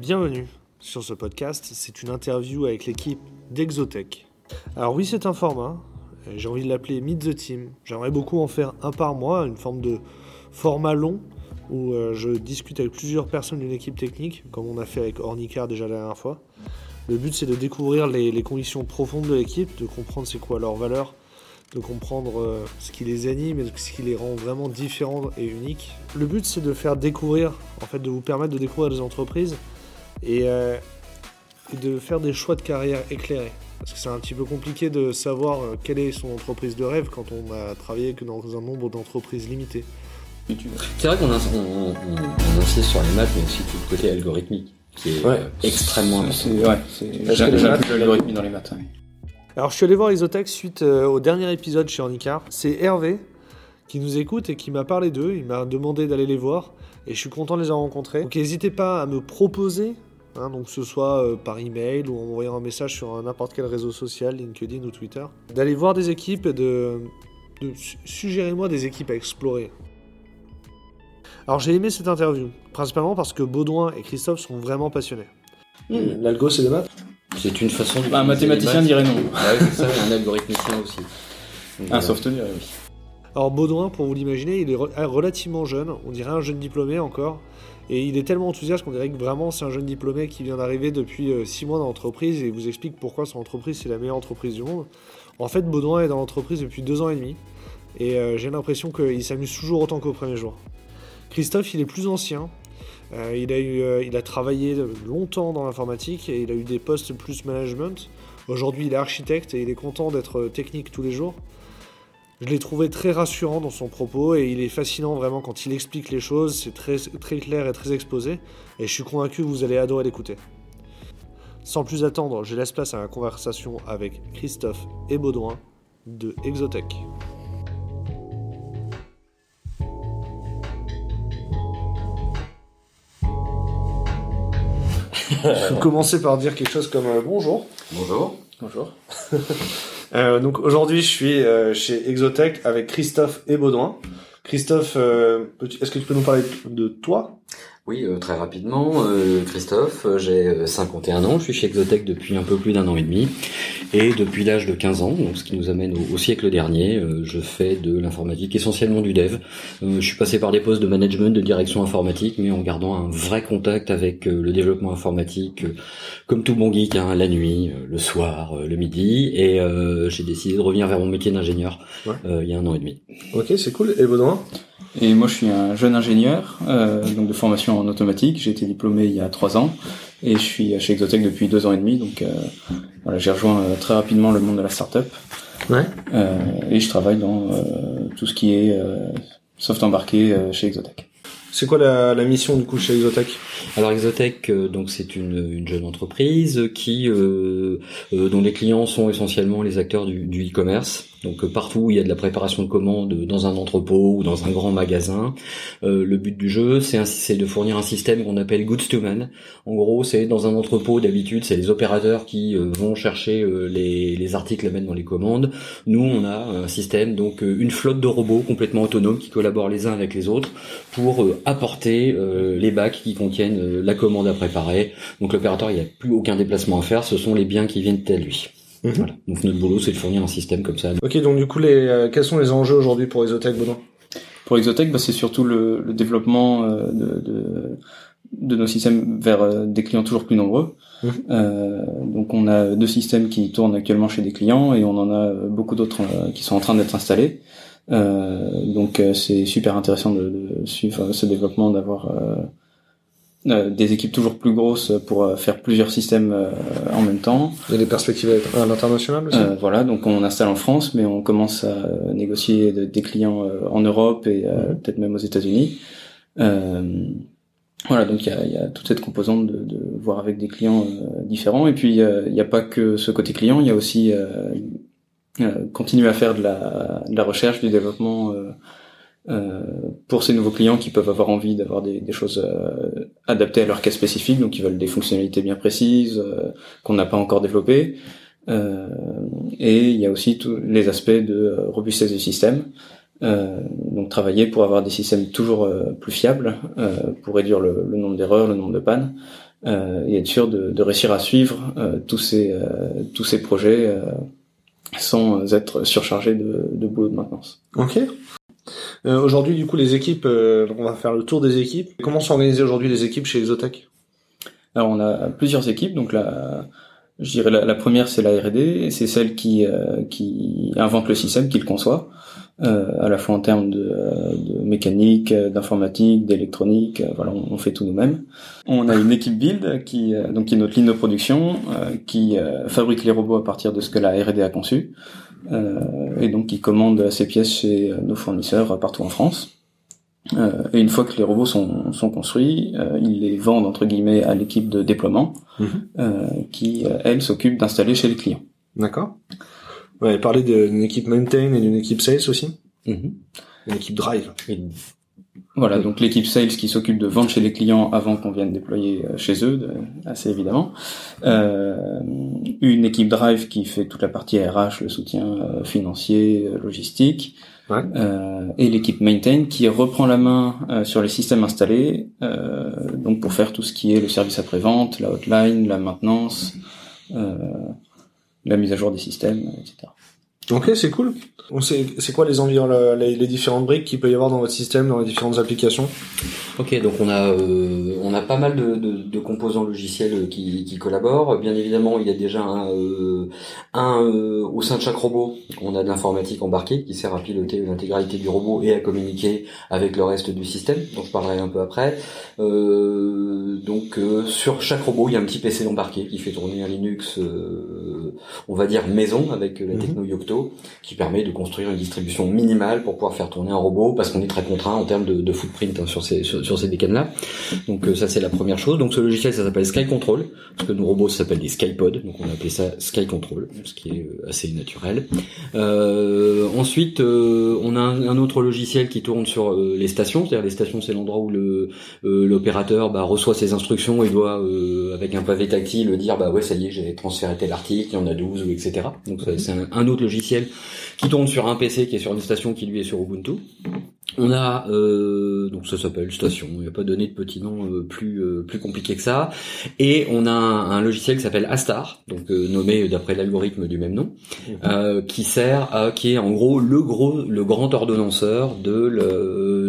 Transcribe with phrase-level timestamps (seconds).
[0.00, 0.46] Bienvenue
[0.80, 3.18] sur ce podcast, c'est une interview avec l'équipe
[3.50, 4.26] d'Exotech.
[4.74, 5.76] Alors oui, c'est un format,
[6.34, 7.72] j'ai envie de l'appeler Meet the Team.
[7.84, 9.98] J'aimerais beaucoup en faire un par mois, une forme de
[10.50, 11.20] format long
[11.68, 15.20] où euh, je discute avec plusieurs personnes d'une équipe technique, comme on a fait avec
[15.20, 16.40] Ornicar déjà la dernière fois.
[17.08, 20.74] Le but c'est de découvrir les, conditions profondes de l'équipe, de comprendre c'est quoi leurs
[20.74, 21.14] valeurs,
[21.74, 25.46] de comprendre euh, ce qui les anime et ce qui les rend vraiment différents et
[25.46, 25.92] uniques.
[26.14, 29.56] Le but c'est de faire découvrir, en fait de vous permettre de découvrir des entreprises
[30.26, 30.78] euh,
[31.72, 33.52] et, de faire des choix de carrière éclairés.
[33.78, 36.84] Parce que c'est un petit peu compliqué de savoir euh, quelle est son entreprise de
[36.84, 39.82] rêve quand on a travaillé que dans un nombre d'entreprises limité.
[40.98, 41.52] C'est vrai qu'on insiste
[42.82, 46.50] sur les maths, mais aussi tout le côté algorithmique, qui est euh, extrêmement important.
[46.50, 48.72] Ouais, j'inclus l'algorithmie dans les maths.
[49.56, 52.42] Alors je suis allé voir Isotech suite au dernier épisode chez Ornicar.
[52.48, 53.18] C'est Hervé
[53.88, 55.34] qui nous écoute et qui m'a parlé d'eux.
[55.36, 56.74] Il m'a demandé d'aller les voir
[57.06, 58.22] et je suis content de les avoir rencontrés.
[58.22, 59.94] Donc n'hésitez pas à me proposer,
[60.36, 63.54] hein, donc que ce soit euh, par email ou en envoyant un message sur n'importe
[63.54, 67.00] quel réseau social, LinkedIn ou Twitter, d'aller voir des équipes et de,
[68.04, 69.72] suggérez-moi des équipes à explorer.
[71.48, 75.28] Alors j'ai aimé cette interview, principalement parce que Baudouin et Christophe sont vraiment passionnés.
[75.88, 76.20] Hmm.
[76.20, 76.90] L'algo c'est des maths?
[77.38, 78.08] C'est une façon de...
[78.08, 79.14] Bah, un mathématicien dirait non.
[79.14, 80.98] ouais, c'est ça, un algorithmicien aussi.
[81.90, 82.68] un software, oui.
[83.34, 86.98] Alors Baudouin, pour vous l'imaginer, il est ah, relativement jeune, on dirait un jeune diplômé
[86.98, 87.40] encore,
[87.88, 90.58] et il est tellement enthousiaste qu'on dirait que vraiment c'est un jeune diplômé qui vient
[90.58, 93.96] d'arriver depuis 6 euh, mois dans l'entreprise et vous explique pourquoi son entreprise c'est la
[93.96, 94.84] meilleure entreprise du monde.
[95.38, 97.36] En fait, Baudouin est dans l'entreprise depuis 2 ans et demi,
[97.98, 100.54] et euh, j'ai l'impression qu'il s'amuse toujours autant qu'au premier jour.
[101.30, 102.48] Christophe, il est plus ancien,
[103.12, 104.76] euh, il, a eu, il a travaillé
[105.06, 108.08] longtemps dans l'informatique et il a eu des postes plus management.
[108.48, 111.34] Aujourd'hui, il est architecte et il est content d'être technique tous les jours.
[112.40, 115.72] Je l'ai trouvé très rassurant dans son propos et il est fascinant vraiment quand il
[115.72, 118.38] explique les choses, c'est très, très clair et très exposé
[118.78, 120.36] et je suis convaincu que vous allez adorer l'écouter.
[121.64, 125.58] Sans plus attendre, je laisse place à la conversation avec Christophe et Baudouin
[126.06, 126.94] de Exotech.
[135.44, 137.66] Je vais commencer par dire quelque chose comme euh, bonjour.
[137.92, 138.36] Bonjour.
[138.60, 138.92] Bonjour.
[140.14, 143.96] Euh, donc aujourd'hui, je suis euh, chez Exotech avec Christophe et Baudouin.
[144.42, 145.44] Christophe, euh,
[145.82, 147.38] est-ce que tu peux nous parler de toi?
[147.86, 152.42] Oui, euh, très rapidement, euh, Christophe, j'ai 51 ans, je suis chez Exotech depuis un
[152.42, 153.28] peu plus d'un an et demi,
[153.92, 157.40] et depuis l'âge de 15 ans, donc ce qui nous amène au, siècle dernier, je
[157.40, 159.38] fais de l'informatique, essentiellement du dev.
[159.82, 163.08] je suis passé par des postes de management, de direction informatique, mais en gardant un
[163.10, 165.64] vrai contact avec le développement informatique,
[166.26, 169.60] comme tout bon geek, hein, la nuit, le soir, le midi, et
[170.08, 171.78] j'ai décidé de revenir vers mon métier d'ingénieur
[172.24, 173.00] il y a un an et demi.
[173.32, 173.94] Ok, c'est cool.
[173.98, 174.40] Et Baudouin?
[175.00, 178.38] Et moi, je suis un jeune ingénieur, euh, donc de formation en automatique.
[178.38, 179.74] J'ai été diplômé il y a trois ans
[180.22, 181.98] et je suis chez Exotech depuis deux ans et demi.
[181.98, 182.32] Donc, euh,
[183.08, 185.06] voilà, j'ai rejoint euh, très rapidement le monde de la startup.
[185.70, 185.86] Ouais.
[186.12, 186.36] Euh,
[186.70, 188.78] et je travaille dans euh, tout ce qui est
[189.56, 191.08] soft embarqué chez Exotech.
[191.50, 193.28] C'est quoi la, la, mission du coup chez Exotech?
[193.76, 197.78] Alors Exotech, donc c'est une, une, jeune entreprise qui euh,
[198.12, 201.08] dont les clients sont essentiellement les acteurs du e-commerce.
[201.24, 204.16] Donc euh, partout où il y a de la préparation de commandes dans un entrepôt
[204.16, 205.34] ou dans un grand magasin,
[205.82, 209.30] euh, le but du jeu c'est de fournir un système qu'on appelle goods to man.
[209.66, 214.16] En gros, c'est dans un entrepôt d'habitude, c'est les opérateurs qui euh, vont chercher les,
[214.16, 215.50] les, articles à mettre dans les commandes.
[215.86, 219.86] Nous, on a un système donc une flotte de robots complètement autonomes qui collaborent les
[219.86, 220.50] uns avec les autres
[220.92, 222.16] pour apporter
[222.58, 224.92] les bacs qui contiennent la commande à préparer.
[225.20, 227.82] Donc l'opérateur, il n'y a plus aucun déplacement à faire, ce sont les biens qui
[227.82, 228.50] viennent à lui.
[228.84, 228.92] Mhm.
[228.92, 229.12] Voilà.
[229.26, 230.92] Donc notre boulot, c'est de fournir un système comme ça.
[231.02, 233.78] Ok, donc du coup, les, euh, quels sont les enjeux aujourd'hui pour Exotech, Baudouin
[234.44, 237.78] Pour Exotech, bah, c'est surtout le, le développement euh, de, de,
[238.32, 240.76] de, nos systèmes vers euh, des clients toujours plus nombreux.
[241.02, 241.12] Mhm.
[241.30, 245.10] Euh, donc on a deux systèmes qui tournent actuellement chez des clients et on en
[245.10, 246.02] a beaucoup d'autres
[246.34, 247.40] qui sont en train d'être installés.
[247.88, 252.12] donc c'est super intéressant de, de, suivre ce développement, d'avoir
[253.46, 256.50] euh, des équipes toujours plus grosses pour euh, faire plusieurs systèmes euh,
[256.92, 257.52] en même temps.
[257.68, 258.30] Il y a des perspectives
[258.60, 259.38] à l'international aussi.
[259.60, 261.76] voilà, donc on installe en France, mais on commence à
[262.12, 264.80] négocier des clients en Europe et mhm.
[264.80, 265.78] peut-être même aux États-Unis.
[267.88, 270.48] Voilà, donc il y a, y a, toute cette composante de, de voir avec des
[270.48, 270.86] clients
[271.24, 271.66] différents.
[271.66, 274.12] Et puis il n'y a pas que ce côté client, il y a aussi
[275.72, 278.34] continuer à faire de la, de la recherche, du développement
[279.28, 279.60] euh,
[280.06, 283.66] pour ces nouveaux clients qui peuvent avoir envie d'avoir des, des, choses euh, adaptées à
[283.66, 287.42] leur cas spécifique, donc ils veulent des fonctionnalités bien précises euh, qu'on n'a pas encore
[287.42, 287.96] développées.
[288.48, 292.64] et il y a aussi tous les aspects de robustesse du système.
[293.20, 295.68] Donc travailler pour avoir des systèmes toujours
[296.00, 296.56] plus fiables,
[297.22, 299.14] pour réduire le, le nombre d'erreurs, le nombre de pannes,
[299.66, 301.74] et être sûr de, de réussir à suivre
[302.06, 302.54] tous ces
[303.14, 303.92] tous ces projets
[304.96, 307.62] sans être surchargés de, de boulot de maintenance.
[307.76, 307.98] Ok.
[309.06, 311.90] Euh, aujourd'hui, du coup, les équipes, euh, on va faire le tour des équipes.
[312.02, 313.88] Comment sont organisées aujourd'hui les équipes chez Exotech
[314.74, 315.94] Alors, on a plusieurs équipes.
[315.94, 316.66] Donc, la,
[317.18, 318.90] je dirais la, première, c'est la R&D.
[318.90, 322.10] C'est celle qui euh, qui invente le système, qui le conçoit,
[322.60, 327.02] à la fois en termes de, de mécanique, d'informatique, d'électronique.
[327.14, 328.24] voilà, on, fait tout nous-mêmes.
[328.66, 331.56] On a une équipe build qui donc qui est notre ligne de production,
[332.06, 334.92] qui fabrique les robots à partir de ce que la R&D a conçu.
[335.50, 339.54] Euh, et donc qui commande ses pièces chez nos fournisseurs partout en France.
[340.36, 343.86] Euh, et une fois que les robots sont, sont construits, euh, ils les vendent entre
[343.86, 346.48] guillemets à l'équipe de déploiement, mhm.
[346.50, 348.42] qui elle s'occupe d'installer chez les clients.
[348.76, 349.16] D'accord.
[350.00, 352.58] Ouais, parler d'une équipe maintain et d'une équipe sales aussi.
[352.86, 353.14] Mhm.
[353.66, 354.32] Une équipe drive.
[355.56, 359.04] Voilà, donc l'équipe sales qui s'occupe de vendre chez les clients avant qu'on vienne déployer
[359.04, 359.70] euh, chez eux,
[360.06, 360.72] assez évidemment.
[361.24, 361.98] Euh,
[362.60, 367.34] une équipe drive qui fait toute la partie RH, le soutien euh, financier, logistique.
[368.56, 372.08] et l'équipe maintain qui reprend la main sur les systèmes installés,
[372.94, 376.54] donc pour faire tout ce qui est le service après-vente, la hotline, la maintenance,
[378.44, 379.88] la mise à jour des systèmes, etc.
[380.50, 381.14] Ok, c'est cool.
[381.60, 384.88] C'est quoi les environnements, les, les, différentes briques qu'il peut y avoir dans votre système,
[384.88, 385.88] dans les différentes applications?
[386.58, 390.64] Ok, donc on a euh, on a pas mal de, de, de composants logiciels qui,
[390.64, 391.38] qui, collaborent.
[391.38, 393.28] Bien évidemment, il y a déjà un, euh,
[393.72, 397.20] un euh, au sein de chaque robot, on a de l'informatique embarquée qui sert à
[397.20, 400.78] piloter l'intégralité du robot et à communiquer avec le reste du système.
[400.96, 401.98] dont je parlerai un peu après.
[402.38, 406.68] donc sur chaque robot, il y a un petit PC embarqué qui fait tourner un
[406.68, 407.20] Linux,
[408.48, 409.78] on va dire maison avec la mhm.
[409.78, 410.37] techno Yocto,
[410.82, 414.22] qui permet de construire une distribution minimale pour pouvoir faire tourner un robot parce qu'on
[414.22, 417.10] est très contraint en termes de, de footprint hein, sur ces sur, ces décanes-là.
[417.66, 418.78] Donc euh, ça c'est la première chose.
[418.78, 422.16] Donc ce logiciel ça s'appelle Sky Control parce que nos robots s'appellent des Skypods, donc
[422.20, 425.06] on a appelé ça Sky Control, ce qui est euh, assez naturel.
[425.54, 430.80] Euh, ensuite on a un, autre logiciel qui tourne sur les stations, c'est-à-dire les stations
[430.80, 431.70] c'est l'endroit où le
[432.02, 434.42] l'opérateur bah, reçoit ses instructions et doit
[434.94, 437.94] avec un pavé tactile dire bah ouais ça y est j'ai transféré tel article, il
[437.94, 438.88] y en a 12 ou etc.
[439.06, 440.27] Donc c'est un autre logiciel
[440.98, 443.32] qui tourne sur un PC qui est sur une station qui lui est sur Ubuntu.
[444.16, 446.48] On a euh, donc ça s'appelle station.
[446.54, 449.30] Il n'y a pas donné de petit nom euh, plus euh, plus compliqué que ça.
[449.78, 454.12] Et on a un, logiciel qui s'appelle Astar, donc nommé d'après l'algorithme du même nom,
[454.48, 455.04] mhm.
[455.06, 459.67] qui sert à qui est en gros le gros le grand ordonnanceur de, le,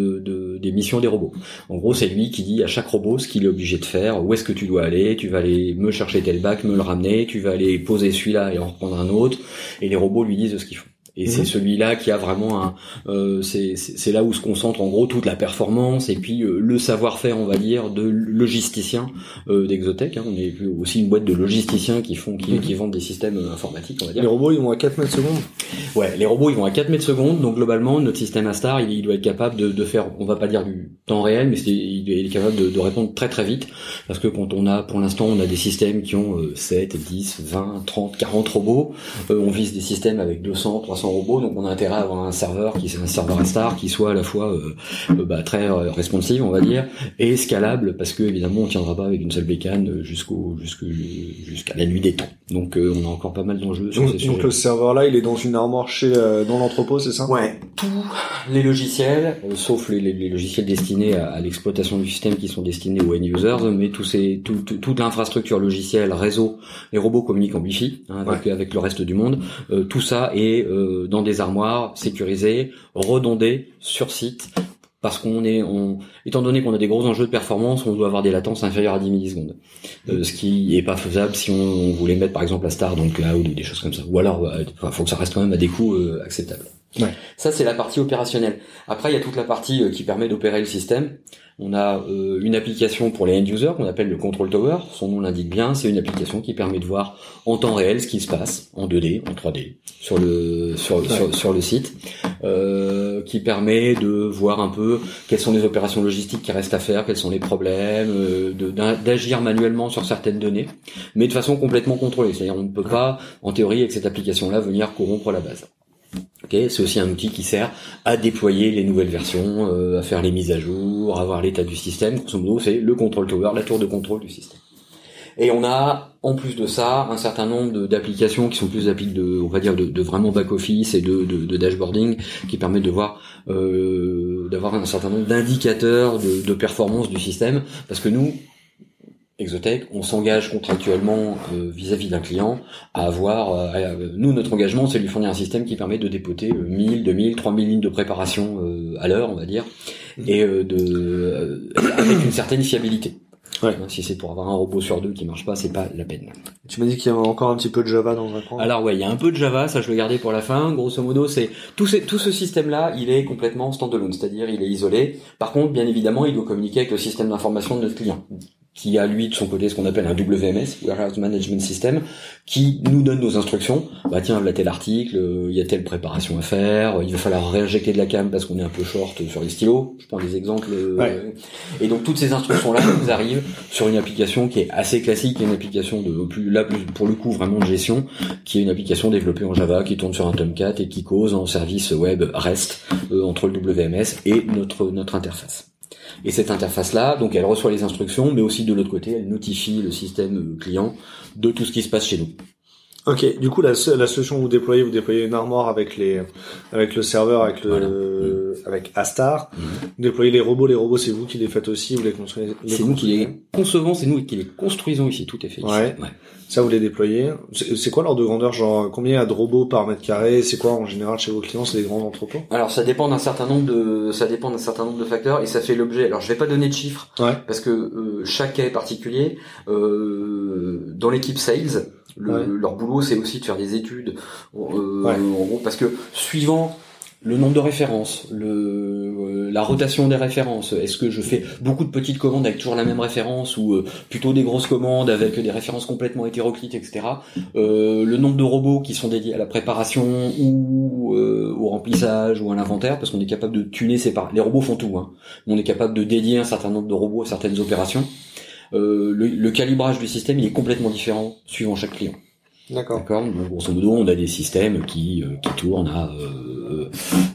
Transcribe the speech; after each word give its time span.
des 0.59 0.71
missions 0.71 0.99
des 0.99 1.07
robots. 1.07 1.33
En 1.69 1.77
gros, 1.77 1.93
c'est 1.93 2.07
lui 2.07 2.31
qui 2.31 2.43
dit 2.43 2.63
à 2.63 2.67
chaque 2.67 2.87
robot 2.87 3.17
ce 3.17 3.27
qu'il 3.27 3.45
est 3.45 3.47
obligé 3.47 3.77
de 3.77 3.85
faire, 3.85 4.23
où 4.23 4.33
est-ce 4.33 4.43
que 4.43 4.53
tu 4.53 4.67
dois 4.67 4.83
aller, 4.83 5.15
tu 5.15 5.27
vas 5.27 5.39
aller 5.39 5.73
me 5.75 5.91
chercher 5.91 6.21
tel 6.21 6.39
bac, 6.39 6.63
me 6.63 6.75
le 6.75 6.81
ramener, 6.81 7.25
tu 7.25 7.39
vas 7.39 7.51
aller 7.51 7.79
poser 7.79 8.11
celui-là 8.11 8.53
et 8.53 8.59
en 8.59 8.67
reprendre 8.67 8.99
un 8.99 9.09
autre, 9.09 9.37
et 9.81 9.89
les 9.89 9.95
robots 9.95 10.23
lui 10.23 10.37
disent 10.37 10.57
ce 10.57 10.65
qu'ils 10.65 10.77
font. 10.77 10.89
Et 11.19 11.27
c'est 11.27 11.41
mhm. 11.41 11.45
celui-là 11.45 11.95
qui 11.97 12.11
a 12.11 12.17
vraiment 12.17 12.63
un, 12.63 12.75
euh, 13.07 13.41
c'est 13.41 14.11
là 14.11 14.23
où 14.23 14.31
se 14.31 14.39
concentre 14.39 14.81
en 14.81 14.87
gros 14.87 15.05
toute 15.05 15.25
la 15.25 15.35
performance 15.35 16.07
et 16.07 16.15
puis 16.15 16.43
euh, 16.43 16.59
le 16.59 16.79
savoir-faire, 16.79 17.37
on 17.37 17.45
va 17.45 17.57
dire, 17.57 17.89
de 17.89 18.03
logisticien 18.03 19.09
euh, 19.49 19.67
d'Exotech. 19.67 20.15
Hein. 20.15 20.23
On 20.25 20.37
est 20.37 20.53
aussi 20.79 21.01
une 21.01 21.09
boîte 21.09 21.25
de 21.25 21.33
logisticiens 21.33 22.01
qui 22.01 22.15
font, 22.15 22.37
qui, 22.37 22.53
mhm. 22.53 22.61
qui 22.61 22.73
vendent 22.73 22.93
des 22.93 23.01
systèmes 23.01 23.37
euh, 23.37 23.51
informatiques, 23.51 23.99
on 24.01 24.07
va 24.07 24.13
dire. 24.13 24.21
Les 24.21 24.27
robots, 24.27 24.51
ils 24.51 24.59
vont 24.59 24.71
à 24.71 24.77
4 24.77 24.97
mètres 24.97 25.11
secondes. 25.11 25.41
Ouais, 25.95 26.15
les 26.17 26.25
robots, 26.25 26.49
ils 26.49 26.55
vont 26.55 26.63
à 26.63 26.71
4 26.71 26.89
mètres 26.89 27.03
secondes. 27.03 27.41
Donc 27.41 27.55
globalement, 27.55 27.99
notre 27.99 28.17
système 28.17 28.47
Astar, 28.47 28.79
il, 28.79 28.91
il 28.91 29.01
doit 29.01 29.15
être 29.15 29.21
capable 29.21 29.57
de, 29.57 29.69
de, 29.69 29.83
faire, 29.83 30.11
on 30.19 30.25
va 30.25 30.37
pas 30.37 30.47
dire 30.47 30.63
du 30.63 30.91
temps 31.05 31.21
réel, 31.21 31.49
mais 31.49 31.59
il 31.59 32.25
est 32.25 32.29
capable 32.29 32.55
de, 32.55 32.69
de, 32.69 32.79
répondre 32.79 33.13
très 33.13 33.27
très 33.27 33.43
vite. 33.43 33.67
Parce 34.07 34.19
que 34.19 34.29
quand 34.29 34.53
on 34.53 34.67
a, 34.67 34.83
pour 34.83 35.01
l'instant, 35.01 35.25
on 35.25 35.39
a 35.41 35.45
des 35.45 35.57
systèmes 35.57 36.01
qui 36.01 36.15
ont 36.15 36.37
7, 36.55 36.95
10, 36.95 37.41
20, 37.45 37.83
30, 37.85 38.17
40 38.17 38.47
robots. 38.47 38.93
on 39.29 39.49
vise 39.51 39.73
des 39.73 39.81
systèmes 39.81 40.19
avec 40.19 40.41
200, 40.41 40.79
300 40.79 41.08
robots, 41.09 41.41
donc 41.41 41.53
on 41.55 41.65
a 41.65 41.69
intérêt 41.69 41.95
à 41.95 41.99
avoir 41.99 42.25
un 42.25 42.31
serveur 42.31 42.73
qui 42.73 42.89
c'est 42.89 43.01
un 43.01 43.07
serveur 43.07 43.45
star 43.45 43.75
qui 43.75 43.89
soit 43.89 44.11
à 44.11 44.13
la 44.13 44.23
fois 44.23 44.51
euh, 44.51 44.75
euh, 45.11 45.25
bah, 45.25 45.43
très 45.43 45.69
euh, 45.69 45.91
responsive, 45.91 46.43
on 46.43 46.49
va 46.49 46.61
dire, 46.61 46.85
et 47.17 47.35
scalable 47.37 47.95
parce 47.97 48.13
que 48.13 48.23
évidemment 48.23 48.61
on 48.61 48.67
tiendra 48.67 48.95
pas 48.95 49.05
avec 49.05 49.21
une 49.21 49.31
seule 49.31 49.45
bécane 49.45 50.01
jusqu'au 50.01 50.57
jusqu'à 50.59 51.75
la 51.75 51.85
nuit 51.85 52.01
des 52.01 52.13
temps. 52.13 52.29
Donc 52.49 52.77
on 52.77 53.05
a 53.05 53.07
encore 53.07 53.33
pas 53.33 53.43
mal 53.43 53.59
d'enjeux 53.59 53.91
sur 53.91 54.05
donc, 54.05 54.17
Donc 54.17 54.43
le 54.43 54.51
serveur 54.51 54.93
là, 54.93 55.05
il 55.05 55.15
est 55.15 55.21
dans 55.21 55.35
une 55.35 55.55
armoire 55.55 55.87
chez 55.87 56.11
dans 56.11 56.59
l'entrepôt, 56.59 56.99
c'est 56.99 57.11
ça? 57.11 57.29
Ouais, 57.29 57.59
tous 57.75 57.87
les 58.51 58.63
logiciels, 58.63 59.37
sauf 59.55 59.89
les, 59.89 60.29
logiciels 60.29 60.65
destinés 60.65 61.15
à, 61.15 61.39
l'exploitation 61.39 61.97
du 61.97 62.09
système 62.09 62.35
qui 62.35 62.47
sont 62.47 62.61
destinés 62.61 63.01
aux 63.01 63.15
end 63.15 63.21
users, 63.21 63.69
mais 63.71 63.89
tous 63.89 64.03
ces 64.03 64.41
tout, 64.43 64.55
toute 64.55 64.99
l'infrastructure 64.99 65.59
logicielle, 65.59 66.11
réseau, 66.13 66.57
les 66.91 66.99
robots 66.99 67.21
communiquent 67.21 67.55
en 67.55 67.61
Wi-Fi 67.61 68.03
hein, 68.09 68.25
avec, 68.27 68.47
avec, 68.47 68.73
le 68.73 68.79
reste 68.79 69.01
du 69.01 69.13
monde. 69.13 69.39
tout 69.89 70.01
ça 70.01 70.31
est 70.33 70.65
dans 71.09 71.21
des 71.21 71.41
armoires 71.41 71.97
sécurisées, 71.97 72.71
redondées, 72.93 73.73
sur 73.79 74.11
site, 74.11 74.49
parce 75.01 75.17
qu'on 75.17 75.45
est, 75.45 75.63
on, 75.63 75.99
étant 76.25 76.41
donné 76.41 76.61
qu'on 76.61 76.73
a 76.73 76.77
des 76.77 76.87
gros 76.87 77.05
enjeux 77.05 77.25
de 77.25 77.31
performance, 77.31 77.85
on 77.85 77.93
doit 77.93 78.07
avoir 78.07 78.21
des 78.21 78.31
latences 78.31 78.63
inférieures 78.63 78.95
à 78.95 78.99
10 78.99 79.09
millisecondes, 79.09 79.55
euh, 80.09 80.23
ce 80.23 80.33
qui 80.33 80.77
est 80.77 80.81
pas 80.81 80.97
faisable 80.97 81.35
si 81.35 81.51
on, 81.51 81.93
voulait 81.93 82.15
mettre 82.15 82.33
par 82.33 82.43
exemple 82.43 82.65
la 82.65 82.69
star 82.69 82.95
dans 82.95 83.05
le 83.05 83.09
cloud 83.09 83.47
ou 83.47 83.53
des 83.53 83.63
choses 83.63 83.79
comme 83.79 83.93
ça. 83.93 84.03
Ou 84.07 84.19
alors, 84.19 84.51
il 84.59 84.67
euh, 84.85 84.91
faut 84.91 85.03
que 85.03 85.09
ça 85.09 85.15
reste 85.15 85.33
quand 85.33 85.41
même 85.41 85.53
à 85.53 85.57
des 85.57 85.67
coûts 85.67 85.93
euh, 85.93 86.21
acceptables. 86.25 86.65
Ça 87.37 87.51
c'est 87.51 87.63
la 87.63 87.75
partie 87.75 87.99
opérationnelle. 87.99 88.59
Après, 88.87 89.11
il 89.11 89.13
y 89.13 89.17
a 89.17 89.21
toute 89.21 89.35
la 89.35 89.43
partie 89.43 89.89
qui 89.91 90.03
permet 90.03 90.27
d'opérer 90.27 90.59
le 90.59 90.65
système. 90.65 91.17
On 91.61 91.73
a 91.73 91.97
euh, 91.97 92.39
une 92.41 92.55
application 92.55 93.11
pour 93.11 93.27
les 93.27 93.37
end 93.37 93.45
users 93.45 93.71
qu'on 93.75 93.85
appelle 93.85 94.07
le 94.07 94.15
Control 94.15 94.49
Tower. 94.49 94.77
Son 94.93 95.09
nom 95.09 95.19
l'indique 95.19 95.49
bien. 95.49 95.73
C'est 95.73 95.89
une 95.89 95.97
application 95.97 96.39
qui 96.39 96.53
permet 96.53 96.79
de 96.79 96.85
voir 96.85 97.17
en 97.45 97.57
temps 97.57 97.75
réel 97.75 98.01
ce 98.01 98.07
qui 98.07 98.21
se 98.21 98.27
passe 98.27 98.71
en 98.75 98.87
2D, 98.87 99.21
en 99.29 99.33
3D 99.33 99.75
sur 99.99 100.17
le 100.17 100.77
sur, 100.77 101.03
sur, 101.35 101.53
le 101.53 101.61
site, 101.61 101.93
euh, 102.45 103.21
qui 103.23 103.41
permet 103.41 103.93
de 103.95 104.07
voir 104.07 104.61
un 104.61 104.69
peu 104.69 105.01
quelles 105.27 105.39
sont 105.39 105.51
les 105.51 105.65
opérations 105.65 106.01
logistiques 106.01 106.41
qui 106.41 106.53
restent 106.53 106.73
à 106.73 106.79
faire, 106.79 107.05
quels 107.05 107.17
sont 107.17 107.29
les 107.29 107.39
problèmes, 107.39 108.09
euh, 108.09 108.95
d'agir 109.03 109.41
manuellement 109.41 109.89
sur 109.89 110.05
certaines 110.05 110.39
données, 110.39 110.67
mais 111.15 111.27
de 111.27 111.33
façon 111.33 111.57
complètement 111.57 111.97
contrôlée. 111.97 112.33
C'est-à-dire 112.33 112.55
on 112.55 112.63
ne 112.63 112.69
peut 112.69 112.83
pas, 112.83 113.19
en 113.41 113.51
théorie, 113.51 113.79
avec 113.79 113.91
cette 113.91 114.05
application-là, 114.05 114.61
venir 114.61 114.93
corrompre 114.95 115.31
la 115.33 115.41
base. 115.41 115.67
C'est 116.51 116.81
aussi 116.81 116.99
un 116.99 117.09
outil 117.09 117.29
qui 117.29 117.43
sert 117.43 117.71
à 118.05 118.17
déployer 118.17 118.71
les 118.71 118.83
nouvelles 118.83 119.07
versions, 119.07 119.67
euh, 119.71 119.99
à 119.99 120.01
faire 120.01 120.21
les 120.21 120.31
mises 120.31 120.51
à 120.51 120.59
jour, 120.59 121.19
à 121.19 121.25
voir 121.25 121.41
l'état 121.41 121.63
du 121.63 121.75
système. 121.75 122.19
Grosso 122.19 122.39
modo, 122.39 122.59
c'est 122.59 122.79
le 122.79 122.95
control 122.95 123.27
tower, 123.27 123.51
la 123.53 123.63
tour 123.63 123.79
de 123.79 123.85
contrôle 123.85 124.21
du 124.21 124.29
système. 124.29 124.59
Et 125.37 125.51
on 125.51 125.63
a 125.63 126.15
en 126.21 126.35
plus 126.35 126.55
de 126.55 126.65
ça 126.65 127.07
un 127.09 127.15
certain 127.15 127.45
nombre 127.45 127.87
d'applications 127.87 128.49
qui 128.49 128.57
sont 128.57 128.67
plus 128.67 128.87
d'applications 128.87 129.23
de, 129.23 129.39
on 129.41 129.47
va 129.47 129.61
dire, 129.61 129.73
de, 129.75 130.01
vraiment 130.01 130.31
back 130.31 130.51
office 130.51 130.95
et 130.95 131.01
de, 131.01 131.57
dashboarding 131.57 132.17
qui 132.49 132.57
permettent 132.57 132.83
de 132.83 132.91
voir, 132.91 133.21
euh, 133.47 134.49
d'avoir 134.51 134.75
un 134.75 134.85
certain 134.85 135.09
nombre 135.09 135.27
d'indicateurs 135.27 136.19
de 136.19 136.53
performance 136.53 137.09
du 137.09 137.19
système, 137.19 137.63
parce 137.87 138.01
que 138.01 138.09
nous, 138.09 138.33
Exotech, 139.39 139.87
on 139.93 140.01
s'engage 140.01 140.51
contractuellement 140.51 141.37
euh, 141.53 141.71
vis-à-vis 141.73 142.09
d'un 142.09 142.19
client 142.19 142.59
à 142.93 143.05
avoir, 143.05 143.53
euh, 143.53 144.09
nous 144.17 144.33
notre 144.33 144.51
engagement 144.51 144.85
c'est 144.85 144.99
de 144.99 145.03
lui 145.03 145.09
fournir 145.09 145.29
un 145.29 145.33
système 145.33 145.63
qui 145.63 145.77
permet 145.77 145.97
de 145.97 146.09
dépoter 146.09 146.51
1000, 146.51 147.03
2000, 147.05 147.37
3000 147.37 147.69
lignes 147.69 147.79
de 147.79 147.89
préparation 147.89 148.59
euh, 148.61 148.97
à 148.99 149.07
l'heure 149.07 149.29
on 149.31 149.35
va 149.35 149.45
dire, 149.45 149.63
et 150.27 150.43
de 150.45 151.71
avec 151.97 152.25
une 152.25 152.31
certaine 152.31 152.61
fiabilité. 152.63 153.15
Ouais. 153.63 153.75
Si 153.87 154.03
c'est 154.03 154.17
pour 154.17 154.31
avoir 154.31 154.47
un 154.47 154.55
robot 154.55 154.79
sur 154.79 155.01
deux 155.01 155.11
qui 155.11 155.25
marche 155.25 155.45
pas, 155.45 155.55
c'est 155.55 155.73
pas 155.73 155.87
la 155.93 156.05
peine. 156.05 156.31
Tu 156.67 156.79
m'as 156.79 156.85
dit 156.85 156.95
qu'il 156.95 157.11
y 157.11 157.15
avait 157.15 157.27
encore 157.27 157.49
un 157.49 157.57
petit 157.57 157.69
peu 157.69 157.83
de 157.83 157.87
Java 157.87 158.15
dans 158.15 158.33
un 158.33 158.41
coin. 158.41 158.59
Alors 158.59 158.83
ouais, 158.83 158.95
il 158.95 158.99
y 158.99 159.03
a 159.03 159.09
un 159.09 159.17
peu 159.17 159.31
de 159.31 159.35
Java, 159.35 159.67
ça 159.67 159.81
je 159.81 159.89
le 159.89 159.95
gardais 159.95 160.17
pour 160.17 160.31
la 160.31 160.41
fin. 160.41 160.71
Grosso 160.73 161.01
modo, 161.01 161.27
c'est 161.27 161.49
tout, 161.75 161.87
tout 162.07 162.19
ce 162.19 162.31
système-là, 162.31 162.93
il 162.97 163.09
est 163.09 163.25
complètement 163.25 163.71
standalone, 163.71 164.13
c'est-à-dire 164.13 164.49
il 164.49 164.61
est 164.61 164.69
isolé. 164.69 165.19
Par 165.39 165.51
contre, 165.51 165.73
bien 165.73 165.87
évidemment, 165.87 166.25
il 166.25 166.33
doit 166.33 166.45
communiquer 166.45 166.81
avec 166.81 166.91
le 166.91 166.97
système 166.97 167.29
d'information 167.29 167.77
de 167.77 167.81
notre 167.83 167.95
client 167.95 168.25
qui 168.79 168.97
a 168.97 169.05
lui 169.05 169.27
de 169.27 169.35
son 169.35 169.47
côté 169.47 169.67
ce 169.67 169.75
qu'on 169.75 169.85
appelle 169.85 170.07
un 170.07 170.13
WMS, 170.13 170.85
Warehouse 170.85 171.17
Management 171.17 171.59
System, 171.59 172.01
qui 172.45 172.79
nous 172.89 173.01
donne 173.01 173.19
nos 173.19 173.37
instructions. 173.37 173.89
Bah 174.09 174.21
tiens, 174.21 174.39
là 174.39 174.53
tel 174.53 174.69
article, 174.69 175.17
euh, 175.17 175.47
il 175.49 175.57
y 175.57 175.59
a 175.59 175.65
telle 175.65 175.83
préparation 175.83 176.37
à 176.39 176.41
faire, 176.41 177.03
il 177.03 177.11
va 177.11 177.17
falloir 177.17 177.51
réinjecter 177.51 177.91
de 177.91 177.97
la 177.97 178.05
cam 178.05 178.31
parce 178.31 178.45
qu'on 178.45 178.57
est 178.57 178.63
un 178.63 178.69
peu 178.69 178.85
short 178.85 179.21
sur 179.27 179.41
les 179.41 179.49
stylos. 179.49 179.97
Je 179.99 180.07
prends 180.07 180.19
des 180.19 180.37
exemples. 180.37 180.69
Euh, 180.71 181.31
et 181.81 181.87
donc 181.89 182.05
toutes 182.05 182.19
ces 182.19 182.31
instructions 182.31 182.71
là 182.71 182.79
nous 183.03 183.11
arrivent 183.11 183.43
sur 183.69 183.89
une 183.89 183.97
application 183.97 184.47
qui 184.47 184.61
est 184.61 184.69
assez 184.69 185.01
classique, 185.01 185.41
une 185.41 185.51
application 185.51 186.01
de 186.01 186.23
plus 186.23 186.49
là 186.49 186.65
pour 186.93 187.05
le 187.05 187.15
coup 187.15 187.31
vraiment 187.31 187.59
de 187.59 187.65
gestion, 187.65 188.05
qui 188.45 188.59
est 188.59 188.61
une 188.61 188.69
application 188.69 189.09
développée 189.09 189.43
en 189.43 189.53
Java 189.53 189.83
qui 189.83 189.97
tourne 189.97 190.13
sur 190.13 190.25
un 190.25 190.31
Tomcat 190.31 190.75
et 190.77 190.87
qui 190.87 191.03
cause 191.03 191.33
en 191.33 191.45
service 191.45 191.91
web 191.91 192.23
REST 192.33 192.79
euh, 193.11 193.25
entre 193.25 193.49
le 193.49 193.59
WMS 193.59 194.21
et 194.25 194.45
notre 194.45 194.89
notre 194.89 195.15
interface. 195.15 195.68
Et 196.25 196.31
cette 196.31 196.51
interface-là, 196.51 197.17
donc 197.17 197.35
elle 197.35 197.45
reçoit 197.45 197.71
les 197.71 197.83
instructions, 197.83 198.31
mais 198.33 198.41
aussi 198.41 198.63
de 198.65 198.73
l'autre 198.73 198.89
côté, 198.89 199.11
elle 199.11 199.27
notifie 199.27 199.81
le 199.81 199.91
système 199.91 200.57
client 200.59 200.95
de 201.35 201.51
tout 201.51 201.65
ce 201.65 201.71
qui 201.71 201.81
se 201.81 201.89
passe 201.89 202.05
chez 202.05 202.17
nous. 202.17 202.29
Ok, 203.05 203.39
du 203.39 203.49
coup 203.49 203.61
la, 203.61 203.69
la 203.69 204.07
solution 204.07 204.35
que 204.35 204.41
vous 204.41 204.49
déployez, 204.49 204.83
vous 204.83 204.91
déployez 204.91 205.23
une 205.23 205.33
armoire 205.33 205.69
avec 205.69 205.97
les 205.97 206.21
avec 206.71 206.95
le 206.95 207.01
serveur, 207.01 207.43
avec 207.43 207.63
le 207.63 208.61
avec 208.65 208.91
Astar. 208.93 209.49
Mmh. 209.51 209.61
Vous 209.61 210.03
déployez 210.03 210.31
les 210.31 210.41
robots, 210.41 210.67
les 210.67 210.75
robots 210.75 210.97
c'est 210.97 211.11
vous 211.11 211.25
qui 211.25 211.37
les 211.37 211.47
faites 211.47 211.69
aussi, 211.69 211.95
vous 211.95 212.03
les 212.03 212.11
construisez. 212.11 212.53
C'est 212.67 212.83
nous 212.83 212.93
qui 212.93 213.07
les 213.07 213.29
concevons, 213.53 213.93
c'est 213.93 214.05
nous 214.05 214.23
qui 214.25 214.35
les 214.35 214.45
construisons 214.45 215.07
ici, 215.07 215.25
tout 215.25 215.43
est 215.45 215.49
fait. 215.49 215.61
Ici. 215.61 215.67
Ouais. 215.67 215.95
Ça, 216.49 216.63
vous 216.63 216.69
les 216.69 216.79
déployez. 216.79 217.31
C'est 217.53 217.91
quoi 217.91 218.01
l'ordre 218.01 218.19
de 218.19 218.25
grandeur 218.25 218.53
Genre, 218.53 218.89
combien 218.89 219.13
il 219.13 219.15
y 219.15 219.19
a 219.19 219.25
de 219.25 219.33
robots 219.33 219.65
par 219.65 219.85
mètre 219.85 220.01
carré? 220.01 220.41
C'est 220.41 220.57
quoi 220.57 220.71
en 220.71 220.87
général 220.87 221.19
chez 221.19 221.31
vos 221.31 221.41
clients 221.41 221.63
C'est 221.63 221.77
des 221.77 221.83
grands 221.83 222.01
entrepôts? 222.01 222.41
Alors, 222.49 222.71
ça 222.71 222.83
dépend 222.83 223.07
d'un 223.07 223.19
certain 223.19 223.45
nombre 223.45 223.65
de, 223.65 224.11
ça 224.11 224.25
dépend 224.25 224.49
d'un 224.49 224.57
certain 224.57 224.83
nombre 224.83 224.97
de 224.97 225.05
facteurs 225.05 225.41
et 225.41 225.45
ça 225.45 225.61
fait 225.61 225.75
l'objet. 225.75 226.07
Alors, 226.07 226.21
je 226.21 226.27
vais 226.27 226.35
pas 226.35 226.47
donner 226.47 226.67
de 226.67 226.73
chiffres 226.73 227.07
parce 227.15 227.59
que 227.59 227.69
euh, 227.69 228.25
chaque 228.25 228.55
cas 228.55 228.63
est 228.63 228.71
particulier. 228.71 229.37
Euh, 229.67 230.79
dans 230.95 231.11
l'équipe 231.11 231.37
sales, 231.37 231.85
leur 232.17 232.75
boulot, 232.75 233.01
c'est 233.01 233.15
aussi 233.15 233.39
de 233.39 233.45
faire 233.45 233.57
des 233.57 233.75
études. 233.75 234.15
Euh, 234.57 235.05
en 235.05 235.45
gros, 235.45 235.61
parce 235.63 235.75
que 235.75 235.93
suivant 236.13 236.75
le 237.21 237.37
nombre 237.37 237.53
de 237.53 237.59
références, 237.59 238.27
le, 238.31 238.47
euh, 238.47 239.51
la 239.51 239.61
rotation 239.61 240.07
des 240.07 240.15
références. 240.15 240.71
Est-ce 240.71 240.97
que 240.97 241.09
je 241.09 241.21
fais 241.21 241.43
beaucoup 241.61 241.83
de 241.83 241.89
petites 241.89 242.17
commandes 242.17 242.45
avec 242.45 242.59
toujours 242.59 242.75
la 242.75 242.85
même 242.85 242.99
référence 242.99 243.57
ou 243.57 243.73
euh, 243.73 243.85
plutôt 244.09 244.31
des 244.31 244.43
grosses 244.43 244.67
commandes 244.67 245.09
avec 245.09 245.37
des 245.37 245.51
références 245.51 245.85
complètement 245.85 246.25
hétéroclites, 246.25 246.75
etc. 246.75 247.01
Euh, 247.55 248.05
le 248.05 248.17
nombre 248.17 248.37
de 248.37 248.43
robots 248.43 248.79
qui 248.79 248.93
sont 248.93 249.09
dédiés 249.09 249.33
à 249.33 249.37
la 249.37 249.45
préparation 249.45 250.31
ou 250.39 251.15
au 251.15 251.69
remplissage 251.69 252.41
ou 252.41 252.51
à 252.51 252.55
l'inventaire, 252.55 252.99
parce 252.99 253.11
qu'on 253.11 253.19
est 253.19 253.25
capable 253.25 253.53
de 253.53 253.63
tuner 253.63 253.97
ces 253.97 254.13
par... 254.13 254.31
Les 254.31 254.39
robots 254.39 254.61
font 254.61 254.75
tout. 254.75 254.97
Hein. 254.97 255.11
On 255.47 255.57
est 255.57 255.63
capable 255.63 255.93
de 255.93 256.03
dédier 256.03 256.37
un 256.37 256.43
certain 256.43 256.69
nombre 256.69 256.87
de 256.87 256.93
robots 256.93 257.23
à 257.23 257.25
certaines 257.25 257.59
opérations. 257.59 258.05
Le, 258.71 259.11
le 259.13 259.51
calibrage 259.51 259.99
du 259.99 260.07
système 260.07 260.37
il 260.37 260.45
est 260.45 260.51
complètement 260.51 260.91
différent 260.91 261.35
suivant 261.45 261.75
chaque 261.75 261.91
client. 261.91 262.13
D'accord. 262.69 262.99
D'accord? 262.99 263.25
Grosso 263.49 263.71
modo, 263.73 263.93
on 263.93 264.07
a 264.07 264.13
des 264.13 264.27
systèmes 264.27 264.85
qui 264.85 265.23
euh, 265.23 265.37
qui 265.37 265.49
tournent 265.53 265.87
à, 265.87 266.07
euh, 266.11 266.19
euh, 266.19 266.48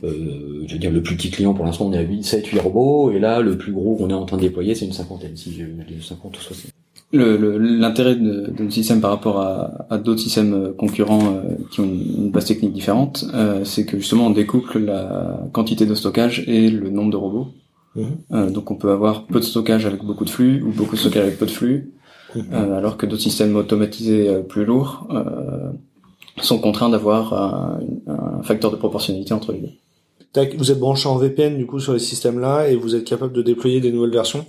je 0.03 0.73
veux 0.73 0.79
dire, 0.79 0.91
le 0.91 1.03
plus 1.03 1.17
petit 1.17 1.31
client 1.31 1.55
pour 1.55 1.65
l'instant, 1.65 1.87
on 1.87 1.93
est 1.93 1.99
à 1.99 2.03
8, 2.03 2.23
7, 2.23 2.47
8 2.47 2.59
robots, 2.61 3.11
et 3.11 3.19
là, 3.19 3.41
le 3.41 3.57
plus 3.57 3.73
gros 3.73 3.97
qu'on 3.97 4.11
est 4.11 4.15
en 4.15 4.25
train 4.25 4.37
de 4.37 4.43
déployer, 4.43 4.75
c'est 4.75 4.87
une 4.87 4.93
cinquantaine, 4.93 5.37
si 5.37 5.53
je 5.53 5.65
dis 5.65 6.03
50 6.03 6.37
ou 6.37 6.41
60. 6.41 6.73
L'intérêt 7.13 8.17
de, 8.17 8.51
de, 8.51 8.63
notre 8.63 8.73
système 8.73 9.01
par 9.01 9.11
rapport 9.11 9.39
à, 9.41 9.87
à 9.89 9.99
d'autres 9.99 10.21
systèmes 10.21 10.73
concurrents 10.77 11.43
qui 11.71 11.81
ont 11.81 11.85
une 11.85 12.31
base 12.31 12.47
technique 12.47 12.73
différente, 12.73 13.25
c'est 13.63 13.85
que 13.87 13.99
justement 13.99 14.27
on 14.27 14.31
découple 14.31 14.81
la 14.81 15.41
quantité 15.53 15.87
de 15.87 15.95
stockage 15.95 16.43
et 16.49 16.71
le 16.71 16.91
nombre 16.91 17.13
de 17.13 17.17
robots. 17.17 17.49
Mhm. 17.97 18.51
donc 18.51 18.73
on 18.73 18.75
peut 18.75 18.91
avoir 18.91 19.25
peu 19.25 19.39
de 19.39 19.45
stockage 19.45 19.87
avec 19.87 20.03
beaucoup 20.03 20.25
de 20.25 20.31
flux 20.31 20.61
ou 20.63 20.73
beaucoup 20.73 20.97
de 20.97 21.01
stockage 21.01 21.23
avec 21.23 21.39
peu 21.39 21.47
de 21.47 21.51
flux 21.53 21.93
euh, 22.37 22.79
alors 22.79 22.97
que 22.97 23.07
d'autres 23.07 23.23
systèmes 23.23 23.55
automatisés 23.57 24.29
euh, 24.29 24.43
plus 24.43 24.65
lourds 24.65 25.07
euh, 25.11 25.71
sont 26.43 26.59
contraints 26.59 26.89
d'avoir 26.89 27.33
un, 27.33 27.81
un, 28.07 28.43
facteur 28.43 28.71
de 28.71 28.77
proportionnalité 28.77 29.33
entre 29.35 29.53
les 29.53 29.61
deux. 29.61 30.57
Vous 30.57 30.73
êtes 30.73 30.81
branché 30.81 31.09
en 31.09 31.17
VPN 31.17 31.57
du 31.57 31.67
coup 31.67 31.79
sur 31.79 31.93
les 31.93 32.01
systèmes-là 32.01 32.69
et 32.69 32.75
vous 32.75 32.97
êtes 32.97 33.05
capable 33.05 33.33
de 33.33 33.43
déployer 33.43 33.81
des 33.81 33.93
nouvelles 33.93 34.11
versions? 34.11 34.45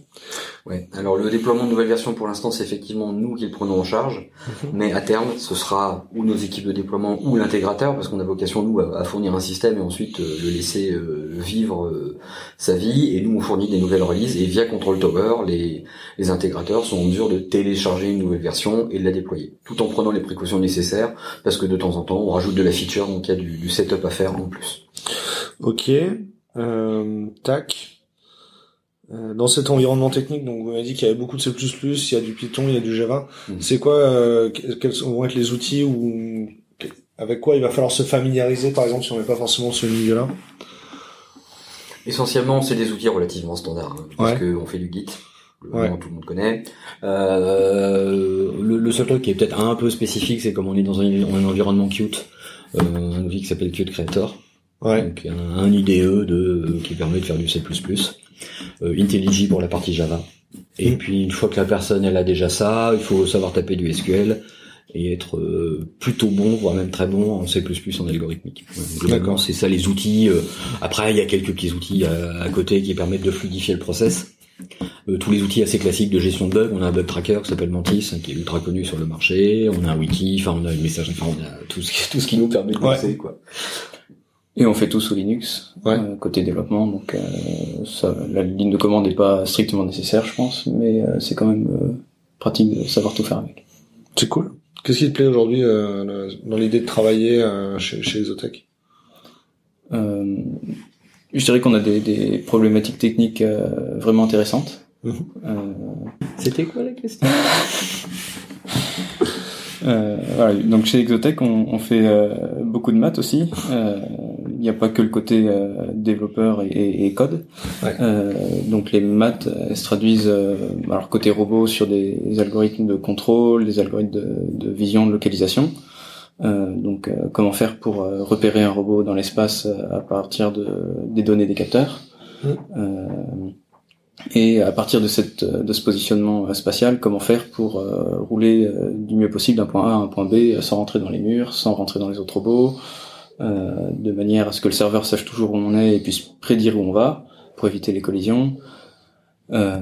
Ouais. 0.66 0.90
Alors 0.94 1.16
le 1.16 1.30
déploiement 1.30 1.66
de 1.66 1.70
nouvelles 1.70 1.88
versions 1.88 2.16
pour 2.16 2.26
l'instant 2.26 2.50
c'est 2.50 2.64
effectivement 2.64 3.14
nous 3.14 3.36
qui 3.36 3.46
le 3.46 3.52
prenons 3.52 3.80
en 3.80 3.84
charge, 3.84 4.32
mhm. 4.48 4.70
mais 4.74 4.94
à 4.94 5.02
terme 5.02 5.28
ce 5.38 5.54
sera 5.54 6.08
ou 6.16 6.26
nos 6.26 6.36
équipes 6.36 6.66
de 6.66 6.72
déploiement 6.72 7.20
ou 7.22 7.36
l'intégrateur 7.36 7.94
parce 7.94 8.08
qu'on 8.08 8.20
a 8.20 8.24
vocation 8.24 8.64
nous 8.64 8.80
à, 8.80 9.04
fournir 9.04 9.36
un 9.36 9.40
système 9.40 9.78
et 9.78 9.82
ensuite 9.82 10.20
euh, 10.20 10.38
le 10.44 10.50
laisser 10.50 10.92
euh, 10.92 11.30
vivre 11.34 11.86
euh, 11.86 12.18
sa 12.58 12.76
vie 12.76 13.16
et 13.16 13.22
nous 13.22 13.38
on 13.38 13.42
fournit 13.42 13.70
des 13.70 13.80
nouvelles 13.80 14.02
releases 14.02 14.38
et 14.38 14.46
via 14.46 14.66
Control 14.66 14.98
Tower 14.98 15.46
les 15.46 15.84
les 16.18 16.30
intégrateurs 16.32 16.84
sont 16.84 16.98
en 16.98 17.04
mesure 17.04 17.30
de 17.30 17.38
télécharger 17.38 18.12
une 18.12 18.20
nouvelle 18.20 18.42
version 18.42 18.90
et 18.90 18.98
de 18.98 19.04
la 19.04 19.12
déployer 19.12 19.54
tout 19.66 19.80
en 19.84 19.88
prenant 19.88 20.12
les 20.12 20.22
précautions 20.22 20.58
nécessaires 20.58 21.14
parce 21.44 21.58
que 21.58 21.68
de 21.68 21.78
temps 21.78 21.96
en 21.96 22.02
temps 22.02 22.18
on 22.18 22.32
rajoute 22.32 22.56
de 22.56 22.64
la 22.64 22.72
feature 22.72 23.06
donc 23.06 23.28
il 23.28 23.30
y 23.30 23.34
a 23.34 23.40
du, 23.40 23.58
du 23.58 23.70
setup 23.70 24.04
à 24.04 24.10
faire 24.10 24.36
en 24.36 24.48
plus. 24.48 24.88
Ok. 25.62 25.92
Euh, 26.58 27.26
tac. 27.44 27.95
Euh, 29.14 29.36
dans 29.36 29.48
cet 29.48 29.70
environnement 29.70 30.10
technique, 30.10 30.44
donc 30.44 30.64
vous 30.64 30.72
m'avez 30.72 30.84
dit 30.84 30.96
qu'il 30.96 31.08
y 31.08 31.12
avait 31.12 31.20
beaucoup 31.20 31.38
de 31.38 31.42
C++, 31.42 31.52
il 31.52 32.14
y 32.14 32.16
a 32.16 32.22
du 32.22 32.34
Python, 32.34 32.64
il 32.68 32.74
y 32.74 32.78
a 32.78 32.82
du 32.82 32.96
Java. 32.96 33.28
Mhm. 33.48 33.58
C'est 33.60 33.78
quoi, 33.78 33.96
euh, 33.96 34.50
quels 34.50 34.94
vont 35.04 35.24
être 35.26 35.36
les 35.36 35.52
outils 35.52 35.84
ou 35.84 36.50
avec 37.18 37.40
quoi 37.40 37.56
il 37.56 37.62
va 37.62 37.70
falloir 37.70 37.92
se 37.92 38.04
familiariser, 38.04 38.72
par 38.72 38.84
exemple, 38.84 39.04
si 39.04 39.12
on 39.12 39.18
n'est 39.18 39.26
pas 39.26 39.36
forcément 39.36 39.72
ce 39.72 39.86
milieu-là? 39.86 40.28
Essentiellement, 42.08 42.62
c'est 42.62 42.76
des 42.76 42.92
outils 42.92 43.10
relativement 43.10 43.56
standards, 43.56 43.96
hein, 44.00 44.08
parce 44.18 44.40
qu'on 44.40 44.66
fait 44.66 44.80
du 44.80 44.92
Git. 44.92 45.06
Ouais. 45.72 45.90
tout 46.00 46.10
le 46.10 46.16
monde 46.16 46.26
connaît. 46.26 46.64
Euh, 47.04 48.52
le, 48.62 48.92
seul 48.92 49.08
truc 49.08 49.24
qui 49.24 49.32
est 49.32 49.36
peut-être 49.36 49.60
un 49.60 49.76
peu 49.76 49.90
spécifique, 49.90 50.42
c'est 50.42 50.54
comme 50.54 50.68
on 50.68 50.76
est 50.76 50.84
dans 50.84 51.02
un, 51.02 51.06
un 51.06 51.46
environnement 51.46 51.88
Qt, 51.88 52.26
euh, 52.76 52.82
un 52.82 53.24
outil 53.26 53.40
qui 53.40 53.46
s'appelle 53.46 53.72
Qt 53.72 53.90
Creator, 53.92 54.38
Ouais. 54.82 55.02
Donc 55.02 55.26
un, 55.26 55.72
IDE 55.72 56.26
de, 56.26 56.80
qui 56.84 56.96
permet 56.96 57.20
de 57.20 57.26
faire 57.26 57.38
du 57.38 57.48
C++. 57.48 57.62
Euh, 58.82 58.96
IntelliJ 58.98 59.48
pour 59.48 59.62
la 59.62 59.68
partie 59.68 59.94
Java. 59.94 60.24
Et 60.80 60.92
mm. 60.92 60.98
puis 60.98 61.24
une 61.24 61.32
fois 61.32 61.50
que 61.50 61.56
la 61.56 61.66
personne 61.66 62.06
elle 62.06 62.18
a 62.18 62.24
déjà 62.24 62.50
ça, 62.50 62.92
il 62.94 63.04
faut 63.04 63.26
savoir 63.26 63.54
taper 63.54 63.76
du 63.76 63.92
SQL 63.92 64.42
et 64.94 65.12
être 65.12 65.38
euh, 65.38 65.88
plutôt 66.00 66.28
bon, 66.28 66.56
voire 66.56 66.74
même 66.74 66.90
très 66.90 67.06
bon 67.06 67.34
en 67.34 67.48
C++ 67.48 67.64
en 68.00 68.08
algorithmique. 68.08 68.66
D'accord. 69.08 69.40
C'est 69.40 69.54
ça 69.54 69.68
les 69.68 69.88
outils. 69.88 70.30
Euh, 70.30 70.42
après, 70.82 71.12
il 71.12 71.18
y 71.18 71.22
a 71.22 71.26
quelques 71.26 71.54
petits 71.54 71.72
outils 71.72 72.06
à, 72.06 72.48
côté 72.50 72.82
qui 72.82 72.94
permettent 72.94 73.24
de 73.24 73.32
fluidifier 73.32 73.74
le 73.74 73.80
process. 73.80 74.32
Euh, 75.10 75.18
tous 75.18 75.32
les 75.32 75.42
outils 75.42 75.62
assez 75.62 75.80
classiques 75.80 76.12
de 76.12 76.20
gestion 76.20 76.48
de 76.48 76.54
bugs. 76.54 76.70
On 76.74 76.82
a 76.82 76.88
un 76.88 76.92
bug 76.94 77.06
tracker 77.06 77.40
qui 77.44 77.50
s'appelle 77.50 77.70
Mantis, 77.70 78.12
hein, 78.14 78.20
qui 78.24 78.32
est 78.32 78.36
ultra 78.36 78.62
connu 78.62 78.86
sur 78.86 78.98
le 78.98 79.06
marché. 79.06 79.70
On 79.70 79.86
a 79.86 79.92
un 79.92 79.98
wiki, 79.98 80.38
enfin 80.40 80.58
on 80.62 80.66
a 80.66 80.74
une 80.74 80.82
message, 80.82 81.10
enfin 81.10 81.26
on 81.28 81.44
a 81.44 81.50
tout 81.68 81.82
ce 81.82 81.92
qui, 81.92 82.10
tout 82.10 82.22
ce 82.22 82.28
qui 82.28 82.38
nous 82.38 82.48
permet 82.48 82.72
de 82.72 82.78
bosser, 82.78 83.18
quoi. 83.18 83.38
Et 84.58 84.66
on 84.66 84.74
fait 84.74 84.88
tout 84.88 85.02
sous 85.02 85.16
Linux, 85.16 85.74
euh, 85.86 86.16
côté 86.16 86.42
développement, 86.42 86.88
donc 86.88 87.14
euh, 87.14 87.20
ça, 87.86 88.16
la 88.32 88.42
ligne 88.42 88.72
de 88.72 88.78
commande 88.78 89.06
n'est 89.06 89.14
pas 89.14 89.46
strictement 89.46 89.84
nécessaire, 89.84 90.26
je 90.26 90.34
pense, 90.34 90.66
mais 90.68 91.02
euh, 91.02 91.20
c'est 91.20 91.36
quand 91.36 91.46
même 91.46 91.68
pratique 92.40 92.74
de 92.74 92.88
savoir 92.88 93.14
tout 93.14 93.24
faire 93.24 93.40
avec. 93.40 93.66
C'est 94.16 94.30
cool. 94.30 94.54
Qu'est-ce 94.84 95.00
qui 95.00 95.08
te 95.08 95.12
plaît 95.12 95.26
aujourd'hui 95.26 95.62
dans 95.62 96.58
l'idée 96.58 96.80
de 96.80 96.86
travailler 96.86 97.44
chez, 97.80 98.04
chez 98.04 98.20
Exotech 98.20 98.68
Je 99.92 99.98
dirais 101.34 101.60
qu'on 101.60 101.74
a 101.74 101.80
des, 101.80 102.00
des, 102.00 102.38
problématiques 102.38 103.00
techniques 103.00 103.44
vraiment 103.96 104.24
intéressantes. 104.24 104.86
Mhm. 105.04 105.16
C'était 106.38 106.66
quoi 106.66 106.84
la 106.84 106.92
question? 106.92 107.28
Voilà, 109.82 110.54
donc 110.54 110.86
chez 110.86 111.00
Exotech, 111.00 111.42
on, 111.42 111.68
on 111.72 111.80
fait 111.80 112.08
beaucoup 112.64 112.92
de 112.92 112.98
maths 112.98 113.18
aussi. 113.18 113.50
Euh, 114.66 114.72
n'y 114.72 114.76
a 114.76 114.80
pas 114.80 114.90
que 114.90 115.02
le 115.02 115.10
côté 115.10 115.48
euh, 115.48 115.88
développeur 115.94 116.64
et, 116.64 117.06
et, 117.06 117.14
code. 117.14 117.46
Ouais. 117.84 117.96
Euh, 118.00 118.34
donc 118.68 118.92
les 118.92 119.02
maths 119.02 119.48
elles 119.70 119.78
se 119.78 119.84
traduisent 119.84 120.32
alors 120.90 121.10
côté 121.10 121.30
robot 121.30 121.68
sur 121.68 121.88
des 121.88 122.40
algorithmes 122.40 122.88
de 122.88 122.96
contrôle, 122.96 123.66
des 123.66 123.80
algorithmes 123.80 124.12
de, 124.12 124.28
de 124.52 124.70
vision, 124.70 125.06
de 125.06 125.12
localisation. 125.12 125.72
donc 126.40 127.12
comment 127.32 127.54
faire 127.54 127.78
pour 127.78 127.96
repérer 127.96 128.64
un 128.64 128.72
robot 128.72 129.04
dans 129.04 129.14
l'espace 129.14 129.68
à 129.92 130.00
partir 130.00 130.52
de, 130.52 130.68
des 131.06 131.24
données 131.24 131.46
des 131.46 131.56
capteurs. 131.56 132.02
Mm. 132.44 133.52
Et 134.34 134.62
à 134.62 134.72
partir 134.72 135.02
de, 135.02 135.08
cette, 135.08 135.44
de 135.44 135.74
ce 135.74 135.82
positionnement 135.82 136.52
spatial, 136.54 137.00
comment 137.00 137.20
faire 137.20 137.50
pour 137.52 137.80
euh, 137.80 138.18
rouler 138.22 138.66
euh, 138.66 138.92
du 138.94 139.16
mieux 139.16 139.30
possible 139.30 139.58
d'un 139.58 139.66
point 139.66 139.92
A 139.92 139.94
à 139.94 139.98
un 139.98 140.08
point 140.08 140.26
B 140.26 140.60
sans 140.62 140.78
rentrer 140.78 141.00
dans 141.00 141.10
les 141.10 141.20
murs, 141.20 141.54
sans 141.54 141.74
rentrer 141.74 142.00
dans 142.00 142.10
les 142.10 142.18
autres 142.18 142.36
robots, 142.36 142.76
euh, 143.42 143.90
de 143.92 144.12
manière 144.12 144.48
à 144.48 144.52
ce 144.52 144.62
que 144.62 144.68
le 144.68 144.74
serveur 144.74 145.06
sache 145.06 145.26
toujours 145.26 145.54
où 145.54 145.58
on 145.58 145.76
est 145.78 145.96
et 145.96 146.00
puisse 146.00 146.20
prédire 146.20 146.78
où 146.78 146.82
on 146.82 146.92
va 146.92 147.26
pour 147.58 147.68
éviter 147.68 147.92
les 147.92 148.02
collisions. 148.02 148.58
Euh, 149.52 149.80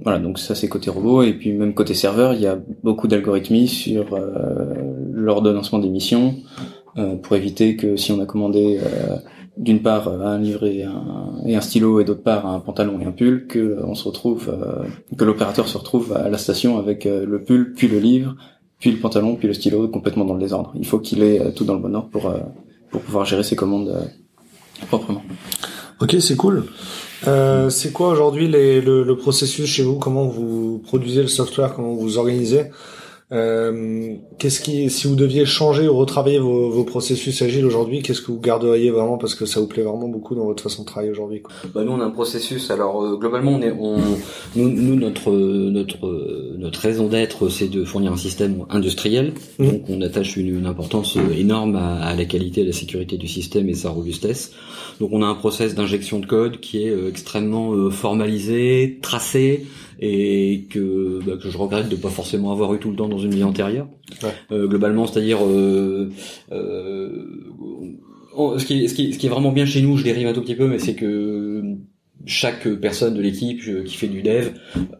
voilà, 0.00 0.18
donc 0.18 0.38
ça 0.38 0.54
c'est 0.54 0.68
côté 0.68 0.90
robot 0.90 1.22
et 1.22 1.32
puis 1.32 1.52
même 1.52 1.74
côté 1.74 1.94
serveur, 1.94 2.34
il 2.34 2.40
y 2.40 2.46
a 2.46 2.58
beaucoup 2.82 3.08
d'algorithmies 3.08 3.68
sur 3.68 4.16
l'ordonnancement 5.12 5.80
des 5.80 5.88
missions 5.88 6.36
pour 7.22 7.36
éviter 7.36 7.76
que 7.76 7.96
si 7.96 8.12
on 8.12 8.20
a 8.20 8.26
commandé 8.26 8.80
d'une 9.58 9.82
part 9.82 10.08
euh, 10.08 10.20
un 10.20 10.38
livre 10.38 10.64
et 10.66 10.84
un, 10.84 11.60
stylo 11.60 12.00
et 12.00 12.04
d'autre 12.04 12.22
part 12.22 12.46
un 12.46 12.60
pantalon 12.60 13.00
et 13.00 13.04
un 13.04 13.12
pull 13.12 13.46
euh, 13.56 13.84
euh, 13.84 14.84
que 15.16 15.24
l'opérateur 15.24 15.68
se 15.68 15.76
retrouve 15.76 16.12
à 16.12 16.28
la 16.28 16.38
station 16.38 16.78
avec 16.78 17.04
le 17.04 17.42
pull 17.42 17.72
puis 17.74 17.88
le 17.88 17.98
livre 17.98 18.36
puis 18.78 18.90
le 18.92 18.98
pantalon 18.98 19.36
puis 19.36 19.48
le 19.48 19.54
stylo 19.54 19.88
complètement 19.88 20.24
dans 20.24 20.34
le 20.34 20.40
désordre. 20.40 20.72
Il 20.74 20.86
faut 20.86 20.98
qu'il 20.98 21.22
ait 21.22 21.52
tout 21.52 21.64
dans 21.64 21.74
le 21.74 21.80
bon 21.80 21.94
ordre 21.94 22.08
pour 22.08 22.32
pour 22.90 23.00
pouvoir 23.02 23.24
gérer 23.24 23.42
ses 23.42 23.56
commandes 23.56 24.10
proprement. 24.88 25.22
Ok 26.00 26.16
c'est 26.20 26.36
cool. 26.36 26.64
Euh, 27.26 27.68
c'est 27.68 27.92
quoi 27.92 28.08
aujourd'hui 28.10 28.46
le, 28.46 29.02
le 29.02 29.16
processus 29.16 29.68
chez 29.68 29.82
vous? 29.82 29.98
Comment 29.98 30.26
vous 30.26 30.80
produisez 30.86 31.22
le 31.22 31.28
software? 31.28 31.74
Comment 31.74 31.94
vous 31.94 32.18
organisez? 32.18 32.66
Euh, 33.30 34.14
qu'est-ce 34.38 34.60
qui, 34.60 34.88
si 34.88 35.06
vous 35.06 35.14
deviez 35.14 35.44
changer 35.44 35.86
ou 35.86 35.94
retravailler 35.96 36.38
vos, 36.38 36.70
vos 36.70 36.84
processus 36.84 37.42
agiles 37.42 37.66
aujourd'hui, 37.66 38.00
qu'est-ce 38.00 38.22
que 38.22 38.32
vous 38.32 38.40
garderiez 38.40 38.90
vraiment 38.90 39.18
parce 39.18 39.34
que 39.34 39.44
ça 39.44 39.60
vous 39.60 39.66
plaît 39.66 39.82
vraiment 39.82 40.08
beaucoup 40.08 40.34
dans 40.34 40.46
votre 40.46 40.62
façon 40.62 40.82
de 40.82 40.86
travailler 40.86 41.10
aujourd'hui 41.10 41.42
bah 41.74 41.84
Nous, 41.84 41.92
on 41.92 42.00
a 42.00 42.04
un 42.04 42.10
processus. 42.10 42.70
Alors 42.70 43.04
euh, 43.04 43.16
globalement, 43.16 43.52
on 43.52 43.60
est, 43.60 43.72
on, 43.72 43.98
nous, 44.56 44.70
nous, 44.70 44.94
notre 44.96 45.30
notre 45.30 46.56
notre 46.56 46.80
raison 46.80 47.08
d'être, 47.08 47.50
c'est 47.50 47.68
de 47.68 47.84
fournir 47.84 48.12
un 48.12 48.16
système 48.16 48.64
industriel. 48.70 49.34
Mmh. 49.58 49.66
Donc, 49.66 49.82
on 49.90 50.00
attache 50.00 50.38
une, 50.38 50.48
une 50.48 50.66
importance 50.66 51.18
énorme 51.36 51.76
à, 51.76 51.98
à, 52.00 52.14
la 52.14 52.24
qualité 52.24 52.62
et 52.62 52.64
la 52.64 52.72
sécurité 52.72 53.18
du 53.18 53.28
système 53.28 53.68
et 53.68 53.74
sa 53.74 53.90
robustesse. 53.90 54.52
Donc, 55.00 55.10
on 55.12 55.22
a 55.22 55.26
un 55.26 55.34
process 55.34 55.74
d'injection 55.74 56.18
de 56.18 56.26
code 56.26 56.60
qui 56.60 56.84
est 56.84 56.90
euh, 56.90 57.08
extrêmement 57.08 57.74
euh, 57.74 57.90
formalisé, 57.90 58.98
tracé 59.02 59.66
et 59.98 60.66
que, 60.70 61.20
bah, 61.24 61.36
que 61.42 61.50
je 61.50 61.58
regrette 61.58 61.88
de 61.88 61.96
pas 61.96 62.10
forcément 62.10 62.52
avoir 62.52 62.72
eu 62.74 62.78
tout 62.78 62.90
le 62.90 62.96
temps 62.96 63.08
dans 63.08 63.18
une 63.18 63.34
vie 63.34 63.42
antérieure. 63.42 63.88
Euh, 64.52 64.66
globalement, 64.68 65.06
c'est-à-dire 65.06 65.44
euh, 65.44 66.10
euh, 66.52 67.10
ce, 68.58 68.64
qui, 68.64 68.88
ce, 68.88 68.94
qui, 68.94 69.12
ce 69.12 69.18
qui 69.18 69.26
est 69.26 69.30
vraiment 69.30 69.52
bien 69.52 69.66
chez 69.66 69.82
nous, 69.82 69.96
je 69.96 70.04
dérive 70.04 70.28
un 70.28 70.32
tout 70.32 70.42
petit 70.42 70.54
peu, 70.54 70.68
mais 70.68 70.78
c'est 70.78 70.94
que 70.94 71.62
chaque 72.26 72.68
personne 72.74 73.14
de 73.14 73.20
l'équipe 73.20 73.60
qui 73.84 73.96
fait 73.96 74.08
du 74.08 74.22
dev 74.22 74.50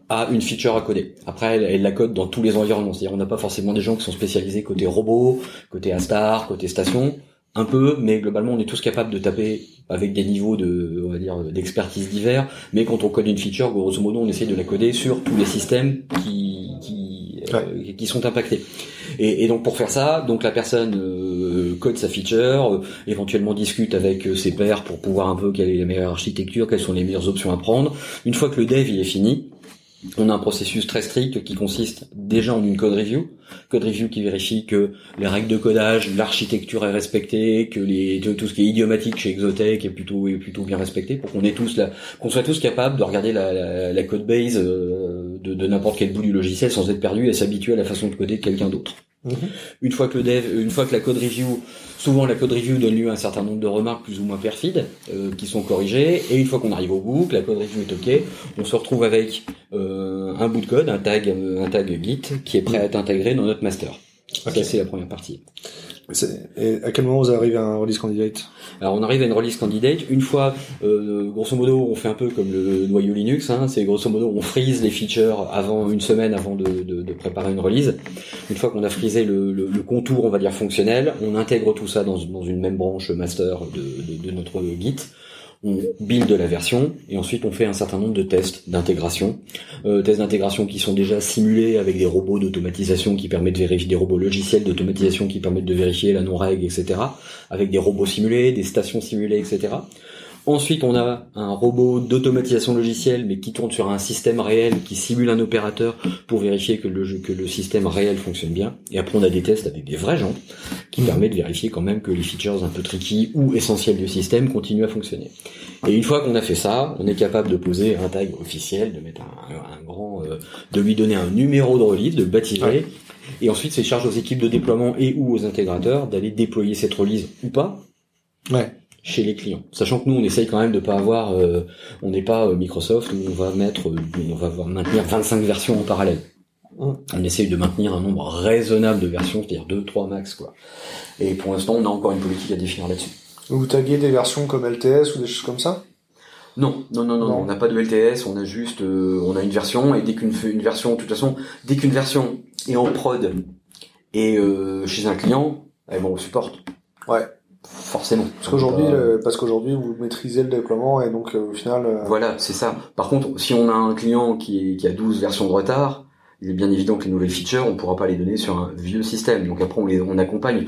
a 0.09 0.29
une 0.31 0.41
feature 0.41 0.75
à 0.75 0.81
coder. 0.81 1.15
Après, 1.25 1.57
elle, 1.57 1.63
elle 1.63 1.81
la 1.81 1.91
code 1.91 2.13
dans 2.13 2.27
tous 2.27 2.41
les 2.41 2.57
environnements. 2.57 2.93
C'est-à-dire, 2.93 3.13
on 3.13 3.17
n'a 3.17 3.25
pas 3.25 3.37
forcément 3.37 3.73
des 3.73 3.81
gens 3.81 3.95
qui 3.95 4.03
sont 4.03 4.11
spécialisés 4.11 4.63
côté 4.63 4.85
robot, 4.85 5.41
côté 5.69 5.91
Astar, 5.91 6.47
côté 6.47 6.67
station 6.67 7.15
un 7.55 7.65
peu, 7.65 7.97
mais 7.99 8.19
globalement 8.19 8.53
on 8.53 8.59
est 8.59 8.65
tous 8.65 8.81
capables 8.81 9.11
de 9.11 9.17
taper 9.17 9.61
avec 9.89 10.13
des 10.13 10.23
niveaux 10.23 10.55
de, 10.55 11.03
on 11.05 11.09
va 11.09 11.17
dire, 11.17 11.37
d'expertise 11.43 12.09
divers. 12.09 12.47
Mais 12.73 12.85
quand 12.85 13.03
on 13.03 13.09
code 13.09 13.27
une 13.27 13.37
feature, 13.37 13.71
grosso 13.71 13.99
modo, 14.01 14.19
on 14.19 14.27
essaye 14.27 14.47
de 14.47 14.55
la 14.55 14.63
coder 14.63 14.93
sur 14.93 15.23
tous 15.23 15.35
les 15.35 15.45
systèmes 15.45 16.03
qui 16.23 16.59
qui, 16.81 17.43
euh, 17.53 17.93
qui 17.97 18.07
sont 18.07 18.25
impactés. 18.25 18.63
Et, 19.17 19.43
et, 19.43 19.47
donc 19.47 19.63
pour 19.63 19.77
faire 19.77 19.89
ça, 19.89 20.23
donc 20.25 20.43
la 20.43 20.51
personne 20.51 20.95
euh, 20.95 21.75
code 21.79 21.97
sa 21.97 22.07
feature, 22.07 22.73
euh, 22.73 22.81
éventuellement 23.07 23.53
discute 23.53 23.95
avec 23.95 24.27
ses 24.37 24.51
pairs 24.51 24.83
pour 24.83 24.99
pouvoir 24.99 25.27
un 25.29 25.35
peu 25.35 25.51
quelle 25.51 25.69
est 25.69 25.77
la 25.77 25.85
meilleure 25.85 26.11
architecture, 26.11 26.67
quelles 26.67 26.79
sont 26.79 26.93
les 26.93 27.03
meilleures 27.03 27.27
options 27.27 27.51
à 27.51 27.57
prendre. 27.57 27.95
Une 28.25 28.33
fois 28.33 28.49
que 28.49 28.59
le 28.59 28.65
dev 28.65 28.87
il 28.89 28.99
est 28.99 29.03
fini, 29.03 29.49
on 30.17 30.29
a 30.29 30.33
un 30.33 30.39
processus 30.39 30.87
très 30.87 31.01
strict 31.01 31.43
qui 31.43 31.55
consiste 31.55 32.07
déjà 32.15 32.53
en 32.53 32.63
une 32.63 32.77
code 32.77 32.93
review, 32.93 33.29
code 33.69 33.83
review 33.83 34.07
qui 34.07 34.23
vérifie 34.23 34.65
que 34.65 34.91
les 35.17 35.27
règles 35.27 35.47
de 35.47 35.57
codage, 35.57 36.15
l'architecture 36.15 36.85
est 36.85 36.91
respectée, 36.91 37.67
que 37.69 37.79
les 37.79 38.21
tout 38.21 38.47
ce 38.47 38.53
qui 38.53 38.61
est 38.61 38.65
idiomatique 38.65 39.17
chez 39.17 39.31
Exotech 39.31 39.83
est 39.83 39.89
plutôt 39.89 40.27
est 40.27 40.37
plutôt 40.37 40.63
bien 40.63 40.77
respecté, 40.77 41.17
pour 41.17 41.31
qu'on 41.31 41.43
ait 41.43 41.51
tous 41.51 41.75
la, 41.77 41.91
qu'on 42.19 42.29
soit 42.29 42.43
tous 42.43 42.59
capables 42.59 42.97
de 42.97 43.03
regarder 43.03 43.33
la, 43.33 43.91
la, 43.91 44.03
code 44.03 44.25
base 44.25 44.57
euh, 44.57 45.37
de, 45.43 45.53
de 45.53 45.67
n'importe 45.67 45.99
quel 45.99 46.13
bout 46.13 46.21
du 46.21 46.31
logiciel 46.31 46.71
sans 46.71 46.89
être 46.89 47.01
perdu 47.01 47.27
et 47.27 47.33
s'habituer 47.33 47.73
à 47.73 47.77
la 47.77 47.83
façon 47.85 48.07
de 48.07 48.15
coder 48.15 48.37
de 48.37 48.41
quelqu'un 48.41 48.69
d'autre. 48.69 48.95
Mhm. 49.25 49.33
Une 49.81 49.91
fois 49.91 50.07
que 50.07 50.17
le 50.17 50.23
dev, 50.23 50.61
une 50.61 50.69
fois 50.69 50.85
que 50.85 50.93
la 50.93 51.01
code 51.01 51.17
review, 51.17 51.61
souvent 51.99 52.25
la 52.25 52.33
code 52.33 52.53
review 52.53 52.77
donne 52.77 52.95
lieu 52.95 53.09
à 53.09 53.13
un 53.13 53.17
certain 53.17 53.43
nombre 53.43 53.59
de 53.59 53.67
remarques 53.67 54.05
plus 54.05 54.19
ou 54.19 54.23
moins 54.23 54.37
perfides 54.37 54.85
euh, 55.13 55.31
qui 55.35 55.45
sont 55.45 55.61
corrigées, 55.61 56.23
et 56.31 56.37
une 56.37 56.47
fois 56.47 56.59
qu'on 56.59 56.71
arrive 56.71 56.91
au 56.91 57.01
bout, 57.01 57.27
que 57.27 57.35
la 57.35 57.41
code 57.41 57.59
review 57.59 57.81
est 57.81 57.93
ok, 57.93 58.21
on 58.57 58.65
se 58.65 58.75
retrouve 58.75 59.03
avec 59.03 59.43
euh, 59.73 60.33
un 60.39 60.47
bout 60.47 60.61
de 60.61 60.65
code, 60.65 60.89
un 60.89 60.97
tag, 60.97 61.29
un 61.29 61.69
tag 61.69 62.03
Git 62.03 62.21
qui 62.45 62.57
est 62.57 62.61
prêt 62.61 62.77
à 62.77 62.85
être 62.85 62.95
intégré 62.95 63.35
dans 63.35 63.43
notre 63.43 63.63
master. 63.63 63.93
Okay. 64.45 64.63
c'est 64.63 64.77
la 64.77 64.85
première 64.85 65.07
partie. 65.07 65.41
Et 66.57 66.79
à 66.83 66.91
quel 66.91 67.05
moment 67.05 67.21
vous 67.21 67.31
arrivez 67.31 67.57
à 67.57 67.63
un 67.63 67.77
release 67.77 67.99
candidate? 67.99 68.49
Alors 68.81 68.95
on 68.95 69.03
arrive 69.03 69.21
à 69.21 69.25
une 69.25 69.33
release 69.33 69.57
candidate 69.57 70.09
une 70.09 70.21
fois, 70.21 70.55
euh, 70.83 71.29
grosso 71.29 71.55
modo, 71.55 71.87
on 71.89 71.95
fait 71.95 72.07
un 72.07 72.13
peu 72.13 72.29
comme 72.29 72.51
le 72.51 72.87
noyau 72.87 73.13
Linux. 73.13 73.49
Hein, 73.49 73.67
c'est 73.67 73.83
grosso 73.85 74.09
modo 74.09 74.31
on 74.35 74.41
freeze 74.41 74.81
les 74.81 74.89
features 74.89 75.49
avant 75.51 75.89
une 75.89 76.01
semaine 76.01 76.33
avant 76.33 76.55
de, 76.55 76.83
de, 76.83 77.01
de 77.01 77.13
préparer 77.13 77.51
une 77.51 77.59
release. 77.59 77.97
Une 78.49 78.55
fois 78.55 78.69
qu'on 78.71 78.83
a 78.83 78.89
frisé 78.89 79.23
le, 79.23 79.51
le, 79.51 79.67
le, 79.67 79.83
contour, 79.83 80.25
on 80.25 80.29
va 80.29 80.39
dire 80.39 80.51
fonctionnel, 80.53 81.13
on 81.21 81.35
intègre 81.35 81.73
tout 81.73 81.87
ça 81.87 82.03
dans, 82.03 82.17
dans 82.17 82.43
une 82.43 82.59
même 82.59 82.77
branche 82.77 83.11
master 83.11 83.59
de, 83.73 84.27
de 84.27 84.31
notre 84.31 84.61
Git 84.79 84.95
on 85.63 85.77
build 85.99 86.31
la 86.31 86.47
version 86.47 86.93
et 87.09 87.17
ensuite 87.17 87.43
on 87.43 87.51
fait 87.51 87.65
un 87.65 87.73
certain 87.73 87.97
nombre 87.97 88.13
de 88.13 88.23
tests 88.23 88.69
d'intégration. 88.69 89.39
Euh, 89.85 90.01
tests 90.01 90.19
d'intégration 90.19 90.65
qui 90.65 90.79
sont 90.79 90.93
déjà 90.93 91.19
simulés 91.19 91.77
avec 91.77 91.97
des 91.97 92.05
robots 92.05 92.39
d'automatisation 92.39 93.17
qui 93.17 93.27
permettent 93.27 93.55
de 93.55 93.59
vérifier, 93.59 93.89
des 93.89 93.95
robots 93.95 94.17
logiciels 94.17 94.63
d'automatisation 94.63 95.27
qui 95.27 95.39
permettent 95.39 95.65
de 95.65 95.73
vérifier 95.73 96.13
la 96.13 96.21
non-règle, 96.21 96.63
etc. 96.63 96.99
Avec 97.49 97.71
des 97.71 97.77
robots 97.77 98.05
simulés, 98.05 98.53
des 98.53 98.63
stations 98.63 99.01
simulées, 99.01 99.39
etc. 99.39 99.67
Ensuite, 100.45 100.83
on 100.83 100.95
a 100.95 101.27
un 101.35 101.51
robot 101.51 101.99
d'automatisation 101.99 102.73
logicielle, 102.73 103.25
mais 103.25 103.39
qui 103.39 103.53
tourne 103.53 103.71
sur 103.71 103.91
un 103.91 103.99
système 103.99 104.39
réel, 104.39 104.81
qui 104.83 104.95
simule 104.95 105.29
un 105.29 105.39
opérateur 105.39 105.95
pour 106.27 106.39
vérifier 106.39 106.79
que 106.79 106.87
le, 106.87 107.05
que 107.19 107.31
le 107.33 107.47
système 107.47 107.85
réel 107.87 108.17
fonctionne 108.17 108.51
bien. 108.51 108.75
Et 108.91 108.97
après, 108.97 109.17
on 109.17 109.23
a 109.23 109.29
des 109.29 109.43
tests 109.43 109.67
avec 109.67 109.83
des 109.83 109.95
vrais 109.95 110.17
gens, 110.17 110.33
qui 110.91 111.01
permettent 111.01 111.31
de 111.31 111.37
vérifier 111.37 111.69
quand 111.69 111.81
même 111.81 112.01
que 112.01 112.11
les 112.11 112.23
features 112.23 112.63
un 112.63 112.69
peu 112.69 112.81
tricky 112.81 113.31
ou 113.35 113.53
essentielles 113.53 113.97
du 113.97 114.07
système 114.07 114.51
continuent 114.51 114.85
à 114.85 114.87
fonctionner. 114.87 115.29
Et 115.87 115.93
une 115.93 116.03
fois 116.03 116.21
qu'on 116.21 116.35
a 116.35 116.41
fait 116.41 116.55
ça, 116.55 116.95
on 116.99 117.07
est 117.07 117.15
capable 117.15 117.49
de 117.49 117.57
poser 117.57 117.95
un 117.95 118.09
tag 118.09 118.31
officiel, 118.39 118.93
de 118.93 118.99
mettre 118.99 119.21
un, 119.21 119.83
grand, 119.83 120.23
euh, 120.23 120.39
de 120.71 120.81
lui 120.81 120.95
donner 120.95 121.15
un 121.15 121.29
numéro 121.29 121.77
de 121.77 121.83
release, 121.83 122.15
de 122.15 122.23
le 122.23 122.29
baptiser. 122.29 122.85
Et 123.41 123.49
ensuite, 123.49 123.73
c'est 123.73 123.83
charge 123.83 124.05
aux 124.07 124.11
équipes 124.11 124.39
de 124.39 124.47
déploiement 124.47 124.95
et 124.97 125.13
ou 125.15 125.35
aux 125.35 125.45
intégrateurs 125.45 126.07
d'aller 126.07 126.31
déployer 126.31 126.73
cette 126.73 126.93
release 126.93 127.27
ou 127.43 127.49
pas. 127.49 127.79
Ouais 128.51 128.71
chez 129.09 129.23
les 129.23 129.35
clients. 129.35 129.63
Sachant 129.71 129.99
que 129.99 130.09
nous, 130.09 130.15
on 130.15 130.23
essaye 130.23 130.47
quand 130.47 130.59
même 130.59 130.71
de 130.71 130.79
pas 130.79 130.95
avoir, 130.95 131.33
euh, 131.33 131.61
on 132.01 132.11
n'est 132.11 132.21
pas 132.21 132.47
euh, 132.47 132.55
Microsoft 132.55 133.11
où 133.11 133.17
on 133.27 133.33
va 133.33 133.51
mettre, 133.51 133.89
euh, 133.89 133.95
on 134.31 134.35
va 134.35 134.49
maintenir 134.65 135.03
25 135.03 135.41
versions 135.41 135.79
en 135.79 135.83
parallèle. 135.83 136.19
Mmh. 136.77 136.91
On 137.13 137.23
essaye 137.23 137.47
de 137.47 137.55
maintenir 137.55 137.93
un 137.93 138.01
nombre 138.01 138.29
raisonnable 138.29 138.99
de 138.99 139.07
versions, 139.07 139.41
c'est-à-dire 139.41 139.65
2, 139.65 139.83
3 139.83 140.07
max, 140.07 140.35
quoi. 140.35 140.53
Et 141.19 141.33
pour 141.33 141.53
l'instant, 141.53 141.75
on 141.75 141.85
a 141.85 141.89
encore 141.89 142.11
une 142.11 142.19
politique 142.19 142.51
à 142.51 142.55
définir 142.55 142.87
là-dessus. 142.87 143.09
Vous 143.49 143.65
taguez 143.65 143.97
des 143.97 144.11
versions 144.11 144.45
comme 144.45 144.65
LTS 144.65 145.15
ou 145.15 145.19
des 145.19 145.27
choses 145.27 145.41
comme 145.41 145.59
ça? 145.59 145.83
Non, 146.55 146.85
non, 146.91 147.03
non, 147.03 147.17
non, 147.17 147.33
on 147.35 147.45
n'a 147.45 147.55
pas 147.55 147.67
de 147.67 147.79
LTS, 147.79 148.27
on 148.27 148.37
a 148.37 148.43
juste, 148.43 148.81
on 148.81 149.35
a 149.35 149.41
une 149.41 149.49
version 149.49 149.95
et 149.95 150.01
dès 150.01 150.13
qu'une 150.13 150.33
une 150.43 150.61
version, 150.61 150.95
de 150.95 150.99
toute 150.99 151.09
façon, 151.09 151.35
dès 151.63 151.77
qu'une 151.77 151.91
version 151.91 152.39
est 152.67 152.75
en 152.75 152.91
prod 152.91 153.33
et 154.13 154.37
chez 154.85 155.07
un 155.07 155.15
client, 155.15 155.65
eh 155.91 155.99
bon, 155.99 156.09
on 156.09 156.17
supporte. 156.17 156.59
Ouais 157.07 157.25
forcément. 157.67 158.25
Parce 158.37 158.49
qu'aujourd'hui, 158.49 158.85
euh, 158.85 159.19
parce 159.23 159.37
qu'aujourd'hui, 159.37 159.75
vous 159.75 159.95
maîtrisez 159.99 160.43
le 160.43 160.49
déploiement 160.49 161.01
et 161.01 161.09
donc 161.09 161.35
euh, 161.35 161.49
au 161.49 161.53
final. 161.53 161.85
Euh, 161.85 162.03
voilà, 162.05 162.35
c'est 162.37 162.53
ça. 162.53 162.75
Par 162.95 163.09
contre, 163.09 163.39
si 163.39 163.53
on 163.53 163.69
a 163.69 163.73
un 163.73 163.93
client 163.95 164.37
qui, 164.37 164.77
qui 164.77 164.87
a 164.87 164.91
12 164.91 165.21
versions 165.21 165.47
de 165.47 165.51
retard, 165.51 166.05
il 166.41 166.49
est 166.49 166.53
bien 166.53 166.71
évident 166.71 166.97
que 166.97 167.05
les 167.05 167.11
nouvelles 167.11 167.29
features, 167.29 167.67
on 167.67 167.75
pourra 167.75 167.95
pas 167.95 168.07
les 168.07 168.15
donner 168.15 168.37
sur 168.37 168.57
un 168.57 168.71
vieux 168.77 169.03
système. 169.03 169.47
Donc 169.47 169.61
après, 169.61 169.81
on 169.81 169.85
les, 169.85 169.99
on 169.99 170.17
accompagne. 170.17 170.67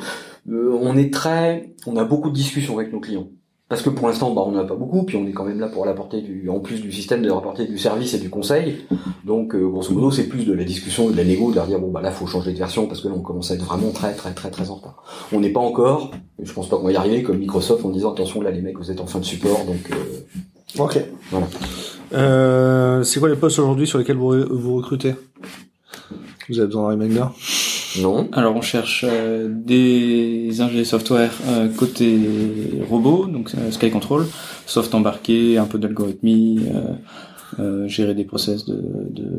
on 0.49 0.97
est 0.97 1.13
très, 1.13 1.73
on 1.87 1.95
a 1.95 2.03
beaucoup 2.03 2.29
de 2.29 2.35
discussions 2.35 2.77
avec 2.77 2.91
nos 2.91 2.99
clients. 2.99 3.29
Parce 3.71 3.83
que 3.83 3.89
pour 3.89 4.09
l'instant, 4.09 4.33
bah, 4.33 4.43
on 4.45 4.51
n'en 4.51 4.59
a 4.59 4.65
pas 4.65 4.75
beaucoup, 4.75 5.03
puis 5.03 5.15
on 5.15 5.25
est 5.25 5.31
quand 5.31 5.45
même 5.45 5.61
là 5.61 5.69
pour 5.69 5.87
apporter 5.87 6.19
du, 6.19 6.49
en 6.49 6.59
plus 6.59 6.81
du 6.81 6.91
système, 6.91 7.21
de 7.21 7.31
rapporter 7.31 7.65
du 7.65 7.77
service 7.77 8.13
et 8.13 8.17
du 8.17 8.29
conseil. 8.29 8.79
Donc, 9.23 9.55
euh, 9.55 9.65
grosso 9.65 9.93
modo, 9.93 10.11
c'est 10.11 10.25
plus 10.25 10.43
de 10.43 10.51
la 10.51 10.65
discussion 10.65 11.09
et 11.09 11.13
de 11.13 11.17
la 11.17 11.23
négo, 11.23 11.51
de 11.51 11.55
leur 11.55 11.67
dire 11.67 11.79
bon 11.79 11.89
bah 11.89 12.01
là, 12.01 12.11
faut 12.11 12.27
changer 12.27 12.51
de 12.51 12.57
version 12.57 12.85
parce 12.87 12.99
que 12.99 13.07
là, 13.07 13.13
on 13.15 13.21
commence 13.21 13.49
à 13.49 13.53
être 13.53 13.63
vraiment 13.63 13.91
très, 13.91 14.13
très, 14.13 14.33
très, 14.33 14.51
très 14.51 14.69
en 14.69 14.75
retard. 14.75 15.01
On 15.31 15.39
n'est 15.39 15.51
pas 15.53 15.61
encore, 15.61 16.11
je 16.43 16.51
pense 16.51 16.67
pas 16.67 16.75
qu'on 16.75 16.83
va 16.83 16.91
y 16.91 16.97
arriver 16.97 17.23
comme 17.23 17.37
Microsoft 17.37 17.85
en 17.85 17.91
disant 17.91 18.11
attention 18.11 18.41
là 18.41 18.51
les 18.51 18.59
mecs 18.59 18.77
vous 18.77 18.91
êtes 18.91 18.99
en 18.99 19.07
fin 19.07 19.19
de 19.19 19.23
support 19.23 19.63
donc. 19.63 19.89
ok. 20.77 20.99
Voilà. 21.29 23.05
c'est 23.05 23.21
quoi 23.21 23.29
les 23.29 23.37
postes 23.37 23.57
aujourd'hui 23.57 23.87
sur 23.87 23.99
lesquels 23.99 24.17
vous, 24.17 24.33
vous 24.49 24.75
recrutez? 24.75 25.15
Vous 26.49 26.59
avez 26.59 26.67
besoin 26.67 26.93
d'un 26.93 27.01
reminder 27.01 27.23
non. 27.99 28.29
Alors 28.31 28.55
on 28.55 28.61
cherche 28.61 29.05
euh, 29.07 29.47
des 29.49 30.61
ingénieurs 30.61 30.85
software 30.85 31.33
euh, 31.47 31.67
côté 31.67 32.17
robot, 32.89 33.25
donc 33.25 33.51
euh, 33.55 33.71
Sky 33.71 33.89
Control, 33.89 34.25
soft 34.65 34.93
embarqué, 34.93 35.57
un 35.57 35.65
peu 35.65 35.77
d'algorithmie, 35.77 36.61
gérer 37.85 38.15
des 38.15 38.23
process 38.23 38.65
de, 38.65 38.81
de, 39.09 39.29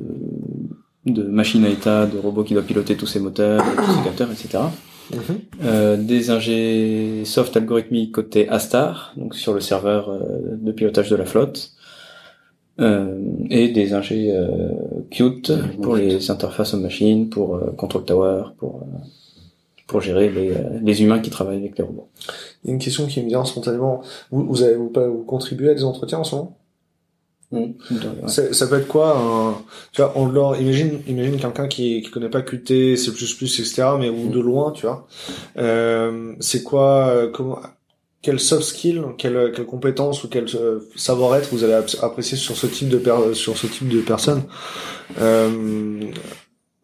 de 1.07 1.23
machine 1.23 1.65
à 1.65 1.71
état, 1.71 2.07
de 2.07 2.19
robots 2.19 2.45
qui 2.45 2.53
doivent 2.53 2.67
piloter 2.67 2.95
tous 2.97 3.07
ces 3.07 3.21
moteurs, 3.21 3.65
tous 3.65 3.93
ces 3.93 4.05
capteurs, 4.05 4.31
etc. 4.31 4.65
Mhm. 5.13 6.05
des 6.07 6.31
ingé 6.31 7.23
soft 7.25 7.57
algorithmie 7.57 8.11
côté 8.11 8.49
Astar, 8.49 9.13
donc 9.17 9.35
sur 9.35 9.55
le 9.55 9.61
serveur 9.61 10.11
de 10.53 10.73
pilotage 10.73 11.11
de 11.11 11.17
la 11.17 11.25
flotte. 11.25 11.73
Euh, 12.81 13.21
et 13.51 13.69
des 13.69 13.93
ingés 13.93 14.35
euh, 14.35 14.71
Qt 15.11 15.53
pour 15.83 15.95
les 15.95 16.31
interfaces 16.31 16.73
aux 16.73 16.79
machines, 16.79 17.29
pour 17.29 17.57
euh, 17.57 17.71
Control 17.77 18.05
Tower, 18.05 18.45
pour 18.57 18.77
euh, 18.77 18.99
pour 19.87 20.01
gérer 20.01 20.31
les, 20.31 20.55
les 20.81 21.03
humains 21.03 21.21
qui 21.21 21.29
travaillent 21.29 21.59
avec 21.59 21.77
les 21.77 21.85
robots. 21.85 22.09
Il 22.65 22.69
y 22.69 22.71
a 22.71 22.73
une 22.73 22.81
question 22.81 23.07
qui 23.07 23.23
me 23.23 23.29
vient 23.29 23.45
spontanément. 23.45 24.01
Vous, 24.31 24.47
vous 24.47 24.63
avez 24.63 24.77
vous, 24.77 24.91
vous 24.91 25.25
contribuez 25.25 25.69
à 25.69 25.75
des 25.75 25.85
entretiens 25.85 26.21
en 26.21 26.25
ce 26.25 26.35
moment? 26.35 26.57
Mmh. 27.51 27.73
Ça 28.29 28.67
peut 28.67 28.79
être 28.79 28.89
quoi 28.89 29.19
un, 29.19 29.55
tu 29.93 30.01
vois, 30.01 30.15
on 30.17 30.25
leur 30.25 30.59
imagine, 30.59 31.01
imagine 31.07 31.37
quelqu'un 31.37 31.69
qui 31.69 32.01
qui 32.01 32.11
connaît 32.11 32.31
pas 32.31 32.41
Qt, 32.41 32.97
C++, 32.97 33.11
etc., 33.11 33.83
mais 34.01 34.09
ou 34.09 34.31
de 34.31 34.41
loin, 34.41 34.71
tu 34.71 34.87
vois. 34.87 35.07
Euh, 35.59 36.33
c'est 36.41 36.63
quoi, 36.63 37.29
comment, 37.35 37.59
quel 38.23 38.39
soft 38.39 38.63
skill, 38.63 39.03
quelle, 39.19 39.53
quelle 39.55 39.67
compétence 39.67 40.23
ou 40.23 40.29
quel 40.29 40.47
euh, 40.55 40.79
savoir-être 40.95 41.51
vous 41.51 41.65
avez 41.65 41.75
apprécié 42.01 42.39
sur 42.39 42.57
ce 42.57 42.69
type 42.69 42.89
de 42.89 42.97
per 42.97 43.35
sur 43.35 43.59
ce 43.59 43.67
type 43.67 43.89
de 43.89 44.01
personnes. 44.01 44.45
Euh, 45.21 46.01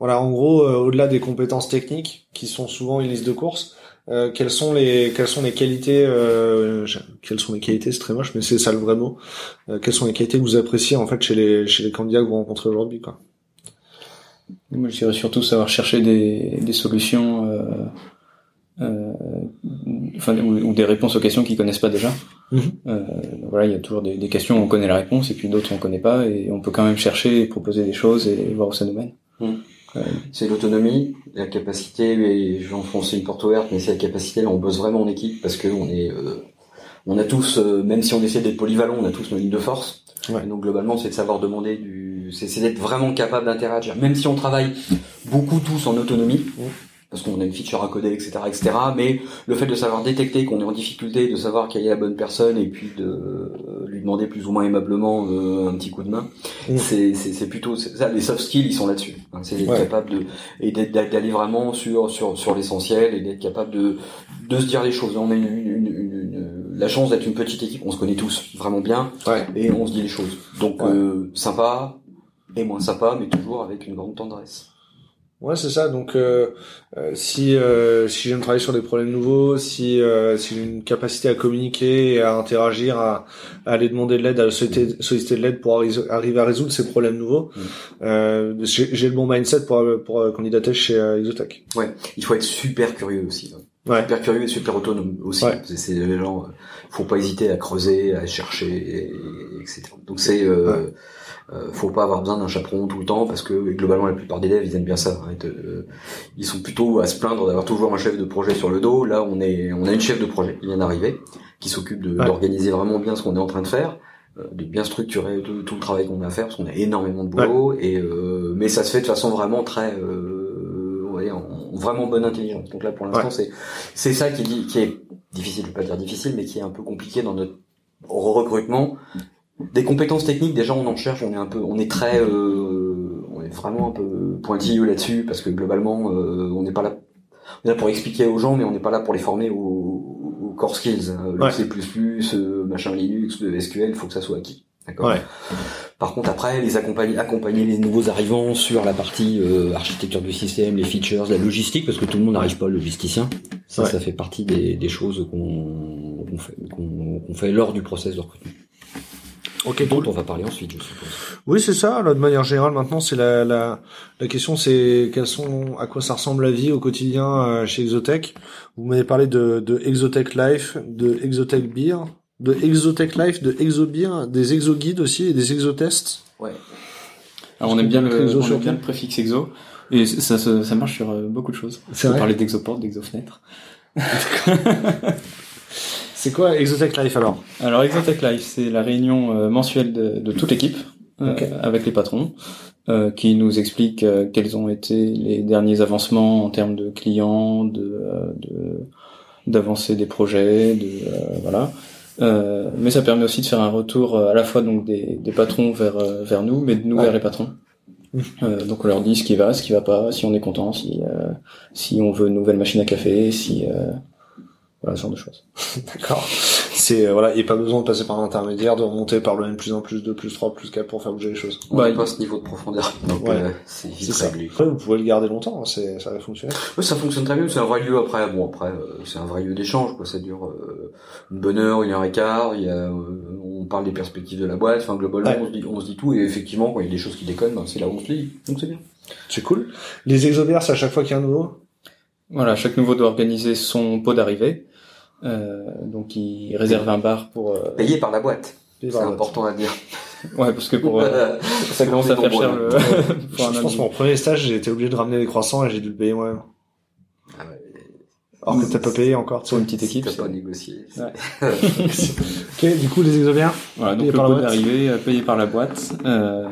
voilà, 0.00 0.20
en 0.20 0.30
gros, 0.30 0.62
euh, 0.62 0.76
au-delà 0.76 1.06
des 1.06 1.20
compétences 1.20 1.68
techniques 1.68 2.28
qui 2.34 2.48
sont 2.48 2.66
souvent 2.66 3.00
une 3.00 3.08
liste 3.08 3.26
de 3.26 3.32
courses, 3.32 3.76
euh, 4.08 4.32
quelles 4.32 4.50
sont 4.50 4.72
les 4.72 5.12
quelles 5.14 5.28
sont 5.28 5.42
les 5.42 5.52
qualités 5.52 6.02
quelles 7.22 7.38
sont 7.38 7.52
les 7.52 7.60
qualités 7.60 7.92
c'est 7.92 7.98
très 7.98 8.14
moche 8.14 8.34
mais 8.34 8.40
c'est 8.40 8.58
ça 8.58 8.72
le 8.72 8.78
vrai 8.78 8.96
mot 8.96 9.18
quelles 9.82 9.92
sont 9.92 10.06
les 10.06 10.14
qualités 10.14 10.38
que 10.38 10.42
vous 10.42 10.56
appréciez 10.56 10.96
en 10.96 11.06
fait 11.06 11.20
chez 11.20 11.34
les 11.34 11.66
chez 11.66 11.82
les 11.82 11.92
candidats 11.92 12.20
que 12.20 12.24
vous 12.24 12.36
rencontrez 12.36 12.70
aujourd'hui 12.70 13.02
quoi 13.02 13.20
moi 14.70 14.88
je 14.88 14.96
dirais 14.96 15.12
surtout 15.12 15.42
savoir 15.42 15.68
chercher 15.68 16.00
des 16.00 16.58
des 16.62 16.72
solutions 16.72 17.50
euh, 18.80 19.12
enfin, 20.16 20.36
ou, 20.38 20.72
des 20.72 20.84
réponses 20.84 21.16
aux 21.16 21.20
questions 21.20 21.42
qu'ils 21.42 21.56
connaissent 21.56 21.78
pas 21.78 21.88
déjà. 21.88 22.12
Mhm. 22.52 22.60
Euh, 22.86 23.02
voilà, 23.50 23.66
il 23.66 23.72
y 23.72 23.74
a 23.74 23.78
toujours 23.78 24.02
des, 24.02 24.16
des, 24.16 24.28
questions 24.28 24.58
où 24.58 24.62
on 24.62 24.68
connaît 24.68 24.86
la 24.86 24.96
réponse 24.96 25.30
et 25.30 25.34
puis 25.34 25.48
d'autres 25.48 25.72
on 25.74 25.78
connaît 25.78 25.98
pas 25.98 26.26
et 26.26 26.50
on 26.50 26.60
peut 26.60 26.70
quand 26.70 26.84
même 26.84 26.96
chercher 26.96 27.42
et 27.42 27.46
proposer 27.46 27.84
des 27.84 27.92
choses 27.92 28.28
et 28.28 28.54
voir 28.54 28.68
où 28.68 28.72
ça 28.72 28.84
nous 28.84 28.94
mène. 28.94 29.12
Mhm. 29.40 29.58
C'est 30.32 30.48
l'autonomie, 30.48 31.14
la 31.34 31.46
capacité, 31.46 32.12
et 32.12 32.60
je 32.60 32.68
vais 32.68 32.74
enfoncer 32.74 33.16
une 33.16 33.24
porte 33.24 33.42
ouverte, 33.44 33.68
mais 33.72 33.78
c'est 33.78 33.92
la 33.92 33.96
capacité, 33.96 34.42
là 34.42 34.48
on 34.48 34.58
bosse 34.58 34.78
vraiment 34.78 35.02
en 35.02 35.08
équipe 35.08 35.40
parce 35.40 35.56
que 35.56 35.68
on 35.68 35.88
est, 35.88 36.10
euh, 36.10 36.44
on 37.06 37.18
a 37.18 37.24
tous, 37.24 37.58
euh, 37.58 37.82
même 37.82 38.02
si 38.02 38.14
on 38.14 38.22
essaie 38.22 38.40
d'être 38.40 38.56
polyvalent, 38.56 38.96
on 39.00 39.04
a 39.04 39.10
tous 39.10 39.30
nos 39.30 39.38
lignes 39.38 39.50
de 39.50 39.58
force. 39.58 40.04
Ouais. 40.28 40.44
donc 40.44 40.60
globalement, 40.60 40.98
c'est 40.98 41.08
de 41.08 41.14
savoir 41.14 41.40
demander 41.40 41.76
du, 41.76 42.32
c'est 42.32 42.60
d'être 42.60 42.78
vraiment 42.78 43.14
capable 43.14 43.46
d'interagir. 43.46 43.96
Même 43.96 44.14
si 44.14 44.26
on 44.26 44.34
travaille 44.34 44.72
beaucoup 45.24 45.58
tous 45.58 45.86
en 45.86 45.96
autonomie, 45.96 46.44
parce 47.10 47.22
qu'on 47.22 47.40
a 47.40 47.44
une 47.44 47.52
feature 47.52 47.82
à 47.82 47.88
coder, 47.88 48.12
etc., 48.12 48.32
etc. 48.46 48.70
Mais 48.94 49.20
le 49.46 49.54
fait 49.54 49.66
de 49.66 49.74
savoir 49.74 50.02
détecter 50.02 50.44
qu'on 50.44 50.60
est 50.60 50.64
en 50.64 50.72
difficulté, 50.72 51.28
de 51.28 51.36
savoir 51.36 51.68
quelle 51.68 51.86
est 51.86 51.88
la 51.88 51.96
bonne 51.96 52.16
personne, 52.16 52.58
et 52.58 52.66
puis 52.66 52.90
de 52.96 53.86
lui 53.86 54.00
demander 54.00 54.26
plus 54.26 54.46
ou 54.46 54.52
moins 54.52 54.64
aimablement 54.64 55.26
euh, 55.30 55.70
un 55.70 55.74
petit 55.74 55.90
coup 55.90 56.02
de 56.02 56.10
main, 56.10 56.28
mm. 56.68 56.76
c'est 56.76 57.48
plutôt 57.48 57.76
ça. 57.76 58.08
Les 58.10 58.20
soft 58.20 58.40
skills, 58.40 58.66
ils 58.66 58.74
sont 58.74 58.86
là-dessus. 58.86 59.16
Hein, 59.32 59.40
c'est 59.42 59.56
d'être 59.56 59.74
capable 59.74 60.10
de 60.10 60.26
et 60.60 60.70
d'aller 60.70 61.30
vraiment 61.30 61.72
sur 61.72 62.10
sur 62.10 62.36
sur 62.38 62.54
l'essentiel 62.54 63.14
et 63.14 63.20
d'être 63.20 63.40
capable 63.40 63.70
de 63.70 63.96
de 64.48 64.58
se 64.58 64.66
dire 64.66 64.82
les 64.82 64.92
choses. 64.92 65.16
On 65.16 65.30
a 65.30 65.34
une, 65.34 65.46
une, 65.46 65.86
une, 65.86 66.66
la 66.76 66.88
chance 66.88 67.10
d'être 67.10 67.26
une 67.26 67.34
petite 67.34 67.62
équipe, 67.62 67.82
on 67.86 67.90
se 67.90 67.96
connaît 67.96 68.14
tous 68.14 68.54
vraiment 68.56 68.80
bien, 68.80 69.12
et 69.56 69.70
on 69.70 69.86
se 69.86 69.92
dit 69.92 70.02
les 70.02 70.08
choses. 70.08 70.36
Donc 70.60 70.82
euh, 70.82 71.30
sympa 71.34 71.96
et 72.56 72.64
moins 72.64 72.80
sympa, 72.80 73.16
mais 73.18 73.28
toujours 73.28 73.62
avec 73.62 73.86
une 73.86 73.94
grande 73.94 74.14
tendresse. 74.14 74.68
Ouais, 75.40 75.54
c'est 75.54 75.70
ça. 75.70 75.88
Donc, 75.88 76.16
euh, 76.16 76.48
euh, 76.96 77.12
si 77.14 77.54
euh, 77.54 78.08
si 78.08 78.28
j'aime 78.28 78.40
travailler 78.40 78.62
sur 78.62 78.72
des 78.72 78.82
problèmes 78.82 79.10
nouveaux, 79.10 79.56
si 79.56 80.00
si 80.36 80.54
j'ai 80.54 80.62
une 80.62 80.82
capacité 80.82 81.28
à 81.28 81.34
communiquer 81.34 82.14
et 82.14 82.22
à 82.22 82.34
interagir, 82.34 82.98
à, 82.98 83.26
aller 83.64 83.88
demander 83.88 84.18
de 84.18 84.22
l'aide, 84.24 84.40
à 84.40 84.50
solliciter, 84.50 84.96
solliciter 85.00 85.36
de 85.36 85.42
l'aide 85.42 85.60
pour 85.60 85.80
arriver 86.10 86.40
à 86.40 86.44
résoudre 86.44 86.72
ces 86.72 86.88
problèmes 86.90 87.18
nouveaux, 87.18 87.50
mmh. 87.56 88.64
j'ai 88.64 89.08
le 89.08 89.14
bon 89.14 89.28
mindset 89.28 89.64
pour 89.66 89.84
pour 90.04 90.32
candidater 90.32 90.74
chez 90.74 90.96
Exotech. 90.96 91.64
Ouais, 91.76 91.94
il 92.16 92.24
faut 92.24 92.34
être 92.34 92.42
super 92.42 92.94
curieux 92.96 93.24
aussi. 93.26 93.54
Ouais. 93.86 94.02
Super 94.02 94.20
curieux 94.20 94.42
et 94.42 94.48
super 94.48 94.76
autonome 94.76 95.16
aussi. 95.22 95.44
Ouais. 95.44 95.62
C'est 95.64 95.94
les 95.94 96.18
gens, 96.18 96.46
faut 96.90 97.04
pas 97.04 97.16
hésiter 97.16 97.50
à 97.50 97.56
creuser, 97.56 98.14
à 98.14 98.26
chercher, 98.26 99.12
etc. 99.60 99.82
Donc 100.06 100.20
c'est 100.20 100.44
euh, 101.50 101.70
faut 101.72 101.90
pas 101.90 102.02
avoir 102.02 102.20
besoin 102.20 102.36
d'un 102.36 102.46
chaperon 102.46 102.86
tout 102.88 102.98
le 102.98 103.06
temps 103.06 103.26
parce 103.26 103.40
que 103.40 103.54
globalement 103.72 104.06
la 104.06 104.12
plupart 104.12 104.38
des 104.38 104.50
devs 104.50 104.64
ils 104.64 104.76
aiment 104.76 104.84
bien 104.84 104.96
ça. 104.96 105.22
Hein, 105.24 105.34
euh, 105.44 105.86
ils 106.36 106.44
sont 106.44 106.60
plutôt 106.60 107.00
à 107.00 107.06
se 107.06 107.18
plaindre 107.18 107.46
d'avoir 107.46 107.64
toujours 107.64 107.94
un 107.94 107.96
chef 107.96 108.18
de 108.18 108.24
projet 108.24 108.54
sur 108.54 108.68
le 108.68 108.80
dos. 108.80 109.06
Là 109.06 109.22
on 109.22 109.40
est 109.40 109.72
on 109.72 109.86
a 109.86 109.92
une 109.92 110.00
chef 110.00 110.20
de 110.20 110.26
projet 110.26 110.58
qui 110.60 110.66
vient 110.66 110.76
d'arriver, 110.76 111.20
qui 111.58 111.70
s'occupe 111.70 112.02
d'organiser 112.02 112.70
vraiment 112.70 112.98
bien 112.98 113.16
ce 113.16 113.22
qu'on 113.22 113.34
est 113.36 113.40
en 113.40 113.46
train 113.46 113.62
de 113.62 113.66
faire, 113.66 113.98
euh, 114.38 114.44
de 114.52 114.64
bien 114.64 114.84
structurer 114.84 115.42
tout, 115.42 115.74
le 115.74 115.80
travail 115.80 116.06
qu'on 116.06 116.20
a 116.20 116.26
à 116.26 116.30
faire 116.30 116.44
parce 116.44 116.56
qu'on 116.56 116.66
a 116.66 116.74
énormément 116.74 117.24
de 117.24 117.30
boulot 117.30 117.72
et 117.78 117.96
euh, 117.96 118.52
mais 118.54 118.68
ça 118.68 118.84
se 118.84 118.90
fait 118.90 119.00
de 119.00 119.06
façon 119.06 119.30
vraiment 119.30 119.64
très 119.64 119.96
vraiment 121.78 122.06
bonne 122.06 122.24
intelligence. 122.24 122.68
Donc 122.70 122.82
là 122.82 122.92
pour 122.92 123.06
l'instant 123.06 123.30
c'est 123.30 123.50
c'est 123.94 124.12
ça 124.12 124.30
qui, 124.30 124.66
qui 124.66 124.78
est 124.78 125.00
difficile, 125.32 125.64
je 125.64 125.68
vais 125.68 125.74
pas 125.74 125.82
dire 125.84 125.96
difficile, 125.96 126.34
mais 126.36 126.44
qui 126.44 126.58
est 126.58 126.62
un 126.62 126.70
peu 126.70 126.82
compliqué 126.82 127.22
dans 127.22 127.34
notre 127.34 127.58
recrutement 128.08 128.96
des 129.72 129.84
compétences 129.84 130.24
techniques, 130.24 130.54
déjà 130.54 130.74
on 130.74 130.86
en 130.86 130.96
cherche, 130.96 131.22
on 131.22 131.32
est 131.32 131.36
un 131.36 131.46
peu, 131.46 131.58
on 131.58 131.78
est 131.78 131.90
très, 131.90 132.20
euh, 132.20 133.24
on 133.32 133.42
est 133.42 133.54
vraiment 133.54 133.88
un 133.88 133.92
peu 133.92 134.38
pointilleux 134.42 134.84
là-dessus 134.84 135.24
parce 135.24 135.42
que 135.42 135.50
globalement 135.50 136.12
euh, 136.12 136.50
on 136.52 136.62
n'est 136.62 136.72
pas 136.72 136.82
là, 136.82 136.96
on 137.64 137.68
est 137.68 137.72
là 137.72 137.74
pour 137.74 137.88
expliquer 137.88 138.26
aux 138.26 138.38
gens, 138.38 138.56
mais 138.56 138.64
on 138.64 138.70
n'est 138.70 138.80
pas 138.80 138.90
là 138.90 139.00
pour 139.00 139.14
les 139.14 139.20
former 139.20 139.50
aux, 139.50 140.54
core 140.56 140.74
skills, 140.74 141.10
hein. 141.10 141.34
le 141.36 141.50
C++, 141.52 141.68
euh, 142.34 142.64
machin 142.64 142.92
Linux, 142.92 143.40
le 143.40 143.60
SQL, 143.60 143.90
il 143.90 143.94
faut 143.94 144.08
que 144.08 144.12
ça 144.12 144.20
soit 144.20 144.38
acquis. 144.38 144.66
D'accord. 144.88 145.14
Par 145.98 146.14
contre, 146.14 146.30
après, 146.30 146.60
les 146.60 146.76
accompagner, 146.76 147.18
accompagner 147.18 147.64
les 147.64 147.78
nouveaux 147.78 148.08
arrivants 148.08 148.54
sur 148.54 148.84
la 148.84 148.92
partie 148.92 149.40
architecture 149.74 150.20
du 150.20 150.32
système, 150.32 150.76
les 150.76 150.84
features, 150.84 151.28
la 151.28 151.38
logistique, 151.38 151.86
parce 151.86 151.98
que 151.98 152.06
tout 152.06 152.18
le 152.18 152.24
monde 152.24 152.34
n'arrive 152.34 152.56
pas, 152.56 152.66
le 152.66 152.74
logisticien. 152.74 153.28
Ça, 153.66 153.84
ça 153.84 154.00
fait 154.00 154.12
partie 154.12 154.44
des, 154.44 154.88
choses 154.88 155.28
qu'on 155.30 156.38
fait, 156.38 156.56
qu'on 156.70 157.34
fait 157.34 157.52
lors 157.52 157.72
du 157.72 157.82
process 157.82 158.16
de 158.16 158.20
recrutement. 158.20 158.52
Ok, 159.64 159.86
dont 159.88 160.02
on 160.06 160.12
va 160.12 160.22
parler 160.22 160.44
ensuite, 160.44 160.72
je 160.72 160.82
suppose. 160.82 161.08
Oui, 161.46 161.60
c'est 161.60 161.74
ça. 161.74 162.02
de 162.02 162.14
manière 162.14 162.44
générale, 162.44 162.72
maintenant, 162.72 163.00
c'est 163.00 163.16
la, 163.16 163.44
la, 163.44 163.80
la 164.20 164.26
question, 164.28 164.56
c'est 164.56 165.10
quels 165.12 165.26
sont, 165.26 165.76
à 165.78 165.86
quoi 165.86 166.00
ça 166.00 166.14
ressemble 166.14 166.44
la 166.44 166.50
vie 166.50 166.72
au 166.72 166.78
quotidien 166.78 167.44
euh, 167.44 167.66
chez 167.66 167.82
Exotech? 167.82 168.34
Vous 168.76 168.84
m'avez 168.84 169.04
parlé 169.04 169.26
de, 169.26 169.60
de 169.60 169.80
Exotech 169.84 170.34
Life, 170.34 170.76
de 170.86 171.18
Exotech 171.22 171.72
Beer, 171.72 171.98
de 172.40 172.54
Exotech 172.62 173.16
Life, 173.16 173.42
de 173.42 173.56
Exobeer, 173.58 174.26
des 174.28 174.54
exoguides 174.54 175.00
aussi 175.00 175.26
et 175.26 175.32
des 175.32 175.52
exotests. 175.52 176.22
Ouais. 176.38 176.52
Alors 177.60 177.72
on 177.72 177.78
aime 177.78 177.88
bien 177.88 178.00
le, 178.00 178.36
on 178.36 178.42
aime 178.42 178.58
bien 178.58 178.72
le 178.72 178.78
préfixe 178.78 179.18
exo. 179.18 179.50
Et 179.90 180.04
ça, 180.04 180.38
ça, 180.38 180.62
ça 180.62 180.74
marche 180.74 180.96
sur 180.96 181.10
euh, 181.10 181.28
beaucoup 181.28 181.50
de 181.50 181.56
choses. 181.56 181.80
On 181.88 181.92
peut 181.92 182.18
parler 182.18 182.34
d'exoport, 182.34 182.78
d'exofenêtre. 182.78 183.40
C'est 186.20 186.32
quoi 186.32 186.56
Exotech 186.56 186.96
Life 186.96 187.16
alors? 187.16 187.44
Alors 187.60 187.84
Exotech 187.84 188.20
Life, 188.22 188.42
c'est 188.42 188.70
la 188.70 188.82
réunion 188.82 189.38
euh, 189.38 189.48
mensuelle 189.48 189.92
de, 189.92 190.18
de 190.18 190.32
toute 190.32 190.50
l'équipe 190.50 190.76
euh, 191.20 191.36
avec 191.62 191.86
les 191.86 191.92
patrons 191.92 192.32
euh, 192.88 193.12
qui 193.12 193.36
nous 193.36 193.60
expliquent 193.60 194.04
quels 194.32 194.56
ont 194.56 194.68
été 194.68 195.06
les 195.06 195.42
derniers 195.42 195.80
avancements 195.80 196.44
en 196.44 196.50
termes 196.50 196.74
de 196.74 196.90
clients, 196.90 197.64
de 197.64 198.02
d'avancée 199.46 199.94
des 199.94 200.06
projets, 200.06 200.74
de 200.74 200.88
voilà. 201.42 201.70
Mais 202.20 202.90
ça 202.90 203.02
permet 203.02 203.24
aussi 203.24 203.40
de 203.40 203.46
faire 203.46 203.60
un 203.60 203.70
retour 203.70 204.18
à 204.18 204.34
la 204.34 204.44
fois 204.44 204.62
donc 204.62 204.84
des, 204.84 205.18
des 205.20 205.32
patrons 205.32 205.72
vers 205.72 205.98
vers 205.98 206.42
nous, 206.42 206.60
mais 206.60 206.76
de 206.76 206.86
nous 206.86 206.98
vers 206.98 207.12
les 207.12 207.20
patrons. 207.20 207.50
Mmh. 208.12 208.22
donc 208.68 208.84
on 208.84 208.88
leur 208.88 209.02
dit 209.02 209.16
ce 209.16 209.24
qui 209.24 209.36
va, 209.36 209.52
ce 209.52 209.62
qui 209.62 209.72
va 209.72 209.80
pas, 209.80 210.12
si 210.12 210.24
on 210.24 210.34
est 210.34 210.40
content, 210.40 210.72
si 210.72 211.00
si 211.72 212.00
on 212.00 212.10
veut 212.10 212.28
une 212.28 212.34
nouvelle 212.34 212.56
machine 212.56 212.80
à 212.80 212.84
café, 212.84 213.30
si 213.30 213.64
Voilà, 214.82 214.96
ce 214.96 215.02
genre 215.02 215.10
de 215.10 215.16
choses. 215.16 215.44
D'accord. 215.92 216.24
C'est 216.28 217.06
euh, 217.06 217.12
voilà, 217.12 217.34
et 217.34 217.42
pas 217.42 217.56
besoin 217.56 217.80
de 217.80 217.84
passer 217.84 218.04
par 218.06 218.20
l'intermédiaire, 218.20 218.76
de 218.76 218.82
remonter 218.84 219.20
par 219.20 219.34
le 219.34 219.44
N 219.46 219.56
plus 219.56 219.72
1, 219.74 219.80
plus 219.80 220.04
2, 220.04 220.14
plus 220.14 220.32
3, 220.32 220.54
plus 220.54 220.70
4 220.70 220.86
pour 220.86 221.02
faire 221.02 221.12
bouger 221.12 221.30
les 221.30 221.34
choses. 221.34 221.58
On 221.72 221.76
Bah, 221.76 221.90
pas 221.92 222.06
ce 222.06 222.20
niveau 222.20 222.38
de 222.38 222.44
profondeur. 222.44 222.94
Donc, 223.08 223.24
Ouais. 223.26 223.30
euh, 223.42 223.48
c'est 223.66 223.88
vite 223.88 223.98
C'est 224.06 224.12
ça. 224.12 224.28
réglé. 224.30 224.46
Après, 224.48 224.64
vous 224.66 224.76
pouvez 224.76 224.98
le 224.98 225.04
garder 225.04 225.26
longtemps, 225.26 225.60
hein, 225.62 225.64
c'est 225.66 225.98
ça 225.98 226.10
va 226.12 226.20
fonctionner. 226.20 226.54
Ouais, 226.76 226.84
ça 226.84 226.94
fonctionne 226.94 227.24
très 227.24 227.34
bien. 227.34 227.48
C'est 227.48 227.58
un 227.58 227.64
vrai 227.64 227.82
lieu 227.82 227.98
après. 227.98 228.30
Bon, 228.30 228.46
après, 228.46 228.68
euh, 228.68 229.00
c'est 229.04 229.18
un 229.18 229.26
vrai 229.26 229.42
lieu 229.42 229.54
d'échange. 229.54 229.96
Quoi. 229.96 230.06
Ça 230.06 230.20
dure 230.20 230.46
euh, 230.46 230.92
une 231.32 231.40
bonne 231.40 231.58
heure, 231.58 231.82
une 231.82 231.90
heure 231.90 232.04
et 232.04 232.12
quart. 232.12 232.54
Il 232.54 232.62
y 232.62 232.68
a, 232.70 232.74
euh, 232.76 232.92
on 233.42 233.64
parle 233.64 233.84
des 233.84 233.90
perspectives 233.90 234.38
de 234.40 234.46
la 234.46 234.54
boîte. 234.54 234.80
Enfin, 234.82 234.94
globalement, 234.94 235.28
Ouais. 235.30 235.38
on, 235.42 235.46
se 235.46 235.50
dit, 235.52 235.64
on 235.68 235.80
se 235.80 235.86
dit 235.86 235.96
tout. 235.96 236.14
Et 236.14 236.18
effectivement, 236.18 236.70
quand 236.72 236.78
il 236.80 236.86
y 236.86 236.88
a 236.88 236.92
des 236.92 236.98
choses 236.98 237.16
qui 237.16 237.24
déconnent, 237.24 237.54
ben, 237.56 237.64
c'est 237.66 237.80
là 237.80 237.88
où 237.88 237.94
on 237.94 237.98
se 237.98 238.12
lit. 238.12 238.30
Donc 238.46 238.60
c'est 238.60 238.66
bien. 238.66 238.78
C'est 239.28 239.42
cool. 239.42 239.72
Les 240.06 240.28
exobers, 240.28 240.62
c'est 240.62 240.72
à 240.72 240.76
chaque 240.76 240.92
fois 240.92 241.02
qu'il 241.02 241.10
y 241.12 241.14
a 241.14 241.18
un 241.18 241.22
nouveau? 241.22 241.58
Voilà, 242.30 242.54
chaque 242.56 242.76
nouveau 242.76 242.94
doit 242.94 243.08
organiser 243.08 243.54
son 243.56 244.00
pot 244.00 244.12
d'arrivée. 244.14 244.66
Euh, 245.24 245.64
donc 245.84 246.14
il 246.16 246.56
réserve 246.56 246.88
un 246.88 246.98
bar 246.98 247.30
pour... 247.30 247.52
euh, 247.52 247.70
Payé 247.76 247.98
par 247.98 248.10
la 248.10 248.20
boîte. 248.20 248.54
C'est 248.80 248.94
important 248.96 249.44
à 249.44 249.52
dire. 249.52 249.70
Ouais, 250.36 250.52
parce 250.52 250.68
que 250.68 250.76
pour... 250.76 251.00
euh, 251.00 251.36
ça 251.72 251.86
commence 251.86 252.10
à 252.10 252.16
faire 252.16 252.32
cher 252.32 252.54
le... 252.54 252.68
pour 253.36 253.46
un 253.48 253.52
Je 253.52 253.60
pense 253.60 253.74
que 253.74 253.78
mon 253.78 253.88
premier 253.88 254.16
stage, 254.16 254.42
j'ai 254.42 254.54
été 254.56 254.70
obligé 254.70 254.88
de 254.88 254.96
ramener 254.96 255.18
les 255.18 255.26
croissants 255.26 255.64
et 255.64 255.70
j'ai 255.70 255.80
dû 255.80 255.88
le 255.88 255.94
payer 255.94 256.12
moi-même. 256.12 256.40
Ah 257.38 257.42
ouais. 257.50 257.60
Alors 258.46 258.60
que 258.60 258.72
t'as 258.72 258.78
pas 258.78 258.90
payé 258.92 259.14
encore. 259.16 259.42
Pour 259.42 259.58
une 259.58 259.64
petite 259.64 259.82
équipe. 259.82 260.04
T'as 260.04 260.12
c'est- 260.12 260.22
pas 260.22 260.28
négocié. 260.28 260.86
Ouais. 260.96 261.12
ok, 262.62 262.78
du 262.80 262.88
coup, 262.88 263.02
les 263.02 263.16
exobers. 263.18 263.52
Voilà, 263.76 263.92
donc 263.94 264.00
Payé 264.02 264.12
le 264.12 264.16
par 264.16 264.28
la 264.28 264.34
pot 264.36 264.40
boîte. 264.40 264.50
d'arrivée 264.52 264.88
euh, 264.88 264.96
payé 264.98 265.22
par 265.22 265.36
la 265.36 265.46
boîte. 265.46 265.92
Euh, 266.04 266.48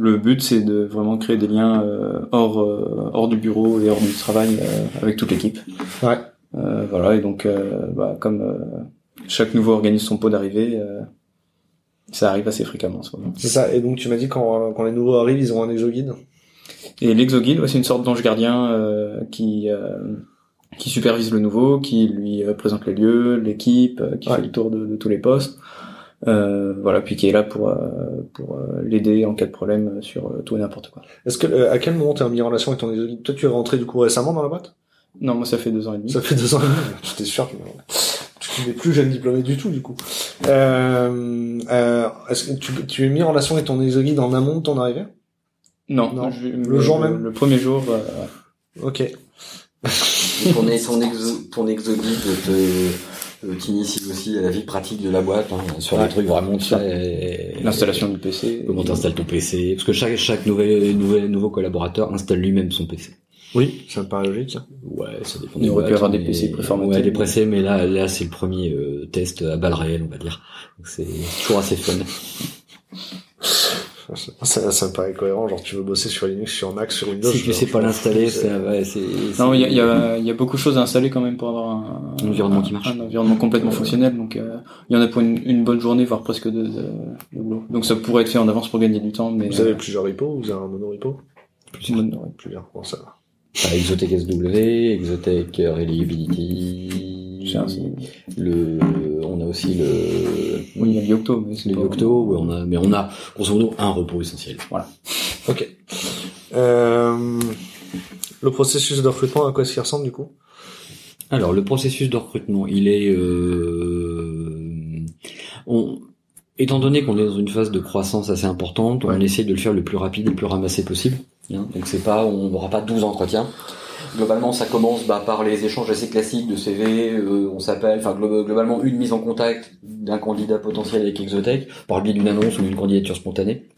le 0.00 0.16
but 0.18 0.42
c'est 0.42 0.60
de 0.60 0.84
vraiment 0.84 1.16
créer 1.18 1.36
des 1.38 1.48
liens 1.48 1.82
euh, 1.82 2.20
hors 2.32 2.60
euh, 2.60 3.10
hors 3.14 3.28
du 3.28 3.36
bureau 3.38 3.80
et 3.80 3.88
hors 3.90 4.00
du 4.00 4.12
travail 4.12 4.58
euh, 4.60 4.84
avec 5.02 5.16
toute 5.16 5.30
l'équipe. 5.30 5.58
Ouais. 6.02 6.18
Euh, 6.54 6.86
voilà 6.90 7.14
et 7.14 7.20
donc 7.20 7.46
euh, 7.46 7.86
bah, 7.94 8.16
comme 8.20 8.42
euh, 8.42 8.58
chaque 9.26 9.54
nouveau 9.54 9.72
organise 9.72 10.02
son 10.02 10.18
pot 10.18 10.28
d'arrivée, 10.30 10.78
euh, 10.78 11.00
ça 12.10 12.28
arrive 12.30 12.46
assez 12.48 12.64
fréquemment 12.64 12.98
en 12.98 13.02
ce 13.02 13.16
moment. 13.16 13.32
C'est 13.36 13.48
ça. 13.48 13.72
Et 13.72 13.80
donc, 13.80 13.96
tu 13.96 14.08
m'as 14.08 14.16
dit 14.16 14.28
quand, 14.28 14.72
quand 14.74 14.82
les 14.84 14.92
nouveaux 14.92 15.16
arrivent, 15.16 15.38
ils 15.38 15.52
ont 15.54 15.62
un 15.62 15.70
exoguide. 15.70 16.12
Et 17.00 17.14
l'exoguide, 17.14 17.58
ouais, 17.60 17.68
c'est 17.68 17.78
une 17.78 17.84
sorte 17.84 18.02
d'ange 18.04 18.22
gardien 18.22 18.70
euh, 18.72 19.20
qui 19.30 19.70
euh, 19.70 19.98
qui 20.78 20.90
supervise 20.90 21.32
le 21.32 21.38
nouveau, 21.38 21.80
qui 21.80 22.08
lui 22.08 22.42
présente 22.58 22.86
les 22.86 22.94
lieux, 22.94 23.36
l'équipe, 23.36 24.02
qui 24.20 24.28
Ouais. 24.28 24.36
fait 24.36 24.42
le 24.42 24.50
tour 24.50 24.70
de, 24.70 24.84
de 24.86 24.96
tous 24.96 25.08
les 25.08 25.18
postes. 25.18 25.58
Euh, 26.28 26.72
voilà, 26.80 27.00
puis 27.00 27.16
qui 27.16 27.28
est 27.28 27.32
là 27.32 27.42
pour 27.42 27.68
euh, 27.68 27.76
pour 28.34 28.54
euh, 28.56 28.80
l'aider 28.84 29.24
en 29.24 29.34
cas 29.34 29.46
de 29.46 29.50
problème 29.50 30.00
sur 30.02 30.32
tout 30.44 30.56
et 30.56 30.60
n'importe 30.60 30.90
quoi. 30.90 31.02
Est-ce 31.26 31.36
que, 31.38 31.46
euh, 31.46 31.72
à 31.72 31.78
quel 31.78 31.94
moment 31.94 32.14
t'es 32.14 32.28
mis 32.28 32.40
en 32.42 32.46
relation 32.46 32.70
avec 32.72 32.80
ton 32.80 32.90
exoguide? 32.92 33.22
Toi, 33.22 33.34
tu 33.34 33.46
es 33.46 33.48
rentré 33.48 33.76
du 33.78 33.86
coup 33.86 33.98
récemment 33.98 34.32
dans 34.32 34.42
la 34.42 34.48
boîte? 34.48 34.74
Non, 35.20 35.34
moi 35.34 35.46
ça 35.46 35.58
fait 35.58 35.70
deux 35.70 35.86
ans 35.88 35.94
et 35.94 35.98
demi. 35.98 36.10
Ça 36.10 36.20
fait 36.22 36.34
deux 36.34 36.54
ans 36.54 36.60
et 36.60 36.64
demi. 36.64 36.74
J'étais 37.02 37.24
sûr 37.24 37.48
que 37.50 37.56
tu 38.40 38.66
n'es 38.66 38.72
plus 38.72 38.92
jeune 38.92 39.10
diplômé 39.10 39.42
du 39.42 39.56
tout, 39.56 39.70
du 39.70 39.80
coup. 39.82 39.94
Euh, 40.48 41.60
euh, 41.70 42.08
est-ce 42.28 42.44
que 42.44 42.52
tu, 42.58 42.72
tu 42.86 43.04
es 43.06 43.08
mis 43.08 43.22
en 43.22 43.30
relation 43.30 43.54
avec 43.54 43.66
ton 43.66 43.80
exoguide 43.80 44.18
en 44.18 44.32
amont 44.34 44.56
de 44.56 44.62
ton 44.62 44.78
arrivée? 44.80 45.04
Non, 45.88 46.12
Non. 46.12 46.30
je- 46.30 46.48
Le 46.48 46.80
jour 46.80 46.98
même? 46.98 47.22
Le 47.22 47.32
premier 47.32 47.58
jour. 47.58 47.84
euh. 47.90 47.98
Ok. 48.82 49.02
ton, 50.44 50.52
ton, 50.62 50.68
exo, 50.68 51.38
ton 51.52 51.66
exoguide 51.66 52.18
te, 52.44 52.50
euh, 53.46 53.54
t'initie 53.58 54.02
aussi 54.10 54.38
à 54.38 54.42
la 54.42 54.50
vie 54.50 54.62
pratique 54.62 55.02
de 55.02 55.10
la 55.10 55.20
boîte, 55.20 55.52
hein, 55.52 55.58
sur 55.78 55.98
Ouais. 55.98 56.04
des 56.04 56.08
trucs 56.10 56.26
vraiment 56.26 56.56
très... 56.56 57.54
L'installation 57.62 58.08
du 58.08 58.18
PC. 58.18 58.64
Comment 58.66 58.84
t'installes 58.84 59.14
ton 59.14 59.24
PC 59.24 59.74
Parce 59.74 59.84
que 59.84 59.92
chaque, 59.92 60.16
chaque 60.16 60.46
nouvel, 60.46 60.96
nouvel, 60.96 61.26
nouveau 61.30 61.50
collaborateur 61.50 62.12
installe 62.14 62.38
lui-même 62.38 62.70
son 62.72 62.86
PC. 62.86 63.14
Oui, 63.54 63.84
ça 63.88 64.02
me 64.02 64.08
paraît 64.08 64.26
logique. 64.28 64.56
Ouais, 64.82 65.18
ça 65.22 65.38
dépend 65.38 65.60
Il 65.60 65.68
aurait 65.70 65.86
pu 65.86 65.94
avoir 65.94 66.10
des 66.10 66.18
PC 66.20 66.50
préformatés. 66.52 66.90
Ouais, 66.96 67.02
des 67.02 67.10
PC, 67.12 67.44
mais 67.46 67.60
là, 67.60 67.86
là, 67.86 68.08
c'est 68.08 68.24
le 68.24 68.30
premier 68.30 68.72
euh, 68.72 69.06
test 69.12 69.42
à 69.42 69.56
balles 69.56 69.74
réelles, 69.74 70.02
on 70.06 70.10
va 70.10 70.18
dire. 70.18 70.40
Donc 70.78 70.86
c'est 70.88 71.06
toujours 71.42 71.58
assez 71.58 71.76
fun. 71.76 71.92
Ça, 74.42 74.70
ça 74.72 74.88
me 74.88 74.92
paraît 74.92 75.14
cohérent. 75.14 75.48
Genre, 75.48 75.62
tu 75.62 75.76
veux 75.76 75.82
bosser 75.82 76.08
sur 76.10 76.26
Linux, 76.26 76.52
sur 76.52 76.74
Mac, 76.74 76.92
sur 76.92 77.08
Windows. 77.08 77.30
si 77.30 77.42
tu 77.42 77.52
sais 77.52 77.66
pas 77.66 77.80
l'installer, 77.80 78.28
c'est, 78.28 78.54
ouais, 78.54 78.84
c'est, 78.84 79.00
Non, 79.38 79.54
il 79.54 79.60
y 79.60 79.64
a, 79.64 79.68
il 79.68 79.74
y, 79.74 79.80
a, 79.80 80.18
il 80.18 80.24
y 80.26 80.30
a 80.30 80.34
beaucoup 80.34 80.56
de 80.56 80.60
choses 80.60 80.76
à 80.76 80.82
installer 80.82 81.08
quand 81.08 81.20
même 81.22 81.36
pour 81.38 81.48
avoir 81.48 81.68
un, 81.70 82.16
Un 82.22 82.28
environnement 82.28 82.58
un- 82.58 82.62
qui 82.62 82.72
marche. 82.74 82.88
Un 82.88 83.00
environnement 83.00 83.36
complètement 83.36 83.70
fonctionnel. 83.70 84.14
Donc, 84.16 84.36
euh, 84.36 84.58
il 84.90 84.96
y 84.96 84.98
en 84.98 85.02
a 85.02 85.06
pour 85.08 85.22
une, 85.22 85.38
une 85.48 85.64
bonne 85.64 85.80
journée, 85.80 86.04
voire 86.04 86.22
presque 86.22 86.48
deux 86.48 86.64
de, 86.64 86.82
de 87.32 87.40
boulot. 87.40 87.64
Donc, 87.70 87.86
ça 87.86 87.96
pourrait 87.96 88.22
être 88.24 88.28
fait 88.28 88.38
en 88.38 88.48
avance 88.48 88.68
pour 88.68 88.80
gagner 88.80 89.00
du 89.00 89.12
temps, 89.12 89.30
mais 89.30 89.48
Vous 89.48 89.60
avez 89.60 89.74
plusieurs 89.74 90.04
repos 90.04 90.40
Vous 90.42 90.50
avez 90.50 90.60
un 90.60 90.68
mono 90.68 90.90
repo 90.90 91.20
Plusieurs. 91.72 92.00
Ouais. 92.00 92.10
Plusieurs. 92.36 92.68
Bon, 92.74 92.82
ça 92.82 92.98
va. 92.98 93.16
T'as 93.54 93.74
Exotech 93.74 94.10
SW, 94.18 94.56
Exotech 94.56 95.60
euh, 95.60 95.74
Reliability, 95.74 96.88
le, 98.36 98.78
on 99.22 99.40
a 99.40 99.44
aussi 99.44 99.74
le, 99.74 100.64
Oui, 100.76 100.90
il 100.90 100.94
y 100.94 100.98
a 100.98 101.02
Yocto, 101.02 101.44
mais 101.46 101.54
c'est 101.54 101.68
le 101.68 101.74
Yocto, 101.74 102.24
ouais, 102.24 102.36
on 102.40 102.50
a, 102.50 102.64
mais 102.64 102.76
on 102.78 102.92
a, 102.92 103.10
grosso 103.34 103.52
modo, 103.54 103.74
un 103.78 103.90
repos 103.90 104.20
essentiel. 104.22 104.56
Ok. 105.48 105.68
Euh, 106.54 107.40
le 108.40 108.50
processus 108.50 109.02
de 109.02 109.08
recrutement, 109.08 109.46
à 109.46 109.52
quoi 109.52 109.62
est-ce 109.62 109.72
qu'il 109.72 109.82
ressemble 109.82 110.04
du 110.04 110.12
coup? 110.12 110.32
Alors, 111.30 111.52
le 111.52 111.64
processus 111.64 112.10
de 112.10 112.16
recrutement, 112.16 112.66
il 112.66 112.88
est, 112.88 113.08
euh, 113.08 115.00
on, 115.66 116.00
étant 116.58 116.78
donné 116.78 117.04
qu'on 117.04 117.18
est 117.18 117.24
dans 117.24 117.38
une 117.38 117.48
phase 117.48 117.70
de 117.70 117.80
croissance 117.80 118.30
assez 118.30 118.44
importante, 118.44 119.04
on 119.04 119.20
essaie 119.20 119.44
de 119.44 119.52
le 119.52 119.58
faire 119.58 119.72
le 119.72 119.82
plus 119.82 119.96
rapide 119.96 120.26
et 120.26 120.30
le 120.30 120.36
plus 120.36 120.46
ramassé 120.46 120.84
possible. 120.84 121.18
Hein. 121.50 121.66
Donc 121.74 121.86
c'est 121.86 122.02
pas, 122.02 122.24
on 122.24 122.48
n'aura 122.50 122.68
pas 122.68 122.80
12 122.80 123.04
entretiens. 123.04 123.46
Globalement, 124.16 124.52
ça 124.52 124.66
commence 124.66 125.04
bah, 125.06 125.22
par 125.24 125.44
les 125.44 125.64
échanges 125.64 125.88
assez 125.90 126.08
classiques 126.10 126.48
de 126.48 126.56
CV. 126.56 127.12
euh, 127.12 127.50
on 127.54 127.60
s'appelle, 127.60 127.98
enfin 128.00 128.14
glo- 128.14 128.44
globalement, 128.44 128.82
une 128.82 128.96
mise 128.96 129.12
en 129.12 129.18
contact 129.20 129.72
d'un 129.82 130.18
candidat 130.18 130.58
potentiel 130.58 131.02
avec 131.02 131.20
Exotech 131.20 131.68
par 131.86 131.98
le 131.98 132.04
biais 132.04 132.12
d'une 132.12 132.28
annonce 132.28 132.58
ou 132.58 132.62
d'une 132.62 132.74
candidature 132.76 133.16
spontanée. 133.16 133.68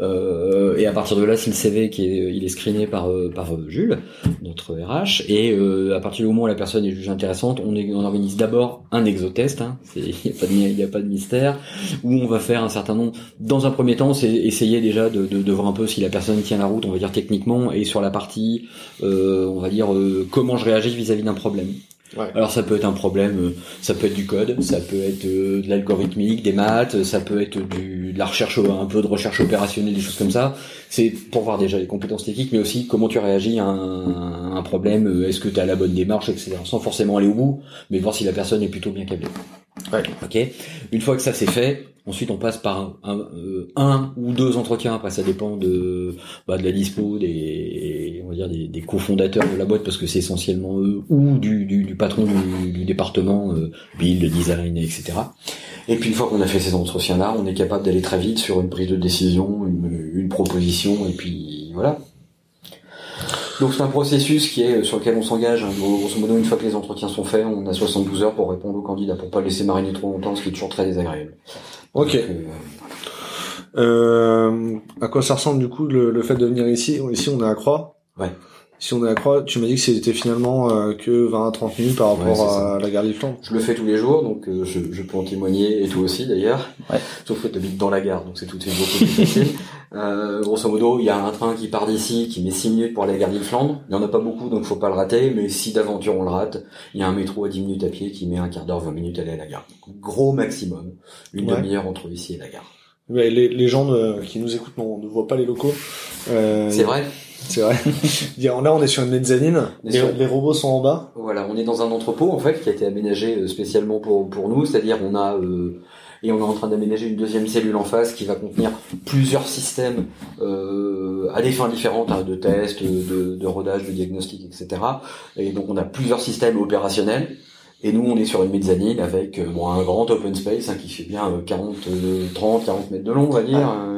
Euh, 0.00 0.76
et 0.76 0.86
à 0.86 0.92
partir 0.92 1.16
de 1.16 1.24
là, 1.24 1.36
si 1.36 1.50
le 1.50 1.54
CV 1.56 1.90
qui 1.90 2.04
est, 2.06 2.32
il 2.34 2.44
est 2.44 2.48
screené 2.48 2.86
par 2.86 3.10
euh, 3.10 3.30
par 3.34 3.52
euh, 3.54 3.64
Jules, 3.68 3.98
notre 4.42 4.74
RH, 4.74 5.22
et 5.28 5.50
euh, 5.52 5.96
à 5.96 6.00
partir 6.00 6.22
du 6.24 6.28
moment 6.28 6.42
où 6.42 6.46
la 6.46 6.54
personne 6.54 6.84
est 6.84 6.92
jugée 6.92 7.10
intéressante, 7.10 7.60
on, 7.64 7.74
est- 7.74 7.92
on 7.92 8.04
organise 8.04 8.36
d'abord 8.36 8.84
un 8.92 9.04
exotest. 9.04 9.60
Hein, 9.60 9.78
il 9.96 10.14
n'y 10.24 10.30
a 10.30 10.34
pas 10.40 10.46
de 10.46 10.84
a 10.84 10.86
pas 10.86 11.00
de 11.00 11.08
mystère, 11.08 11.58
où 12.04 12.14
on 12.14 12.26
va 12.26 12.38
faire 12.38 12.62
un 12.62 12.68
certain 12.68 12.94
nombre. 12.94 13.12
Dans 13.40 13.66
un 13.66 13.70
premier 13.70 13.96
temps, 13.96 14.14
c'est 14.14 14.32
essayer 14.32 14.80
déjà 14.80 15.10
de, 15.10 15.26
de, 15.26 15.42
de 15.42 15.52
voir 15.52 15.66
un 15.66 15.72
peu 15.72 15.86
si 15.86 16.00
la 16.00 16.08
personne 16.10 16.40
tient 16.42 16.58
la 16.58 16.66
route, 16.66 16.86
on 16.86 16.92
va 16.92 16.98
dire 16.98 17.10
techniquement, 17.12 17.72
et 17.72 17.84
sur 17.84 18.00
la 18.00 18.10
partie, 18.10 18.68
euh, 19.02 19.46
on 19.46 19.58
va 19.60 19.68
dire 19.68 19.92
euh, 19.92 20.26
comment 20.30 20.56
je 20.56 20.64
réagis 20.64 20.94
vis-à-vis 20.94 21.22
d'un 21.24 21.34
problème. 21.34 21.68
Alors 22.16 22.50
ça 22.50 22.62
peut 22.62 22.76
être 22.76 22.84
un 22.84 22.92
problème, 22.92 23.38
euh, 23.38 23.56
ça 23.82 23.94
peut 23.94 24.06
être 24.06 24.14
du 24.14 24.26
code, 24.26 24.60
ça 24.62 24.80
peut 24.80 25.00
être 25.00 25.24
euh, 25.26 25.60
de 25.62 25.68
l'algorithmique, 25.68 26.42
des 26.42 26.52
maths, 26.52 27.02
ça 27.04 27.20
peut 27.20 27.40
être 27.42 27.58
du, 27.68 28.12
de 28.12 28.18
la 28.18 28.26
recherche, 28.26 28.58
un 28.58 28.86
peu 28.86 29.02
de 29.02 29.06
recherche 29.06 29.40
opérationnelle, 29.40 29.94
des 29.94 30.00
choses 30.00 30.16
comme 30.16 30.30
ça. 30.30 30.56
C'est 30.88 31.10
pour 31.10 31.42
voir 31.42 31.58
déjà 31.58 31.78
les 31.78 31.86
compétences 31.86 32.24
techniques, 32.24 32.52
mais 32.52 32.58
aussi 32.58 32.86
comment 32.86 33.08
tu 33.08 33.18
réagis 33.18 33.58
à 33.58 33.66
un, 33.66 34.62
problème, 34.62 35.06
euh, 35.06 35.28
est-ce 35.28 35.40
que 35.40 35.48
tu 35.48 35.60
as 35.60 35.66
la 35.66 35.76
bonne 35.76 35.94
démarche, 35.94 36.28
etc. 36.28 36.56
Sans 36.64 36.80
forcément 36.80 37.18
aller 37.18 37.28
au 37.28 37.34
bout, 37.34 37.60
mais 37.90 37.98
voir 37.98 38.14
si 38.14 38.24
la 38.24 38.32
personne 38.32 38.62
est 38.62 38.68
plutôt 38.68 38.90
bien 38.90 39.04
câblée. 39.04 39.28
Ouais. 39.92 40.02
Ok. 40.22 40.38
Une 40.92 41.00
fois 41.00 41.16
que 41.16 41.22
ça 41.22 41.32
c'est 41.32 41.50
fait, 41.50 41.86
ensuite 42.06 42.30
on 42.30 42.36
passe 42.36 42.56
par 42.58 42.78
un, 42.78 42.96
un, 43.04 43.18
euh, 43.18 43.72
un 43.76 44.12
ou 44.16 44.32
deux 44.32 44.56
entretiens. 44.56 44.94
Après 44.94 45.10
ça 45.10 45.22
dépend 45.22 45.56
de 45.56 46.16
bah, 46.46 46.58
de 46.58 46.64
la 46.64 46.72
dispo 46.72 47.18
des 47.18 48.22
on 48.24 48.28
va 48.28 48.34
dire 48.34 48.48
des, 48.48 48.68
des 48.68 48.80
cofondateurs 48.82 49.44
de 49.50 49.56
la 49.56 49.64
boîte 49.64 49.82
parce 49.84 49.96
que 49.96 50.06
c'est 50.06 50.18
essentiellement 50.18 50.78
eux 50.80 51.02
ou 51.08 51.38
du, 51.38 51.64
du, 51.64 51.84
du 51.84 51.94
patron 51.96 52.24
du, 52.24 52.72
du 52.72 52.84
département 52.84 53.52
euh, 53.54 53.70
build, 53.98 54.30
design, 54.30 54.76
etc. 54.76 55.12
Et 55.88 55.96
puis 55.96 56.10
une 56.10 56.14
fois 56.14 56.28
qu'on 56.28 56.42
a 56.42 56.46
fait 56.46 56.60
ces 56.60 56.74
entretiens-là, 56.74 57.34
on 57.38 57.46
est 57.46 57.54
capable 57.54 57.84
d'aller 57.84 58.02
très 58.02 58.18
vite 58.18 58.38
sur 58.38 58.60
une 58.60 58.68
prise 58.68 58.88
de 58.88 58.96
décision, 58.96 59.66
une, 59.66 60.10
une 60.12 60.28
proposition, 60.28 61.08
et 61.08 61.12
puis 61.12 61.70
voilà. 61.72 61.98
Donc 63.60 63.74
c'est 63.74 63.82
un 63.82 63.88
processus 63.88 64.48
qui 64.50 64.62
est 64.62 64.84
sur 64.84 64.98
lequel 64.98 65.16
on 65.16 65.22
s'engage. 65.22 65.64
hein. 65.64 65.70
Grosso 65.76 66.18
modo, 66.20 66.36
une 66.36 66.44
fois 66.44 66.56
que 66.56 66.64
les 66.64 66.74
entretiens 66.76 67.08
sont 67.08 67.24
faits, 67.24 67.44
on 67.44 67.66
a 67.66 67.72
72 67.72 68.22
heures 68.22 68.34
pour 68.34 68.50
répondre 68.50 68.78
aux 68.78 68.82
candidats, 68.82 69.16
pour 69.16 69.30
pas 69.30 69.40
laisser 69.40 69.64
mariner 69.64 69.92
trop 69.92 70.12
longtemps, 70.12 70.36
ce 70.36 70.42
qui 70.42 70.50
est 70.50 70.52
toujours 70.52 70.68
très 70.68 70.84
désagréable. 70.84 71.34
Ok. 71.94 72.12
Donc, 72.12 72.14
euh, 72.16 72.44
Euh, 73.76 74.76
à 75.00 75.08
quoi 75.08 75.22
ça 75.22 75.34
ressemble 75.34 75.58
du 75.60 75.68
coup 75.68 75.86
le, 75.86 76.10
le 76.10 76.22
fait 76.22 76.34
de 76.34 76.46
venir 76.46 76.66
ici? 76.68 77.00
Ici, 77.12 77.28
on 77.30 77.40
est 77.44 77.48
à 77.48 77.54
Croix? 77.54 77.96
Ouais. 78.18 78.30
Si 78.80 78.94
on 78.94 79.04
est 79.04 79.08
à 79.08 79.14
Croix, 79.14 79.42
tu 79.42 79.58
m'as 79.58 79.66
dit 79.66 79.74
que 79.74 79.80
c'était 79.80 80.12
finalement 80.12 80.70
euh, 80.70 80.94
que 80.94 81.26
20 81.26 81.48
à 81.48 81.50
30 81.50 81.78
minutes 81.80 81.96
par 81.96 82.16
rapport 82.16 82.48
à 82.56 82.78
la 82.78 82.90
gare 82.90 83.02
des 83.02 83.12
Flandres. 83.12 83.38
Je 83.42 83.52
le 83.52 83.58
fais 83.58 83.74
tous 83.74 83.84
les 83.84 83.96
jours, 83.96 84.22
donc 84.22 84.46
euh, 84.48 84.64
je, 84.64 84.78
je 84.92 85.02
peux 85.02 85.16
en 85.18 85.24
témoigner, 85.24 85.82
et 85.82 85.88
toi 85.88 86.02
aussi 86.02 86.26
d'ailleurs. 86.26 86.68
Ouais. 86.88 86.98
Sauf 87.26 87.42
que 87.42 87.48
tu 87.48 87.58
habites 87.58 87.76
dans 87.76 87.90
la 87.90 88.00
gare, 88.00 88.24
donc 88.24 88.38
c'est 88.38 88.46
tout 88.46 88.56
de 88.56 88.62
suite 88.62 88.74
beaucoup 88.78 88.98
plus 89.14 89.24
facile. 89.26 89.46
Euh, 89.94 90.42
grosso 90.42 90.68
modo, 90.68 90.98
il 90.98 91.06
y 91.06 91.08
a 91.08 91.16
un 91.24 91.30
train 91.30 91.54
qui 91.54 91.66
part 91.66 91.86
d'ici, 91.86 92.28
qui 92.28 92.42
met 92.42 92.50
6 92.50 92.68
minutes 92.72 92.92
pour 92.92 93.04
aller 93.04 93.14
à 93.14 93.16
la 93.16 93.20
gare 93.20 93.30
d'Île-Flandre. 93.30 93.80
Il 93.88 93.92
y 93.92 93.94
en 93.96 94.02
a 94.02 94.08
pas 94.08 94.18
beaucoup, 94.18 94.50
donc 94.50 94.64
faut 94.64 94.76
pas 94.76 94.88
le 94.90 94.94
rater, 94.94 95.30
mais 95.34 95.48
si 95.48 95.72
d'aventure 95.72 96.14
on 96.14 96.24
le 96.24 96.28
rate, 96.28 96.62
il 96.92 97.00
y 97.00 97.02
a 97.02 97.08
un 97.08 97.14
métro 97.14 97.46
à 97.46 97.48
10 97.48 97.62
minutes 97.62 97.84
à 97.84 97.88
pied 97.88 98.12
qui 98.12 98.26
met 98.26 98.36
un 98.36 98.50
quart 98.50 98.66
d'heure, 98.66 98.80
20 98.80 98.90
minutes 98.90 99.18
à 99.18 99.22
aller 99.22 99.30
à 99.30 99.36
la 99.38 99.46
gare. 99.46 99.66
Donc, 99.86 99.98
gros 99.98 100.32
maximum, 100.34 100.92
une 101.32 101.50
Ouais. 101.50 101.56
demi-heure 101.56 101.86
entre 101.88 102.06
ici 102.12 102.34
et 102.34 102.36
la 102.36 102.48
gare. 102.50 102.66
Les, 103.08 103.30
les 103.48 103.68
gens 103.68 103.86
ne- 103.86 104.20
qui 104.20 104.38
nous 104.40 104.54
écoutent 104.54 104.76
non, 104.76 104.98
ne 104.98 105.06
voient 105.08 105.26
pas 105.26 105.36
les 105.36 105.46
locaux. 105.46 105.72
Euh, 106.30 106.68
C'est 106.70 106.82
vrai 106.82 107.06
C'est 107.48 107.60
vrai. 107.60 107.76
là, 108.38 108.74
on 108.74 108.82
est 108.82 108.86
sur 108.86 109.02
une 109.04 109.10
mezzanine. 109.10 109.68
Les, 109.84 110.26
robots 110.26 110.54
sont 110.54 110.68
en 110.68 110.80
bas. 110.80 111.12
Voilà, 111.14 111.46
on 111.50 111.56
est 111.56 111.64
dans 111.64 111.82
un 111.82 111.90
entrepôt 111.90 112.30
en 112.32 112.38
fait 112.38 112.60
qui 112.62 112.68
a 112.68 112.72
été 112.72 112.86
aménagé 112.86 113.36
euh, 113.36 113.46
spécialement 113.48 114.00
pour 114.00 114.28
pour 114.28 114.48
nous, 114.48 114.66
c'est-à-dire 114.66 114.98
on 115.02 115.14
a 115.14 115.34
euh, 115.36 115.80
et 116.22 116.32
on 116.32 116.38
est 116.38 116.42
en 116.42 116.52
train 116.52 116.68
d'aménager 116.68 117.06
une 117.08 117.16
deuxième 117.16 117.46
cellule 117.46 117.76
en 117.76 117.84
face 117.84 118.12
qui 118.12 118.24
va 118.24 118.34
contenir 118.34 118.70
plusieurs 119.06 119.46
systèmes 119.46 120.06
euh, 120.42 121.28
à 121.32 121.42
des 121.42 121.52
fins 121.52 121.68
différentes 121.68 122.10
hein, 122.10 122.22
de 122.22 122.34
tests, 122.34 122.82
de, 122.82 123.36
de 123.36 123.46
rodage, 123.46 123.84
de 123.84 123.92
diagnostic, 123.92 124.44
etc. 124.44 124.80
Et 125.36 125.52
donc 125.52 125.66
on 125.68 125.76
a 125.76 125.84
plusieurs 125.84 126.20
systèmes 126.20 126.58
opérationnels. 126.60 127.36
Et 127.84 127.92
nous, 127.92 128.02
on 128.04 128.16
est 128.16 128.24
sur 128.24 128.42
une 128.42 128.50
mezzanine 128.50 128.98
avec 128.98 129.38
euh, 129.38 129.46
bon, 129.46 129.68
un 129.68 129.82
grand 129.84 130.10
open 130.10 130.34
space 130.34 130.68
hein, 130.68 130.74
qui 130.80 130.88
fait 130.88 131.04
bien 131.04 131.28
euh, 131.28 131.42
40, 131.46 131.76
euh, 131.88 132.26
30, 132.34 132.64
40 132.66 132.90
mètres 132.90 133.04
de 133.04 133.12
long, 133.12 133.28
on 133.28 133.30
va 133.30 133.42
dire. 133.42 133.58
euh, 133.58 133.97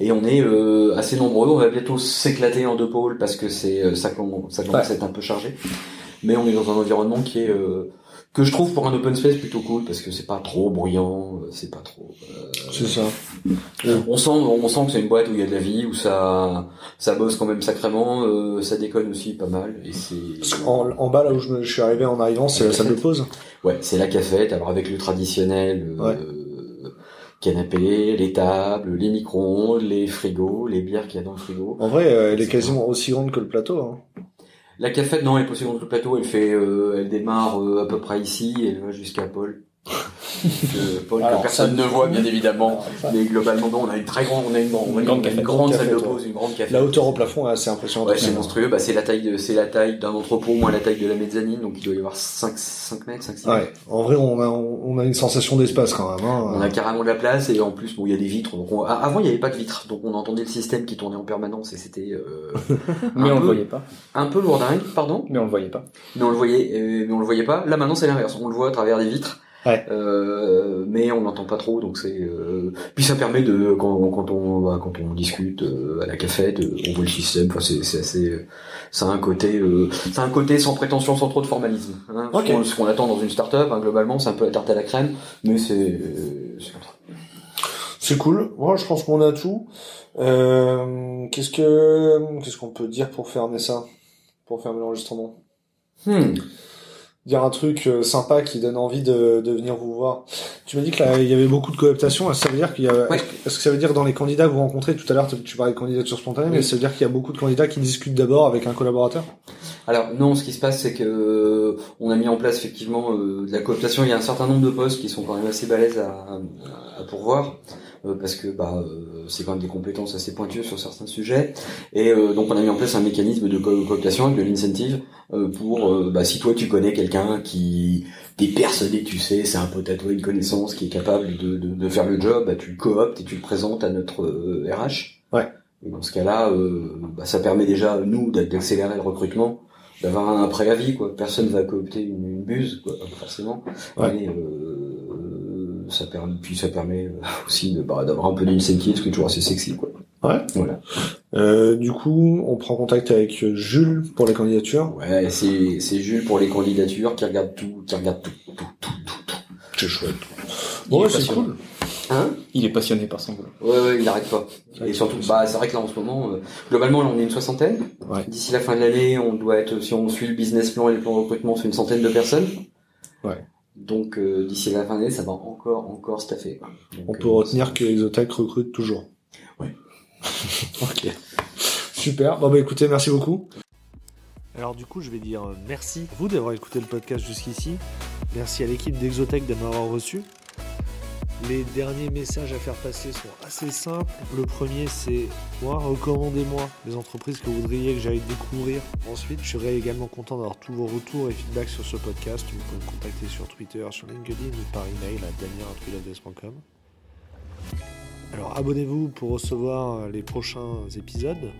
et 0.00 0.12
on 0.12 0.24
est 0.24 0.40
euh, 0.40 0.96
assez 0.96 1.16
nombreux. 1.16 1.48
On 1.48 1.56
va 1.56 1.68
bientôt 1.68 1.98
s'éclater 1.98 2.66
en 2.66 2.76
deux 2.76 2.88
pôles 2.90 3.18
parce 3.18 3.36
que 3.36 3.48
c'est 3.48 3.82
euh, 3.82 3.94
ça, 3.94 4.10
commence- 4.10 4.52
ça 4.54 4.62
commence 4.64 4.90
à 4.90 4.94
être 4.94 5.04
un 5.04 5.08
peu 5.08 5.20
chargé. 5.20 5.54
Mais 6.22 6.36
on 6.36 6.46
est 6.48 6.52
dans 6.52 6.70
un 6.70 6.74
environnement 6.74 7.20
qui 7.22 7.40
est 7.40 7.48
euh, 7.50 7.90
que 8.34 8.44
je 8.44 8.52
trouve 8.52 8.72
pour 8.74 8.86
un 8.86 8.92
open 8.94 9.16
space 9.16 9.36
plutôt 9.36 9.60
cool 9.60 9.84
parce 9.84 10.00
que 10.00 10.10
c'est 10.10 10.26
pas 10.26 10.40
trop 10.44 10.68
bruyant, 10.70 11.40
euh, 11.42 11.48
c'est 11.50 11.70
pas 11.70 11.80
trop. 11.82 12.10
euh, 12.30 12.52
C'est 12.72 12.86
ça. 12.86 13.00
on 14.06 14.16
sent, 14.16 14.30
on 14.30 14.68
sent 14.68 14.80
que 14.86 14.92
c'est 14.92 15.00
une 15.00 15.08
boîte 15.08 15.28
où 15.28 15.32
il 15.34 15.40
y 15.40 15.42
a 15.42 15.46
de 15.46 15.52
la 15.52 15.58
vie, 15.58 15.86
où 15.86 15.94
ça, 15.94 16.68
ça 16.98 17.14
bosse 17.14 17.36
quand 17.36 17.46
même 17.46 17.62
sacrément, 17.62 18.24
euh, 18.24 18.60
ça 18.62 18.76
déconne 18.76 19.10
aussi 19.10 19.32
pas 19.34 19.46
mal. 19.46 19.76
Et 19.84 19.92
c'est, 19.92 20.14
En, 20.66 20.90
en 20.98 21.08
bas, 21.08 21.24
là 21.24 21.32
où 21.32 21.38
je, 21.40 21.48
me- 21.52 21.62
je 21.62 21.72
suis 21.72 21.82
arrivé 21.82 22.04
en 22.04 22.20
arrivant, 22.20 22.48
c'est 22.48 22.64
la 22.66 22.72
salle 22.72 22.88
de 22.88 22.94
pause. 22.94 23.24
ouais, 23.64 23.78
c'est 23.80 23.98
la 23.98 24.06
cafette. 24.08 24.52
Alors 24.52 24.68
avec 24.68 24.90
le 24.90 24.98
traditionnel. 24.98 25.94
euh, 26.00 26.14
Canapé, 27.40 28.16
les 28.16 28.32
tables, 28.32 28.96
les 28.96 29.10
micro-ondes, 29.10 29.82
les 29.82 30.08
frigos, 30.08 30.66
les 30.66 30.82
bières 30.82 31.06
qu'il 31.06 31.20
y 31.20 31.22
a 31.22 31.24
dans 31.24 31.32
le 31.32 31.38
frigo. 31.38 31.76
En 31.78 31.88
vrai, 31.88 32.12
euh, 32.12 32.32
elle 32.32 32.40
est 32.40 32.48
quasiment 32.48 32.88
aussi 32.88 33.12
grande 33.12 33.30
que 33.30 33.38
le 33.38 33.46
plateau. 33.46 33.80
Hein. 33.80 34.00
La 34.80 34.90
cafette, 34.90 35.22
non, 35.22 35.36
elle 35.36 35.44
est 35.44 35.46
pas 35.46 35.52
aussi 35.52 35.64
grande 35.64 35.76
que 35.76 35.82
le 35.82 35.88
plateau. 35.88 36.16
Elle 36.16 36.24
fait, 36.24 36.52
euh, 36.52 36.96
elle 36.98 37.08
démarre 37.08 37.62
euh, 37.62 37.82
à 37.84 37.86
peu 37.86 38.00
près 38.00 38.20
ici, 38.20 38.56
et 38.60 38.70
elle 38.70 38.80
va 38.80 38.90
jusqu'à 38.90 39.28
Paul. 39.28 39.62
Que 40.42 41.00
Paul 41.00 41.22
Alors, 41.22 41.38
que 41.38 41.42
personne 41.42 41.74
ne 41.74 41.82
voit 41.82 42.06
bien 42.06 42.22
évidemment, 42.24 42.84
Ça, 43.00 43.10
mais 43.12 43.24
globalement 43.24 43.68
non, 43.68 43.84
on 43.86 43.90
a 43.90 43.96
une 43.96 44.04
très 44.04 44.24
grande, 44.24 44.44
on 44.50 44.54
a 44.54 44.60
une, 44.60 44.68
grande- 44.70 44.88
une 44.98 45.04
grande 45.04 45.16
une 45.18 45.22
cafette. 45.24 45.42
grande 45.42 45.74
salle 45.74 45.90
de 45.90 45.94
pause, 45.96 46.24
une 46.26 46.32
grande 46.32 46.50
cafette. 46.52 46.70
La 46.70 46.82
hauteur 46.84 47.06
au 47.06 47.12
plafond 47.12 47.48
est 47.48 47.52
assez 47.52 47.70
impressionnante. 47.70 48.10
Ouais, 48.10 48.18
c'est 48.18 48.30
monstrueux. 48.34 48.68
Bah, 48.68 48.78
c'est 48.78 48.92
la 48.92 49.02
taille 49.02 49.22
de, 49.22 49.36
c'est 49.36 49.54
la 49.54 49.66
taille 49.66 49.98
d'un 49.98 50.10
entrepôt 50.10 50.52
moins 50.54 50.70
la 50.70 50.80
taille 50.80 50.98
de 51.00 51.06
la 51.08 51.14
mezzanine, 51.14 51.60
donc 51.60 51.74
il 51.78 51.84
doit 51.84 51.94
y 51.94 51.98
avoir 51.98 52.14
5, 52.14 52.52
5 52.56 53.06
mètres, 53.06 53.24
5, 53.24 53.38
6 53.38 53.46
mètres. 53.48 53.58
Ouais. 53.60 53.72
En 53.88 54.02
vrai, 54.02 54.16
on 54.16 54.40
a, 54.40 54.46
on 54.48 54.98
a 54.98 55.04
une 55.04 55.14
sensation 55.14 55.56
d'espace 55.56 55.92
quand 55.94 56.14
même. 56.16 56.24
Hein. 56.24 56.52
On 56.54 56.60
a 56.60 56.68
carrément 56.68 57.00
de 57.02 57.08
la 57.08 57.14
place 57.14 57.48
et 57.50 57.60
en 57.60 57.70
plus 57.70 57.96
bon 57.96 58.06
il 58.06 58.12
y 58.12 58.14
a 58.14 58.18
des 58.18 58.26
vitres 58.26 58.56
donc 58.56 58.70
on- 58.70 58.82
avant 58.84 59.20
il 59.20 59.22
n'y 59.24 59.28
avait 59.30 59.38
pas 59.38 59.48
de 59.50 59.56
vitres 59.56 59.86
donc 59.88 60.00
on 60.04 60.14
entendait 60.14 60.42
le 60.42 60.48
système 60.48 60.84
qui 60.84 60.96
tournait 60.96 61.16
en 61.16 61.24
permanence 61.24 61.72
et 61.72 61.76
c'était 61.76 62.10
euh, 62.12 62.52
Mais 63.16 63.28
un 63.30 63.32
on 63.32 63.34
le 63.36 63.40
peu- 63.40 63.46
voyait 63.46 63.64
pas. 63.64 63.82
un 64.14 64.26
peu 64.26 64.40
lourdingue 64.40 64.80
pardon 64.94 65.24
Mais 65.30 65.38
on 65.38 65.44
le 65.44 65.50
voyait 65.50 65.68
pas. 65.68 65.84
mais 66.16 66.22
on 66.22 66.30
le 66.30 66.36
voyait 66.36 66.70
euh, 66.74 67.04
mais 67.08 67.12
on 67.12 67.18
le 67.18 67.24
voyait 67.24 67.44
pas 67.44 67.64
là 67.66 67.76
maintenant 67.76 67.94
c'est 67.94 68.06
l'inverse 68.06 68.36
on 68.40 68.48
le 68.48 68.54
voit 68.54 68.68
à 68.68 68.72
travers 68.72 68.98
des 68.98 69.08
vitres 69.08 69.40
Ouais. 69.68 69.86
Euh, 69.90 70.84
mais 70.88 71.12
on 71.12 71.20
n'entend 71.20 71.44
pas 71.44 71.58
trop 71.58 71.80
donc 71.80 71.98
c'est 71.98 72.18
euh, 72.20 72.72
puis 72.94 73.04
ça 73.04 73.14
permet 73.14 73.42
de 73.42 73.74
quand, 73.78 74.10
quand 74.10 74.30
on 74.30 74.60
bah, 74.60 74.80
quand 74.82 74.92
on 75.00 75.14
discute 75.14 75.62
euh, 75.62 76.00
à 76.02 76.06
la 76.06 76.16
cafette 76.16 76.58
euh, 76.60 76.74
on 76.88 76.92
voit 76.94 77.04
le 77.04 77.10
système 77.10 77.48
enfin 77.50 77.60
c'est 77.60 77.84
c'est 77.84 78.00
assez 78.00 78.30
euh, 78.30 78.46
ça 78.90 79.06
a 79.06 79.10
un 79.10 79.18
côté 79.18 79.58
euh, 79.58 79.90
c'est 79.92 80.18
un 80.20 80.30
côté 80.30 80.58
sans 80.58 80.74
prétention 80.74 81.16
sans 81.16 81.28
trop 81.28 81.42
de 81.42 81.46
formalisme 81.46 81.94
hein. 82.08 82.30
Ok. 82.32 82.46
ce 82.64 82.74
qu'on- 82.74 82.86
attend 82.86 83.06
dans 83.06 83.20
une 83.20 83.30
start-up 83.30 83.68
hein, 83.70 83.78
globalement 83.80 84.18
c'est 84.18 84.30
un 84.30 84.32
peu 84.32 84.46
la 84.46 84.50
tarte 84.50 84.70
à 84.70 84.74
la 84.74 84.82
crème 84.82 85.14
mais 85.44 85.58
c'est 85.58 85.74
euh, 85.74 86.56
c'est 86.58 86.72
comme 86.72 86.82
ça 86.82 86.94
C'est 88.00 88.16
cool. 88.16 88.52
Moi, 88.56 88.76
je 88.76 88.86
pense 88.86 89.02
qu'on 89.04 89.20
a 89.20 89.32
tout. 89.32 89.66
Euh, 90.18 91.26
qu'est-ce 91.30 91.50
que, 91.50 92.40
qu'est-ce 92.42 92.56
qu'on 92.56 92.70
peut 92.70 92.88
dire 92.88 93.10
pour 93.10 93.28
fermer 93.28 93.58
ça, 93.58 93.84
pour 94.46 94.62
fermer 94.62 94.80
l'enregistrement? 94.80 95.42
Hmm. 96.06 96.32
Dire 97.28 97.44
un 97.44 97.50
truc 97.50 97.86
euh, 97.86 98.02
sympa 98.02 98.40
qui 98.40 98.58
donne 98.58 98.78
envie 98.78 99.02
de, 99.02 99.42
de 99.44 99.52
venir 99.52 99.76
vous 99.76 99.92
voir. 99.92 100.24
Tu 100.64 100.78
m'as 100.78 100.82
dit 100.82 100.90
que 100.90 101.02
là, 101.02 101.18
il 101.18 101.28
y 101.28 101.34
avait 101.34 101.46
beaucoup 101.46 101.70
de 101.70 101.76
cooptation. 101.76 102.30
Est-ce 102.30 102.40
que 102.40 102.46
Ça 102.46 102.50
veut 102.52 102.56
dire 102.56 102.72
qu'il 102.74 102.86
y 102.86 102.88
a, 102.88 103.06
Ouais. 103.10 103.18
est-ce 103.44 103.56
que- 103.58 103.62
ça 103.62 103.70
veut 103.70 103.76
dire 103.76 103.92
dans 103.92 104.04
les 104.04 104.14
candidats 104.14 104.46
que 104.46 104.52
vous 104.52 104.60
rencontrez 104.60 104.96
tout 104.96 105.04
à 105.10 105.12
l'heure, 105.14 105.26
tu- 105.44 105.56
parlais 105.58 105.74
de 105.74 105.78
candidature 105.78 106.16
spontanée, 106.18 106.48
mais 106.50 106.58
Oui. 106.58 106.64
ça 106.64 106.76
veut 106.76 106.80
dire 106.80 106.90
qu'il 106.92 107.02
y 107.02 107.04
a 107.04 107.12
beaucoup 107.12 107.32
de 107.34 107.38
candidats 107.38 107.68
qui 107.68 107.80
discutent 107.80 108.14
d'abord 108.14 108.46
avec 108.46 108.66
un 108.66 108.72
collaborateur? 108.72 109.24
Alors 109.86 110.06
non, 110.18 110.34
ce 110.34 110.42
qui 110.42 110.54
se 110.54 110.58
passe, 110.58 110.80
c'est 110.80 110.94
que 110.94 111.04
euh, 111.04 111.76
on 112.00 112.10
a 112.10 112.16
mis 112.16 112.28
en 112.28 112.36
place 112.36 112.56
effectivement 112.56 113.12
euh, 113.12 113.44
de 113.46 113.52
la 113.52 113.60
cooptation. 113.60 114.04
Il 114.04 114.08
y 114.08 114.12
a 114.12 114.16
un 114.16 114.22
certain 114.22 114.46
nombre 114.46 114.64
de 114.64 114.70
postes 114.70 114.98
qui 115.00 115.10
sont 115.10 115.22
quand 115.22 115.34
même 115.34 115.46
assez 115.48 115.66
balèzes 115.66 115.98
à, 115.98 116.08
à 116.98 117.04
pourvoir. 117.10 117.56
Euh, 118.06 118.14
parce 118.14 118.34
que 118.36 118.48
bah 118.48 118.84
euh, 118.86 119.24
c'est 119.28 119.44
quand 119.44 119.52
même 119.52 119.60
des 119.60 119.66
compétences 119.68 120.14
assez 120.14 120.34
pointues 120.34 120.62
sur 120.64 120.78
certains 120.78 121.06
sujets 121.06 121.54
et 121.92 122.10
euh, 122.10 122.32
donc 122.34 122.48
on 122.50 122.56
a 122.56 122.60
mis 122.62 122.68
en 122.68 122.76
place 122.76 122.94
un 122.94 123.00
mécanisme 123.00 123.48
de 123.48 123.58
co- 123.58 123.84
cooptation 123.84 124.26
avec 124.26 124.36
de 124.38 124.42
l'incentive 124.42 125.00
euh, 125.32 125.48
pour 125.48 126.10
bah, 126.10 126.24
si 126.24 126.38
toi 126.38 126.54
tu 126.54 126.68
connais 126.68 126.92
quelqu'un 126.92 127.40
qui 127.42 128.04
t'es 128.36 128.46
persuadé 128.48 129.02
tu 129.02 129.18
sais 129.18 129.44
c'est 129.44 129.58
un 129.58 129.66
pote 129.66 129.88
à 129.90 129.96
toi 129.96 130.12
une 130.12 130.22
connaissance 130.22 130.74
qui 130.74 130.86
est 130.86 130.90
capable 130.90 131.36
de, 131.36 131.56
de, 131.56 131.68
de 131.68 131.88
faire 131.88 132.08
le 132.08 132.20
job 132.20 132.44
bah, 132.46 132.54
tu 132.54 132.70
le 132.70 132.76
cooptes 132.76 133.20
et 133.20 133.24
tu 133.24 133.34
le 133.36 133.40
présentes 133.40 133.82
à 133.84 133.90
notre 133.90 134.24
RH 134.26 135.16
Ouais. 135.32 135.48
et 135.86 135.90
dans 135.90 136.00
ce 136.02 136.12
cas-là 136.12 136.50
euh, 136.50 136.92
bah, 137.16 137.24
ça 137.26 137.40
permet 137.40 137.66
déjà 137.66 138.00
nous 138.04 138.30
d'a- 138.30 138.44
d'accélérer 138.44 138.94
le 138.94 139.02
recrutement 139.02 139.60
d'avoir 140.00 140.28
un 140.28 140.46
préavis 140.48 140.94
quoi 140.94 141.14
personne 141.16 141.48
va 141.48 141.64
coopter 141.64 142.00
une, 142.02 142.24
une 142.24 142.42
buse 142.44 142.80
quoi 142.84 142.94
forcément 143.18 143.64
Ouais. 143.96 144.14
mais 144.14 144.28
euh, 144.28 144.77
ça 145.90 146.06
permet 146.06 146.34
puis 146.40 146.56
ça 146.56 146.68
permet 146.68 147.06
euh, 147.06 147.20
aussi 147.46 147.74
de, 147.74 147.82
bah, 147.82 148.04
d'avoir 148.04 148.26
un 148.26 148.34
peu 148.34 148.44
d'incentive 148.46 148.96
ce 148.96 149.02
qui 149.02 149.08
est 149.08 149.12
toujours 149.12 149.26
assez 149.26 149.40
sexy 149.40 149.76
quoi 149.76 149.88
Ouais. 150.24 150.40
voilà 150.56 150.80
Euh, 151.34 151.76
du 151.76 151.92
coup, 151.92 152.42
on 152.44 152.56
prend 152.56 152.74
contact 152.74 153.12
avec 153.12 153.44
Jules 153.54 154.02
pour 154.16 154.26
la 154.26 154.32
candidature. 154.32 154.96
ouais 154.96 155.30
c'est 155.30 155.78
c'est 155.80 156.00
Jules 156.00 156.24
pour 156.24 156.38
les 156.40 156.48
candidatures 156.48 157.14
qui 157.14 157.24
regarde 157.24 157.54
tout 157.54 157.84
qui 157.86 157.94
regarde 157.94 158.20
tout 158.22 158.30
tout 158.46 158.54
tout 158.80 158.90
tout, 159.06 159.12
tout. 159.26 159.36
C'est 159.76 159.86
chouette. 159.88 160.14
Il 160.86 160.90
Bon, 160.90 161.00
est 161.00 161.04
ouais, 161.04 161.10
c'est 161.20 161.32
cool. 161.32 161.54
hein? 162.10 162.30
Il 162.52 162.64
est 162.64 162.70
passionné 162.70 163.06
par 163.06 163.20
son 163.20 163.34
boulot. 163.34 163.48
ouais 163.60 163.78
ouais 163.80 163.98
il 164.00 164.08
arrête 164.08 164.28
pas 164.28 164.44
et 164.84 164.92
surtout 164.92 165.18
bah 165.28 165.46
c'est 165.46 165.56
vrai 165.58 165.68
que 165.68 165.74
là 165.74 165.80
en 165.80 165.86
ce 165.86 165.94
moment 165.94 166.30
euh, 166.32 166.40
globalement 166.70 167.02
là 167.02 167.10
on 167.14 167.18
est 167.20 167.22
une 167.24 167.30
soixantaine 167.30 167.78
Ouais. 168.08 168.24
d'ici 168.26 168.50
la 168.52 168.58
fin 168.60 168.74
de 168.74 168.80
l'année 168.80 169.18
on 169.18 169.34
doit 169.34 169.58
être 169.58 169.78
si 169.80 169.92
on 169.94 170.08
suit 170.08 170.26
le 170.26 170.34
business 170.34 170.70
plan 170.70 170.88
et 170.88 170.94
les 170.94 170.98
plans 170.98 171.14
de 171.14 171.20
recrutement 171.20 171.54
c'est 171.56 171.64
une 171.66 171.72
centaine 171.74 172.02
de 172.02 172.08
personnes 172.08 172.46
Ouais. 173.22 173.44
Donc 173.76 174.18
euh, 174.18 174.46
d'ici 174.46 174.70
la 174.70 174.84
fin 174.84 174.96
de 174.96 175.00
l'année 175.00 175.14
ça 175.14 175.22
va 175.22 175.32
encore 175.32 175.90
encore 175.90 176.20
staffer 176.20 176.58
quoi. 176.58 176.68
Donc, 176.96 177.04
On 177.08 177.12
peut 177.12 177.28
euh, 177.28 177.32
retenir 177.32 177.74
que 177.74 177.84
Exotech 177.84 178.32
recrute 178.32 178.72
toujours. 178.72 179.04
Ouais. 179.60 179.74
ok. 180.82 181.08
Super. 181.92 182.38
Bon 182.38 182.50
bah 182.50 182.58
écoutez, 182.58 182.88
merci 182.88 183.10
beaucoup. 183.10 183.48
Alors 184.56 184.74
du 184.74 184.86
coup, 184.86 185.00
je 185.00 185.10
vais 185.10 185.20
dire 185.20 185.44
euh, 185.44 185.54
merci 185.68 186.08
à 186.10 186.14
vous 186.18 186.26
d'avoir 186.26 186.52
écouté 186.52 186.80
le 186.80 186.86
podcast 186.86 187.24
jusqu'ici. 187.24 187.76
Merci 188.34 188.64
à 188.64 188.66
l'équipe 188.66 188.98
d'Exotech 188.98 189.46
de 189.46 189.54
m'avoir 189.54 189.88
reçu. 189.88 190.22
Les 191.46 191.62
derniers 191.62 192.10
messages 192.10 192.52
à 192.52 192.58
faire 192.58 192.74
passer 192.74 193.12
sont 193.12 193.28
assez 193.46 193.70
simples. 193.70 194.12
Le 194.36 194.44
premier, 194.44 194.88
c'est 194.88 195.28
moi, 195.62 195.78
recommandez-moi 195.78 196.68
les 196.84 196.96
entreprises 196.96 197.38
que 197.38 197.46
vous 197.46 197.62
voudriez 197.62 197.94
que 197.94 198.00
j'aille 198.00 198.20
découvrir. 198.28 198.82
Ensuite, 199.08 199.40
je 199.42 199.50
serais 199.50 199.76
également 199.76 200.08
content 200.08 200.36
d'avoir 200.36 200.56
tous 200.56 200.72
vos 200.72 200.86
retours 200.86 201.28
et 201.28 201.32
feedbacks 201.32 201.68
sur 201.68 201.84
ce 201.84 201.96
podcast. 201.96 202.44
Vous 202.52 202.58
pouvez 202.58 202.84
me 202.84 202.90
contacter 202.90 203.26
sur 203.28 203.46
Twitter, 203.46 203.86
sur 203.90 204.08
LinkedIn 204.08 204.48
ou 204.48 204.72
par 204.72 204.82
email 204.82 205.18
à 205.18 205.30
damien.com. 205.40 206.54
Alors 208.34 208.56
abonnez-vous 208.58 209.08
pour 209.08 209.30
recevoir 209.30 209.94
euh, 209.94 210.10
les 210.10 210.22
prochains 210.22 210.88
épisodes. 210.96 211.52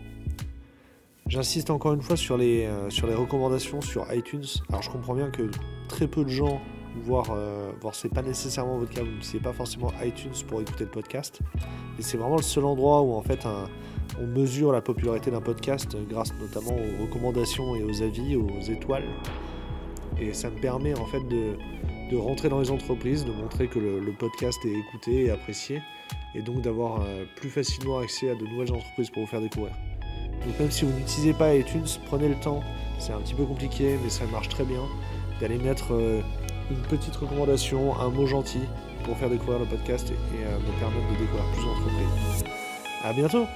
J'insiste 1.27 1.71
encore 1.71 1.95
une 1.95 2.03
fois 2.03 2.17
sur 2.17 2.37
les, 2.37 2.65
euh, 2.67 2.91
sur 2.91 3.07
les 3.07 3.15
recommandations 3.15 3.81
sur 3.81 4.13
iTunes. 4.13 4.45
Alors 4.69 4.83
je 4.83 4.91
comprends 4.91 5.15
bien 5.15 5.31
que 5.31 5.51
très 5.89 6.09
peu 6.09 6.25
de 6.25 6.31
gens, 6.31 6.61
voire, 6.97 7.29
euh, 7.31 7.71
voire 7.81 7.95
c'est 7.95 8.09
pas 8.09 8.23
nécessairement 8.23 8.79
votre 8.79 8.93
cas, 8.93 9.03
vous 9.03 9.11
n'utilisez 9.11 9.41
pas 9.41 9.53
forcément 9.53 9.93
iTunes 10.05 10.33
pour 10.47 10.61
écouter 10.61 10.85
le 10.85 10.91
podcast. 10.91 11.41
Et 11.99 12.03
c'est 12.03 12.17
vraiment 12.17 12.37
le 12.37 12.43
seul 12.43 12.65
endroit 12.65 13.03
où 13.03 13.15
en 13.15 13.23
fait 13.23 13.47
on 14.21 14.27
mesure 14.27 14.73
la 14.73 14.81
popularité 14.81 15.31
d'un 15.31 15.41
podcast 15.41 15.95
euh, 15.95 16.05
grâce 16.09 16.33
notamment 16.41 16.77
aux 16.77 17.03
recommandations 17.03 17.77
et 17.77 17.83
aux 17.83 18.03
avis, 18.03 18.37
aux 18.37 18.61
étoiles. 18.61 19.05
Et 20.21 20.33
ça 20.33 20.51
me 20.51 20.61
permet 20.61 20.99
en 20.99 21.07
fait 21.07 21.23
de, 21.29 22.17
rentrer 22.17 22.49
dans 22.49 22.61
les 22.61 22.71
entreprises, 22.71 23.25
de 23.25 23.33
montrer 23.33 23.69
que 23.69 23.79
le, 23.79 24.01
le 24.01 24.13
podcast 24.13 24.59
est 24.65 24.73
écouté 24.73 25.25
et 25.27 25.31
apprécié, 25.31 25.83
et 26.35 26.43
donc 26.43 26.63
d'avoir 26.63 27.03
euh, 27.03 27.25
plus 27.37 27.51
facilement 27.51 27.99
accès 27.99 28.31
à 28.31 28.35
de 28.35 28.45
nouvelles 28.45 28.73
entreprises 28.73 29.11
pour 29.11 29.23
vous 29.23 29.29
faire 29.29 29.41
découvrir. 29.41 29.75
Donc 30.47 30.59
même 30.59 30.71
si 30.71 30.85
vous 30.85 30.93
n'utilisez 30.93 31.33
pas 31.33 31.55
iTunes, 31.55 31.87
prenez 32.07 32.29
le 32.29 32.35
temps, 32.37 32.63
c'est 32.99 33.13
un 33.13 33.21
petit 33.21 33.35
peu 33.35 33.45
compliqué, 33.45 33.97
mais 34.03 34.11
ça 34.11 34.25
marche 34.27 34.49
très 34.49 34.65
bien, 34.65 34.83
d'aller 35.41 35.59
mettre 35.59 35.93
euh, 35.93 36.21
une 36.71 36.83
petite 36.83 37.17
recommandation, 37.17 37.99
un 38.01 38.09
mot 38.09 38.27
gentil 38.27 38.63
pour 39.05 39.17
faire 39.17 39.31
découvrir 39.31 39.59
le 39.61 39.67
podcast 39.67 40.11
et, 40.11 40.15
et, 40.15 40.45
euh, 40.45 40.59
me 40.59 40.81
permettre 40.81 41.13
de 41.13 41.19
découvrir 41.19 41.45
plus 41.53 41.65
d'entreprises. 41.65 42.45
A 43.05 43.13
bientôt 43.13 43.47